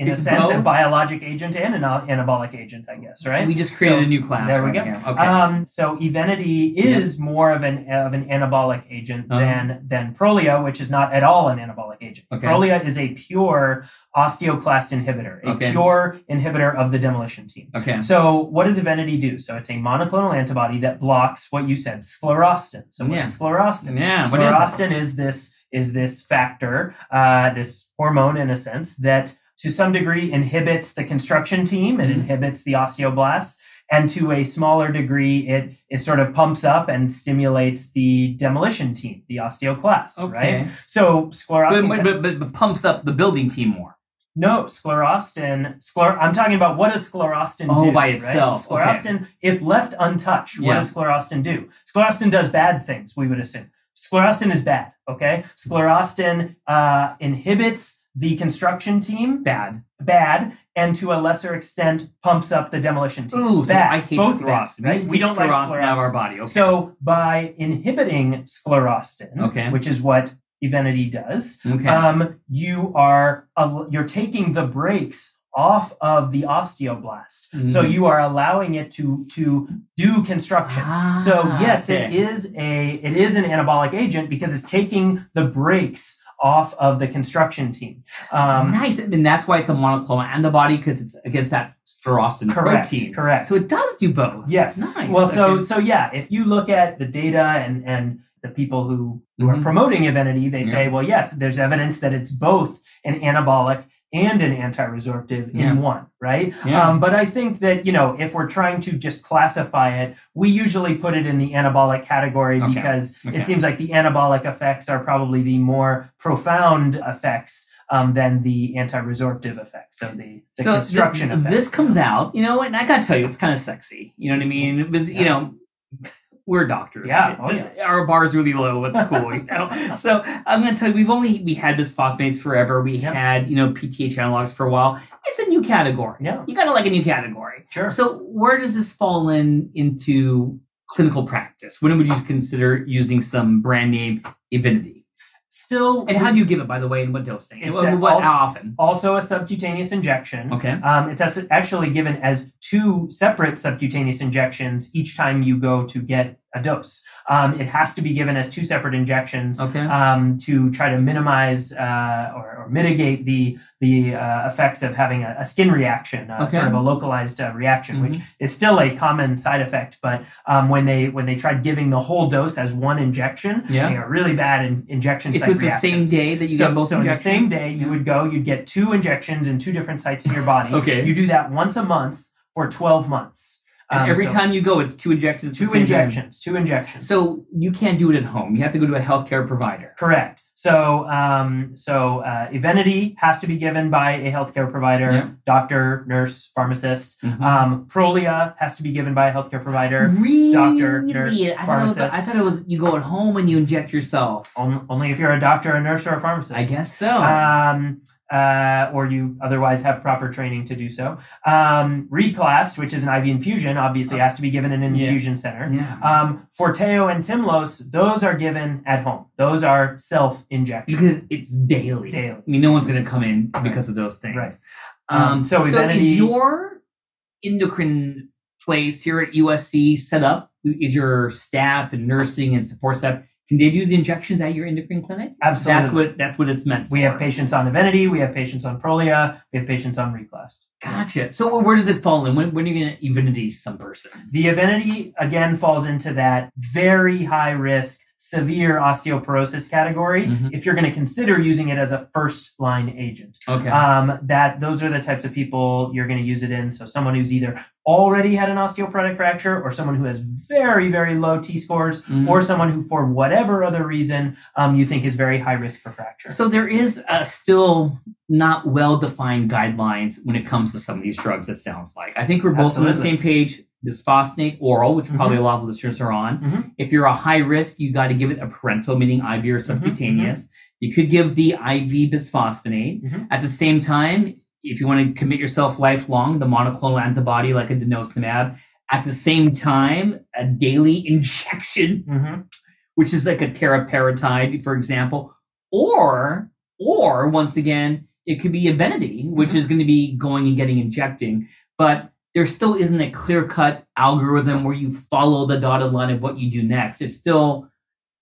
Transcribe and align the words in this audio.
in 0.00 0.08
a 0.08 0.16
sense, 0.16 0.52
a 0.60 0.60
biologic 0.74 1.20
agent 1.32 1.54
and 1.64 1.72
an 1.78 1.82
anabolic 1.82 2.52
agent, 2.62 2.84
I 2.94 2.96
guess, 3.04 3.26
right? 3.26 3.46
We 3.46 3.54
just 3.54 3.76
created 3.76 3.98
So, 4.00 4.04
a 4.04 4.08
new 4.14 4.22
class. 4.28 4.48
there 4.50 4.62
we 4.64 4.70
right 4.78 4.94
go. 5.04 5.10
Okay. 5.10 5.26
Um, 5.26 5.66
so 5.66 5.84
Evenity 6.08 6.56
is 6.94 7.18
more 7.30 7.48
of 7.56 7.62
an 7.70 7.76
of 8.06 8.12
an 8.18 8.24
anabolic 8.36 8.82
agent 8.98 9.22
Uh-huh. 9.30 9.40
than 9.44 9.64
than 9.92 10.04
Prolia, 10.18 10.54
which 10.66 10.80
is 10.84 10.90
not 10.96 11.06
at 11.18 11.22
all 11.30 11.44
an 11.52 11.58
anabolic 11.64 12.00
agent. 12.08 12.26
Okay. 12.34 12.46
Prolia 12.46 12.76
is 12.90 12.96
a 12.98 13.08
pure 13.26 13.84
osteoclast 14.16 14.88
inhibitor, 14.96 15.36
a 15.44 15.50
Okay. 15.54 15.70
pure 15.72 16.00
inhibitor 16.34 16.70
of 16.82 16.86
the 16.92 16.98
demolition 17.06 17.44
team. 17.46 17.68
okay. 17.78 17.96
So 18.02 18.18
what 18.54 18.64
does 18.64 18.78
Evenity 18.78 19.16
do? 19.28 19.32
So 19.38 19.50
it's 19.56 19.70
a 19.70 19.74
monoclonal 19.88 20.32
antibody 20.42 20.78
that 20.80 20.94
blocks 21.00 21.48
what 21.52 21.68
you 21.68 21.76
said, 21.76 21.98
sclerostin. 22.00 22.84
So 22.90 23.00
what 23.06 23.18
is 23.18 23.38
sclerostin? 23.38 23.98
Yeah. 23.98 24.22
What 24.30 24.40
is? 24.40 24.54
Sclerostin 24.54 24.90
is 25.02 25.16
this 25.16 25.38
is 25.80 25.92
this 25.92 26.26
factor, 26.26 26.94
uh, 27.12 27.50
this 27.58 27.92
hormone 27.96 28.36
in 28.36 28.50
a 28.50 28.56
sense 28.56 28.96
that 28.96 29.38
to 29.60 29.70
some 29.70 29.92
degree 29.92 30.32
inhibits 30.32 30.94
the 30.94 31.04
construction 31.04 31.64
team. 31.64 32.00
It 32.00 32.08
Mhm. 32.08 32.14
inhibits 32.14 32.64
the 32.64 32.72
osteoblasts. 32.74 33.60
And 33.92 34.08
to 34.10 34.30
a 34.30 34.44
smaller 34.44 34.92
degree, 34.92 35.48
it 35.48 35.72
it 35.88 36.00
sort 36.00 36.20
of 36.20 36.32
pumps 36.32 36.62
up 36.64 36.88
and 36.88 37.10
stimulates 37.10 37.92
the 37.92 38.34
demolition 38.38 38.94
team, 38.94 39.22
the 39.28 39.36
osteoclasts, 39.38 40.18
Okay. 40.20 40.58
right? 40.58 40.68
So 40.86 41.26
sclerostin. 41.32 41.88
but, 41.88 42.04
but, 42.04 42.22
but, 42.22 42.38
but 42.38 42.52
pumps 42.52 42.84
up 42.84 43.04
the 43.04 43.12
building 43.12 43.48
team 43.48 43.70
more. 43.70 43.96
No, 44.36 44.64
sclerostin. 44.64 45.78
Scler- 45.78 46.16
I'm 46.20 46.32
talking 46.32 46.54
about 46.54 46.76
what 46.76 46.92
does 46.92 47.10
sclerostin 47.10 47.66
Oh, 47.68 47.82
do? 47.86 47.92
by 47.92 48.06
right? 48.06 48.14
itself, 48.14 48.70
okay. 48.70 48.80
Sclerostin, 48.84 49.26
if 49.42 49.60
left 49.60 49.94
untouched, 49.98 50.60
what 50.60 50.66
Yeah. 50.68 50.74
does 50.74 50.94
sclerostin 50.94 51.42
do? 51.42 51.68
Sclerostin 51.84 52.30
does 52.30 52.48
bad 52.50 52.84
things. 52.84 53.14
We 53.16 53.26
would 53.26 53.40
assume 53.40 53.70
sclerostin 53.96 54.52
is 54.52 54.62
bad. 54.62 54.92
Okay, 55.10 55.42
sclerostin 55.58 56.54
uh, 56.68 57.14
inhibits 57.18 57.99
the 58.20 58.36
construction 58.36 59.00
team, 59.00 59.42
Bad. 59.42 59.82
bad, 60.14 60.40
and 60.76 60.94
to 61.00 61.06
a 61.12 61.18
lesser 61.26 61.52
extent 61.54 61.98
pumps 62.22 62.52
up 62.52 62.70
the 62.70 62.80
demolition 62.80 63.24
team. 63.28 63.40
Ooh, 63.40 63.64
so. 63.64 63.74
I 63.74 63.98
hate 64.00 64.16
Both 64.18 64.40
bad, 64.40 64.68
sclerostin. 64.68 64.84
right? 64.84 65.04
We 65.12 65.18
don't 65.18 65.36
like 65.36 65.50
sclerostin 65.50 65.80
out 65.88 65.92
of 65.92 65.98
our 66.04 66.12
body. 66.12 66.36
Okay. 66.42 66.52
So 66.58 66.96
by 67.00 67.54
inhibiting 67.58 68.28
sclerostin, 68.44 69.32
Okay. 69.48 69.70
which 69.70 69.86
is 69.92 70.00
what 70.00 70.34
Evenity 70.62 71.06
does, 71.08 71.60
okay. 71.74 71.88
um, 71.88 72.18
you 72.50 72.92
are 72.94 73.48
uh, 73.56 73.84
you're 73.92 74.04
taking 74.20 74.52
the 74.52 74.66
brakes 74.66 75.20
off 75.56 75.86
of 76.02 76.32
the 76.32 76.42
osteoblast. 76.42 77.54
Mhm. 77.54 77.70
So 77.70 77.80
you 77.80 78.04
are 78.06 78.20
allowing 78.20 78.74
it 78.74 78.90
to 78.98 79.24
to 79.36 79.68
do 79.96 80.22
construction. 80.22 80.82
Ah, 80.84 81.18
So 81.24 81.34
yes, 81.66 81.88
it 81.88 82.02
okay. 82.08 82.16
is 82.18 82.54
a 82.58 82.90
it 83.08 83.16
is 83.16 83.36
an 83.36 83.44
anabolic 83.44 83.94
agent 83.94 84.28
because 84.28 84.54
it's 84.54 84.70
taking 84.70 85.24
the 85.34 85.44
brakes 85.46 86.22
off 86.42 86.74
of 86.78 86.98
the 86.98 87.06
construction 87.08 87.70
team. 87.72 88.02
Um, 88.32 88.72
nice. 88.72 88.98
And 88.98 89.24
that's 89.24 89.46
why 89.46 89.58
it's 89.58 89.68
a 89.68 89.74
monoclonal 89.74 90.24
antibody 90.24 90.76
because 90.78 91.02
it's 91.02 91.14
against 91.24 91.50
that 91.50 91.74
sclerostin 91.86 92.50
correct. 92.52 92.90
protein. 92.90 93.12
Correct. 93.14 93.46
So 93.48 93.54
it 93.56 93.68
does 93.68 93.96
do 93.96 94.12
both. 94.12 94.44
yes. 94.48 94.78
Nice. 94.78 95.10
Well, 95.10 95.26
so 95.28 95.46
Okay. 95.54 95.64
so 95.64 95.78
yeah, 95.78 96.10
if 96.14 96.30
you 96.30 96.44
look 96.44 96.68
at 96.68 96.98
the 96.98 97.04
data 97.06 97.42
and 97.42 97.84
and 97.86 98.20
the 98.42 98.48
people 98.48 98.88
who 98.88 99.22
who 99.38 99.48
are 99.50 99.56
Mhm. 99.56 99.62
promoting 99.62 100.06
Evenity, 100.06 100.48
they 100.48 100.58
Yeah. 100.58 100.64
say, 100.76 100.88
well, 100.88 101.02
yes, 101.02 101.32
there's 101.36 101.58
evidence 101.58 102.00
that 102.00 102.12
it's 102.14 102.32
both 102.32 102.80
an 103.04 103.20
anabolic 103.20 103.84
and 104.12 104.42
an 104.42 104.52
anti-resorptive 104.52 105.50
Yeah. 105.54 105.70
in 105.70 105.82
one, 105.82 106.06
right? 106.20 106.52
Yeah. 106.66 106.88
Um, 106.88 106.98
but 106.98 107.14
I 107.14 107.24
think 107.24 107.60
that 107.60 107.86
you 107.86 107.92
know, 107.92 108.16
if 108.18 108.34
we're 108.34 108.48
trying 108.48 108.80
to 108.82 108.98
just 108.98 109.24
classify 109.24 109.90
it, 110.02 110.16
we 110.34 110.48
usually 110.50 110.96
put 110.96 111.14
it 111.16 111.26
in 111.26 111.38
the 111.38 111.52
anabolic 111.52 112.06
category 112.06 112.60
Okay. 112.60 112.74
because 112.74 113.18
Okay. 113.24 113.36
it 113.36 113.44
seems 113.44 113.62
like 113.62 113.78
the 113.78 113.88
anabolic 113.90 114.44
effects 114.44 114.88
are 114.88 115.04
probably 115.04 115.42
the 115.42 115.58
more 115.58 116.12
profound 116.18 116.96
effects 117.06 117.70
um, 117.92 118.14
than 118.14 118.42
the 118.42 118.76
anti-resorptive 118.76 119.60
effects. 119.60 119.98
So 119.98 120.08
the, 120.08 120.42
the 120.56 120.62
so 120.62 120.74
construction 120.76 121.28
th- 121.28 121.40
effects. 121.40 121.54
this 121.56 121.74
comes 121.74 121.96
out, 121.96 122.34
you 122.34 122.42
know, 122.42 122.62
and 122.62 122.76
I 122.76 122.86
gotta 122.86 123.04
tell 123.04 123.16
you, 123.18 123.26
it's 123.26 123.36
kind 123.36 123.52
of 123.52 123.58
sexy. 123.58 124.14
You 124.16 124.30
know 124.30 124.36
what 124.38 124.44
I 124.44 124.48
mean? 124.48 124.78
It 124.80 124.90
was, 124.90 125.12
you 125.12 125.24
know, 125.24 125.54
we're 126.50 126.66
doctors. 126.66 127.06
Yeah, 127.08 127.36
oh, 127.40 127.52
This- 127.52 127.66
Our 127.92 128.06
bar's 128.06 128.34
really 128.34 128.52
low. 128.52 128.84
It's 128.86 129.00
cool, 129.08 129.32
you 129.34 129.44
know. 129.44 129.94
So 129.96 130.22
I'm 130.24 130.60
gonna 130.62 130.76
tell 130.76 130.88
you, 130.90 130.94
we've 130.96 131.08
only 131.10 131.42
we 131.44 131.54
had 131.54 131.78
bisphosphonates 131.78 132.40
forever. 132.42 132.82
We 132.82 132.96
Yeah. 132.98 133.14
had, 133.14 133.48
you 133.48 133.56
know, 133.56 133.72
PTH 133.72 134.16
analogs 134.16 134.52
for 134.54 134.66
a 134.66 134.70
while. 134.70 135.00
It's 135.28 135.38
a 135.38 135.46
new 135.48 135.62
category. 135.62 136.18
Yeah, 136.20 136.44
You 136.48 136.54
gotta 136.56 136.72
like 136.72 136.86
a 136.86 136.90
new 136.90 137.04
category. 137.04 137.66
sure. 137.70 137.88
So 137.90 138.18
where 138.40 138.58
does 138.58 138.74
this 138.74 138.92
fall 138.92 139.28
in 139.28 139.70
into 139.74 140.58
clinical 140.88 141.22
practice? 141.24 141.80
When 141.80 141.96
would 141.96 142.08
you 142.08 142.20
consider 142.22 142.84
using 142.84 143.20
some 143.20 143.62
brand 143.62 143.92
name 143.92 144.22
Evenity? 144.52 144.96
Still, 145.52 146.04
And 146.08 146.16
how 146.16 146.30
do 146.32 146.38
you 146.38 146.44
give 146.44 146.60
it, 146.60 146.68
by 146.68 146.78
the 146.78 146.86
way, 146.86 147.02
and 147.02 147.12
what 147.12 147.24
dosing? 147.24 147.60
It's 147.62 147.76
what, 147.76 147.98
what- 147.98 148.22
how 148.22 148.32
often? 148.46 148.74
also 148.78 149.16
a 149.16 149.22
subcutaneous 149.22 149.90
injection. 149.92 150.52
Okay. 150.52 150.70
Um, 150.82 151.10
it's 151.10 151.22
actually 151.50 151.90
given 151.90 152.16
as 152.16 152.52
two 152.60 153.08
separate 153.10 153.58
subcutaneous 153.58 154.20
injections 154.22 154.94
each 154.94 155.16
time 155.16 155.42
you 155.42 155.56
go 155.58 155.86
to 155.86 156.00
get 156.02 156.38
a 156.54 156.60
dose. 156.62 157.04
Um, 157.28 157.60
it 157.60 157.68
has 157.68 157.94
to 157.94 158.02
be 158.02 158.12
given 158.12 158.36
as 158.36 158.50
two 158.50 158.64
separate 158.64 158.94
injections 158.94 159.60
Okay. 159.60 159.80
um, 159.80 160.36
to 160.38 160.70
try 160.72 160.90
to 160.90 161.00
minimize 161.00 161.72
uh, 161.72 162.32
or, 162.34 162.64
or 162.64 162.68
mitigate 162.68 163.24
the 163.24 163.58
the 163.80 164.14
uh, 164.14 164.48
effects 164.50 164.82
of 164.82 164.94
having 164.94 165.22
a, 165.22 165.36
a 165.38 165.44
skin 165.44 165.70
reaction, 165.72 166.30
uh, 166.30 166.42
Okay. 166.42 166.56
sort 166.58 166.68
of 166.68 166.74
a 166.74 166.80
localized 166.80 167.40
uh, 167.40 167.50
reaction, 167.54 168.02
which 168.02 168.18
Mhm. 168.18 168.22
is 168.40 168.54
still 168.54 168.78
a 168.80 168.94
common 168.96 169.38
side 169.38 169.62
effect. 169.62 169.98
But 170.02 170.24
um, 170.46 170.68
when 170.68 170.84
they 170.86 171.08
when 171.08 171.26
they 171.26 171.36
tried 171.36 171.62
giving 171.62 171.90
the 171.90 172.00
whole 172.00 172.28
dose 172.28 172.58
as 172.58 172.74
one 172.74 172.98
injection, 172.98 173.64
Yeah. 173.68 173.88
they 173.88 173.96
are 173.96 174.08
really 174.08 174.34
bad 174.36 174.64
in 174.66 174.84
injection 174.88 175.34
It's 175.34 175.44
site 175.44 175.56
the 175.58 175.70
same 175.70 176.04
day 176.04 176.34
that 176.34 176.46
you 176.48 176.52
so, 176.58 176.66
get 176.66 176.74
both 176.74 176.88
so 176.88 177.02
the 177.02 177.14
same 177.14 177.48
day, 177.48 177.70
you 177.72 177.88
would 177.88 178.04
go, 178.04 178.24
you'd 178.24 178.44
get 178.44 178.66
two 178.66 178.92
injections 178.92 179.48
in 179.48 179.58
two 179.58 179.72
different 179.72 180.02
sites 180.02 180.26
in 180.26 180.32
your 180.32 180.44
body. 180.44 180.74
Okay. 180.80 181.04
You 181.04 181.14
do 181.14 181.26
that 181.28 181.50
once 181.50 181.76
a 181.76 181.84
month 181.84 182.28
for 182.54 182.68
12 182.68 183.08
months. 183.08 183.64
And 183.90 184.02
Um, 184.02 184.10
every 184.10 184.26
so 184.26 184.32
time 184.32 184.52
you 184.52 184.62
go, 184.62 184.78
it's 184.78 184.94
two 184.94 185.10
injections. 185.10 185.58
two 185.58 185.66
same 185.66 185.72
time. 185.72 185.80
injections, 186.04 186.40
two 186.40 186.54
injections. 186.56 187.08
So 187.08 187.44
you 187.52 187.72
can't 187.72 187.98
do 187.98 188.10
it 188.12 188.16
at 188.16 188.24
home. 188.24 188.54
You 188.54 188.62
have 188.62 188.72
to 188.72 188.78
go 188.78 188.86
to 188.86 188.94
a 188.94 189.00
healthcare 189.00 189.46
provider. 189.46 189.94
correct. 189.98 190.44
So, 190.54 191.08
um, 191.08 191.72
so 191.74 192.18
uh, 192.20 192.48
Evenity 192.52 193.16
has 193.18 193.40
to 193.40 193.46
be 193.46 193.56
given 193.56 193.88
by 193.90 194.12
a 194.12 194.30
healthcare 194.30 194.70
provider, 194.70 195.10
Yeah. 195.10 195.26
doctor, 195.46 196.04
nurse, 196.06 196.50
pharmacist. 196.54 197.20
Mhm. 197.22 197.40
Um, 197.42 197.86
Prolia 197.88 198.54
has 198.58 198.76
to 198.76 198.82
be 198.82 198.92
given 198.92 199.12
by 199.14 199.28
a 199.28 199.32
healthcare 199.34 199.62
provider. 199.62 200.08
really? 200.08 200.52
doctor, 200.52 201.02
nurse, 201.02 201.40
I 201.58 201.64
thought, 201.64 201.80
it 201.80 201.82
was, 201.82 201.98
I 201.98 202.08
thought 202.08 202.36
it 202.36 202.44
was 202.44 202.64
you 202.68 202.78
go 202.78 202.94
at 202.96 203.02
home 203.02 203.38
and 203.38 203.48
you 203.50 203.56
inject 203.58 203.92
yourself. 203.92 204.52
On- 204.56 204.84
Only 204.90 205.10
if 205.10 205.18
you're 205.18 205.32
a 205.32 205.40
doctor, 205.40 205.72
a 205.74 205.80
nurse, 205.80 206.06
or 206.06 206.14
a 206.14 206.20
pharmacist. 206.20 206.56
I 206.58 206.64
guess 206.64 206.92
so. 206.94 207.10
um, 207.22 208.02
uh, 208.30 208.90
or 208.94 209.06
you 209.06 209.36
otherwise 209.42 209.82
have 209.82 210.02
proper 210.02 210.30
training 210.32 210.64
to 210.66 210.76
do 210.76 210.88
so. 210.88 211.18
Um, 211.44 212.08
Reclast, 212.10 212.78
which 212.78 212.92
is 212.94 213.04
an 213.04 213.14
IV 213.14 213.26
infusion, 213.28 213.76
obviously 213.76 214.18
has 214.18 214.36
to 214.36 214.42
be 214.42 214.50
given 214.50 214.72
in 214.72 214.82
an 214.82 214.94
Yeah. 214.94 215.06
infusion 215.06 215.36
center. 215.36 215.68
yeah. 215.72 215.98
Um, 216.02 216.46
Forteo 216.58 217.12
and 217.12 217.24
Tymlos, 217.24 217.90
those 217.90 218.22
are 218.22 218.36
given 218.36 218.82
at 218.86 219.02
home. 219.04 219.26
Those 219.36 219.64
are 219.64 219.96
self 219.98 220.46
injection. 220.50 220.98
because 220.98 221.22
it's 221.28 221.56
daily. 221.56 222.10
Daily. 222.10 222.36
I 222.38 222.42
mean, 222.46 222.60
no 222.60 222.72
one's 222.72 222.86
going 222.88 223.02
to 223.04 223.10
come 223.10 223.24
in 223.24 223.50
because 223.62 223.88
of 223.88 223.94
those 223.96 224.18
things. 224.18 224.36
Right. 224.36 224.52
Um, 225.08 225.22
Um, 225.22 225.44
so 225.44 225.64
so 225.66 225.78
Evenity- 225.78 225.98
is 226.12 226.16
your 226.18 226.80
endocrine 227.44 228.28
place 228.62 229.02
here 229.02 229.20
at 229.20 229.32
USC 229.34 229.96
set 229.98 230.22
up? 230.22 230.52
Is 230.64 230.94
your 230.94 231.30
staff 231.30 231.92
and 231.92 232.06
nursing 232.06 232.54
and 232.54 232.64
support 232.66 232.98
staff 232.98 233.22
can 233.50 233.58
they 233.58 233.68
do 233.68 233.84
the 233.84 233.96
injections 233.96 234.40
at 234.40 234.54
your 234.54 234.64
endocrine 234.64 235.02
clinic? 235.02 235.32
Absolutely. 235.42 235.82
That's 235.82 235.92
what 235.92 236.18
that's 236.18 236.38
what 236.38 236.48
it's 236.48 236.64
meant 236.64 236.88
for. 236.88 236.92
we 236.92 237.02
have 237.02 237.18
patients 237.18 237.52
on 237.52 237.66
Evenity, 237.66 238.06
we 238.06 238.20
have 238.20 238.32
patients 238.32 238.64
on 238.64 238.80
Prolia, 238.80 239.42
we 239.52 239.58
have 239.58 239.66
patients 239.66 239.98
on 239.98 240.14
Reclast. 240.14 240.66
Gotcha. 240.80 241.32
So 241.32 241.60
where 241.60 241.74
does 241.74 241.88
it 241.88 242.00
fall 242.00 242.26
in? 242.26 242.36
When 242.36 242.54
when 242.54 242.64
are 242.64 242.68
you 242.68 242.84
going 242.84 242.96
to 242.96 243.04
evenity 243.04 243.50
some 243.50 243.76
person? 243.76 244.12
The 244.30 244.48
Evenity 244.48 245.12
again 245.18 245.56
falls 245.56 245.88
into 245.88 246.12
that 246.12 246.52
very 246.56 247.24
high 247.24 247.50
risk, 247.50 248.00
severe 248.22 248.76
osteoporosis 248.76 249.70
category 249.70 250.26
Mhm. 250.26 250.50
if 250.52 250.66
you're 250.66 250.74
going 250.74 250.84
to 250.84 250.92
consider 250.92 251.40
using 251.40 251.70
it 251.70 251.78
as 251.78 251.90
a 251.90 252.06
first 252.12 252.60
line 252.60 252.90
agent. 252.98 253.38
Okay. 253.48 253.70
um, 253.70 254.18
that 254.22 254.60
those 254.60 254.82
are 254.82 254.90
the 254.90 255.00
types 255.00 255.24
of 255.24 255.32
people 255.32 255.90
you're 255.94 256.06
going 256.06 256.18
to 256.18 256.24
use 256.24 256.42
it 256.42 256.50
in. 256.50 256.70
So 256.70 256.84
someone 256.84 257.14
who's 257.14 257.32
either 257.32 257.58
already 257.86 258.36
had 258.36 258.50
an 258.50 258.58
osteoporotic 258.58 259.16
fracture, 259.16 259.60
or 259.60 259.70
someone 259.70 259.96
who 259.96 260.04
has 260.04 260.18
very 260.20 260.90
very 260.90 261.14
low 261.14 261.40
T 261.40 261.56
scores, 261.56 262.04
Mhm. 262.04 262.28
or 262.28 262.42
someone 262.42 262.70
who 262.70 262.86
for 262.88 263.06
whatever 263.06 263.64
other 263.64 263.86
reason 263.86 264.36
um, 264.54 264.74
you 264.74 264.84
think 264.84 265.04
is 265.06 265.16
very 265.16 265.40
high 265.40 265.54
risk 265.54 265.82
for 265.82 265.90
fracture. 265.90 266.30
So 266.30 266.46
there 266.48 266.68
is 266.68 267.02
uh, 267.08 267.24
still 267.24 267.98
not 268.28 268.66
well 268.68 268.98
defined 268.98 269.50
guidelines 269.50 270.18
when 270.24 270.36
it 270.36 270.46
comes 270.46 270.72
to 270.72 270.78
some 270.78 270.98
of 270.98 271.02
these 271.02 271.16
drugs. 271.16 271.48
It 271.48 271.56
sounds 271.56 271.94
like 271.96 272.12
I 272.16 272.26
think 272.26 272.44
we're 272.44 272.52
both 272.52 272.76
on 272.78 272.84
the 272.84 272.94
same 272.94 273.16
page. 273.16 273.62
Bisphosphonate 273.86 274.58
oral, 274.60 274.94
which 274.94 275.06
probably 275.06 275.36
a 275.38 275.42
lot 275.42 275.60
of 275.60 275.66
listeners 275.66 276.00
are 276.00 276.12
on. 276.12 276.38
Mhm. 276.40 276.70
If 276.78 276.92
you're 276.92 277.06
a 277.06 277.14
high 277.14 277.38
risk, 277.38 277.78
you 277.80 277.92
got 277.92 278.08
to 278.08 278.14
give 278.14 278.30
it 278.30 278.38
a 278.38 278.46
parental, 278.46 278.96
meaning 278.98 279.20
IV 279.20 279.54
or 279.54 279.60
subcutaneous. 279.60 280.50
You 280.80 280.92
could 280.94 281.10
give 281.10 281.34
the 281.34 281.54
IV 281.54 282.10
bisphosphonate. 282.10 283.02
Mhm. 283.02 283.26
At 283.30 283.40
the 283.42 283.48
same 283.48 283.80
time, 283.80 284.34
if 284.62 284.80
you 284.80 284.86
want 284.86 285.06
to 285.06 285.18
commit 285.18 285.38
yourself 285.38 285.78
lifelong, 285.78 286.38
the 286.38 286.46
monoclonal 286.46 287.00
antibody 287.00 287.54
like 287.54 287.70
a 287.70 287.76
denosumab. 287.76 288.56
At 288.92 289.04
the 289.04 289.12
same 289.12 289.52
time, 289.52 290.20
a 290.36 290.44
daily 290.46 291.06
injection 291.06 292.04
Mhm. 292.08 292.44
which 292.96 293.14
is 293.14 293.24
like 293.24 293.40
a 293.40 293.48
teriparatide, 293.48 294.62
for 294.62 294.74
example, 294.74 295.34
or 295.72 296.50
or 296.82 297.28
once 297.28 297.58
again, 297.58 298.04
it 298.24 298.36
could 298.40 298.52
be 298.52 298.66
Evenity, 298.66 299.24
which 299.28 299.50
Mhm. 299.50 299.54
is 299.54 299.66
going 299.66 299.78
to 299.80 299.84
be 299.84 300.16
going 300.16 300.46
and 300.46 300.56
getting 300.56 300.78
injecting, 300.78 301.46
but 301.76 302.09
there 302.34 302.46
still 302.46 302.74
isn't 302.74 303.00
a 303.00 303.10
clear 303.10 303.46
cut 303.46 303.84
algorithm 303.96 304.64
where 304.64 304.74
you 304.74 304.96
follow 304.96 305.46
the 305.46 305.58
dotted 305.58 305.92
line 305.92 306.10
of 306.14 306.22
what 306.22 306.38
you 306.38 306.50
do 306.50 306.62
next. 306.62 307.00
It's 307.00 307.16
still 307.16 307.68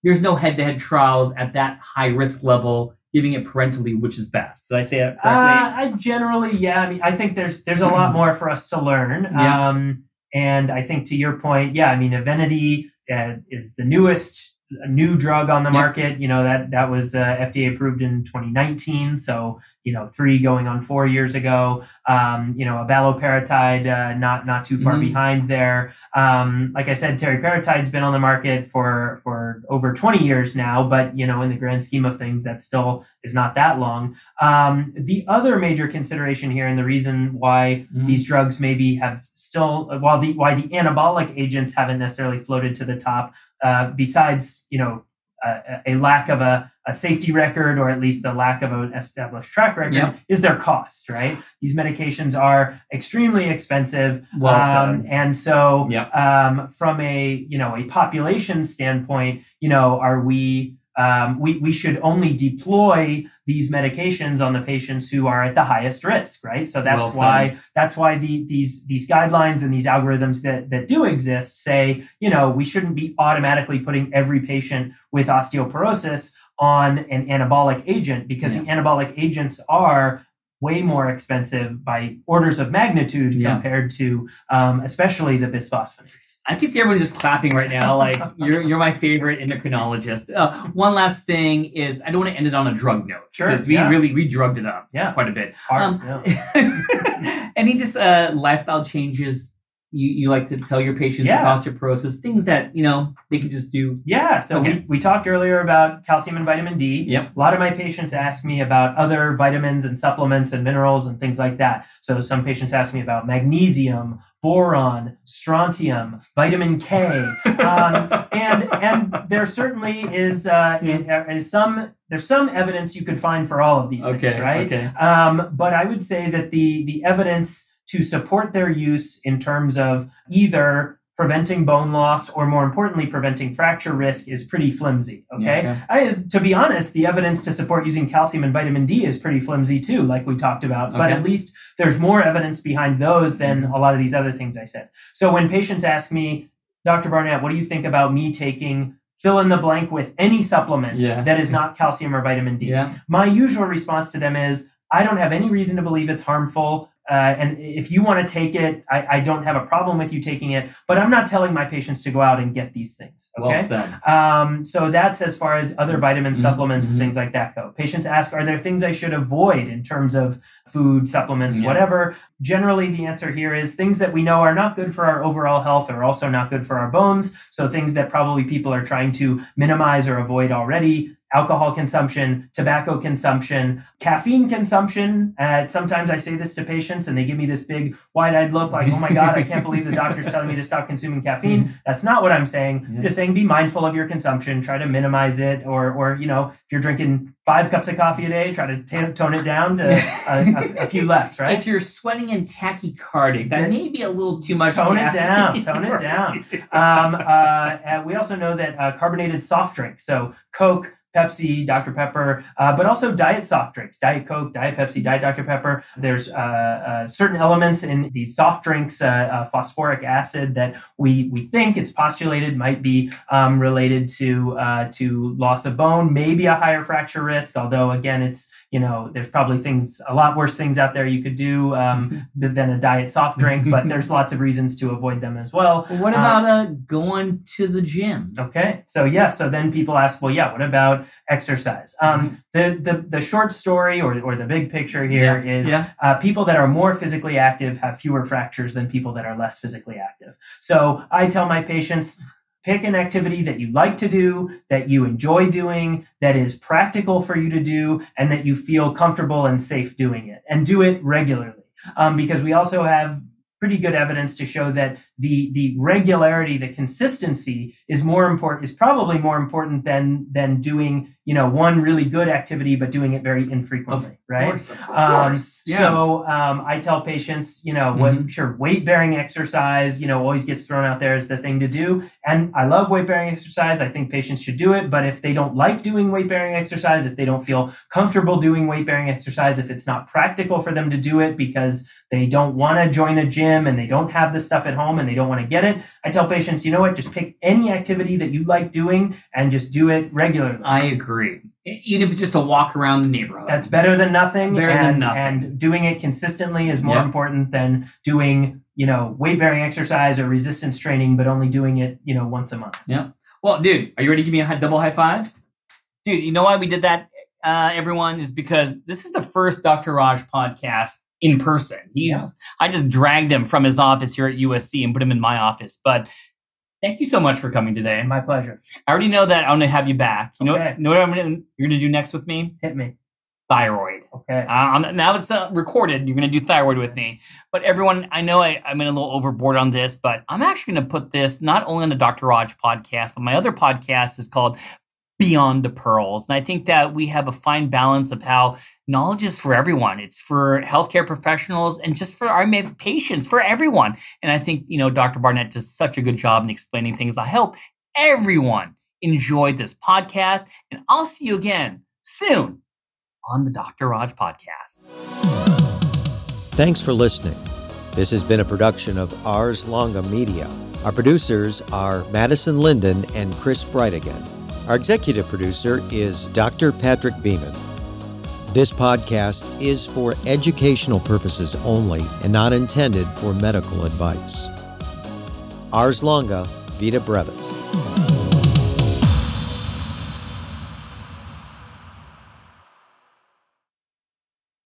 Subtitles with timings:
[0.03, 4.17] there's no head to head trials at that high risk level, giving it parentally, which
[4.17, 4.69] is best.
[4.69, 5.93] Did I say that Uh, correctly?
[5.93, 6.81] I generally, yeah.
[6.81, 9.27] I mean, I think there's there's a lot more for us to learn.
[9.31, 9.69] Yeah.
[9.69, 10.03] Um,
[10.33, 11.91] and I think to your point, yeah.
[11.91, 16.19] I mean, Evenity uh, is the newest a new drug on the market.
[16.19, 19.17] You know that that was uh, FDA approved in 2019.
[19.17, 21.83] So you know, three going on four years ago.
[22.07, 24.99] Um, you know, abaloparatide, uh, not not too far Mhm.
[25.01, 25.93] behind there.
[26.15, 30.87] Um, like I said, teriparatide's been on the market for for over 20 years now.
[30.87, 34.15] But you know, in the grand scheme of things, that still is not that long.
[34.41, 38.05] Um, the other major consideration here, and the reason why Mhm.
[38.07, 42.85] these drugs maybe have still, while the why the anabolic agents haven't necessarily floated to
[42.85, 43.33] the top,
[43.63, 45.03] uh, besides you know
[45.43, 48.93] a, a lack of a, a safety record or at least the lack of an
[48.93, 50.19] established track record Yep.
[50.27, 51.09] is their cost.
[51.09, 51.37] Right?
[51.61, 56.15] These medications are extremely expensive, Well um, and so Yep.
[56.15, 61.71] um, from a you know a population standpoint, you know, are we um, we, we
[61.71, 66.67] should only deploy these medications on the patients who are at the highest risk, right?
[66.67, 70.89] So that's Well why that's why the, these these guidelines and these algorithms that that
[70.89, 76.99] do exist say, you know, we shouldn't be automatically putting every patient with osteoporosis on
[76.99, 80.25] an anabolic agent because the anabolic agents are
[80.61, 83.53] way more expensive by orders of magnitude Yeah.
[83.53, 86.39] compared to um, especially the bisphosphonates.
[86.45, 87.95] I can see everyone just clapping right now.
[87.97, 90.33] Like you're you're my favorite endocrinologist.
[90.35, 93.27] Uh, one last thing is I don't want to end it on a drug note
[93.31, 93.87] Sure, because we yeah.
[93.89, 95.13] really we drugged it up Yeah.
[95.13, 95.53] quite a bit.
[95.55, 97.51] Hard, Um, yeah.
[97.55, 99.53] Any just uh, lifestyle changes
[99.91, 101.55] you, you like to tell your patients Yeah.
[101.57, 102.21] with osteoporosis?
[102.21, 103.99] Things that you know they could just do.
[104.05, 104.73] Yeah, so Okay.
[104.87, 107.01] we, we talked earlier about calcium and vitamin D.
[107.07, 107.35] Yep.
[107.35, 111.19] A lot of my patients ask me about other vitamins and supplements and minerals and
[111.19, 111.85] things like that.
[112.01, 117.05] So some patients ask me about magnesium, boron, strontium, vitamin K,
[117.45, 120.79] um, and and there certainly is uh,
[121.29, 124.65] is some there's some evidence you could find for all of these things, right?
[124.67, 124.85] Okay.
[124.99, 129.77] Um, but I would say that the the evidence to support their use in terms
[129.77, 135.25] of either preventing bone loss or more importantly preventing fracture risk is pretty flimsy.
[135.33, 135.63] Okay.
[135.63, 139.17] Yeah, I, to be honest, the evidence to support using calcium and vitamin D is
[139.19, 140.93] pretty flimsy too, like we talked about.
[140.93, 143.73] But at least there's more evidence behind those than mm-hmm.
[143.73, 144.91] a lot of these other things I said.
[145.13, 146.51] So when patients ask me,
[146.85, 147.09] Dr.
[147.09, 151.01] Barnett, what do you think about me taking fill in the blank with any supplement
[151.01, 151.21] Yeah.
[151.23, 152.67] that is not calcium or vitamin D?
[152.67, 152.95] Yeah.
[153.09, 156.89] my usual response to them is I don't have any reason to believe it's harmful.
[157.09, 160.13] Uh, and if you want to take it, I, I don't have a problem with
[160.13, 162.97] you taking it, but I'm not telling my patients to go out and get these
[162.97, 163.31] things.
[163.39, 163.47] Okay.
[163.47, 163.99] Well said.
[164.07, 166.99] Um, so that's as far as other vitamin Mhm, supplements, mhm.
[166.99, 167.73] things like that go.
[167.75, 171.67] Patients ask, are there things I should avoid in terms of food, supplements, Yeah.
[171.67, 172.15] whatever?
[172.41, 175.63] Generally, the answer here is things that we know are not good for our overall
[175.63, 177.37] health are also not good for our bones.
[177.49, 181.15] So things that probably people are trying to minimize or avoid already.
[181.33, 185.35] Alcohol consumption, tobacco consumption, caffeine consumption.
[185.37, 188.51] Uh, sometimes I say this to patients and they give me this big wide eyed
[188.51, 191.21] look like, oh my God, I can't believe the doctor's telling me to stop consuming
[191.21, 191.73] caffeine.
[191.85, 192.87] That's not what I'm saying.
[192.89, 192.97] Yeah.
[192.97, 196.25] I'm just saying be mindful of your consumption, try to minimize it, or or you
[196.27, 199.43] know, if you're drinking five cups of coffee a day, try to t- tone it
[199.43, 201.57] down to a, a, a few less, right?
[201.57, 204.75] If you're sweating and tachycardic, that may be a little too much.
[204.75, 206.45] Tone it down, tone it down.
[206.71, 211.91] Um, uh, we also know that uh, carbonated soft drinks, so Coke, Pepsi, Dr.
[211.91, 215.43] Pepper, uh, but also diet soft drinks, Diet Coke, Diet Pepsi, Diet Dr.
[215.43, 215.83] Pepper.
[215.97, 221.29] There's uh, uh, certain elements in these soft drinks, uh, uh, phosphoric acid, that we
[221.31, 226.45] we think it's postulated might be um, related to uh, to loss of bone, maybe
[226.45, 227.57] a higher fracture risk.
[227.57, 231.23] Although again, it's you know there's probably things a lot worse things out there you
[231.23, 235.21] could do um, than a diet soft drink, but there's lots of reasons to avoid
[235.21, 235.85] them as well.
[235.89, 238.35] What about uh, going to the gym?
[238.37, 240.98] Okay, so yeah, so then people ask, well, yeah, what about
[241.29, 241.95] exercise?
[242.01, 245.91] Um, the, the the short story or, or the big picture here is yeah.
[246.01, 249.59] uh, people that are more physically active have fewer fractures than people that are less
[249.59, 250.35] physically active.
[250.61, 252.21] So I tell my patients,
[252.63, 257.21] pick an activity that you like to do, that you enjoy doing, that is practical
[257.21, 260.81] for you to do, and that you feel comfortable and safe doing it, and do
[260.81, 261.63] it regularly.
[261.95, 263.21] Um, because we also have
[263.59, 268.73] pretty good evidence to show that the the regularity, the consistency is more important is
[268.75, 273.21] probably more important than than doing you know one really good activity but doing it
[273.21, 274.55] very infrequently, right?
[274.55, 275.63] Of course.
[275.67, 275.77] Um, yeah.
[275.77, 278.31] So um, I tell patients, you know, what, Mhm.
[278.31, 281.67] sure, weight bearing exercise, you know, always gets thrown out there as the thing to
[281.67, 282.03] do.
[282.25, 283.81] And I love weight bearing exercise.
[283.81, 284.89] I think patients should do it.
[284.89, 288.65] But if they don't like doing weight bearing exercise, if they don't feel comfortable doing
[288.67, 292.55] weight bearing exercise, if it's not practical for them to do it because they don't
[292.55, 295.15] want to join a gym and they don't have the stuff at home and they
[295.15, 298.17] don't want to get it, I tell patients, you know what, just pick any activity
[298.17, 300.59] that you like doing and just do it regularly.
[300.63, 301.41] I agree.
[301.65, 303.47] Even if it's just a walk around the neighborhood.
[303.47, 304.53] That's better than nothing.
[304.53, 305.17] Better than and, nothing.
[305.21, 307.05] And doing it consistently is more Yep.
[307.05, 311.99] important than doing, you know, weight bearing exercise or resistance training, but only doing it,
[312.03, 312.79] you know, once a month.
[312.87, 313.09] Yeah.
[313.43, 315.33] Well, dude, are you ready to give me a hi- double high five?
[316.05, 317.09] Dude, you know why we did that,
[317.43, 318.19] uh, everyone?
[318.19, 319.93] Is because this is the first Dr.
[319.93, 321.79] Raj podcast in person.
[321.93, 322.23] He's, Yeah.
[322.59, 325.37] I just dragged him from his office here at USC and put him in my
[325.37, 325.79] office.
[325.83, 326.07] But
[326.81, 328.03] thank you so much for coming today.
[328.03, 328.61] My pleasure.
[328.87, 330.33] I already know that I'm going to have you back.
[330.39, 330.65] You know, Okay.
[330.71, 332.55] what, know what I'm gonna, you're going to do next with me?
[332.61, 332.95] Hit me.
[333.49, 334.03] Thyroid.
[334.13, 334.45] Okay.
[334.47, 336.07] Uh, now it's uh, recorded.
[336.07, 337.19] You're going to do thyroid with me.
[337.51, 340.75] But everyone, I know I, I'm in a little overboard on this, but I'm actually
[340.75, 342.27] going to put this not only on the Dr.
[342.27, 344.57] Raj podcast, but my other podcast is called
[345.17, 346.29] Beyond the Pearls.
[346.29, 348.59] And I think that we have a fine balance of how
[348.89, 349.99] knowledge is for everyone.
[349.99, 353.95] It's for healthcare professionals and just for our patients, for everyone.
[354.23, 355.19] And I think, you know, Dr.
[355.19, 357.55] Barnett does such a good job in explaining things I hope
[357.95, 362.63] everyone enjoyed this podcast, and I'll see you again soon
[363.29, 363.89] on the Dr.
[363.89, 364.87] Raj podcast.
[366.55, 367.37] Thanks for listening.
[367.91, 370.49] This has been a production of Ars Longa Media.
[370.83, 374.27] Our producers are Madison Linden and Chris Brightigan.
[374.67, 376.71] Our executive producer is Dr.
[376.71, 377.68] Patrick Beeman.
[378.51, 384.47] This podcast is for educational purposes only and not intended for medical advice.
[385.71, 386.45] Ars Longa,
[386.79, 387.58] Vita Brevis.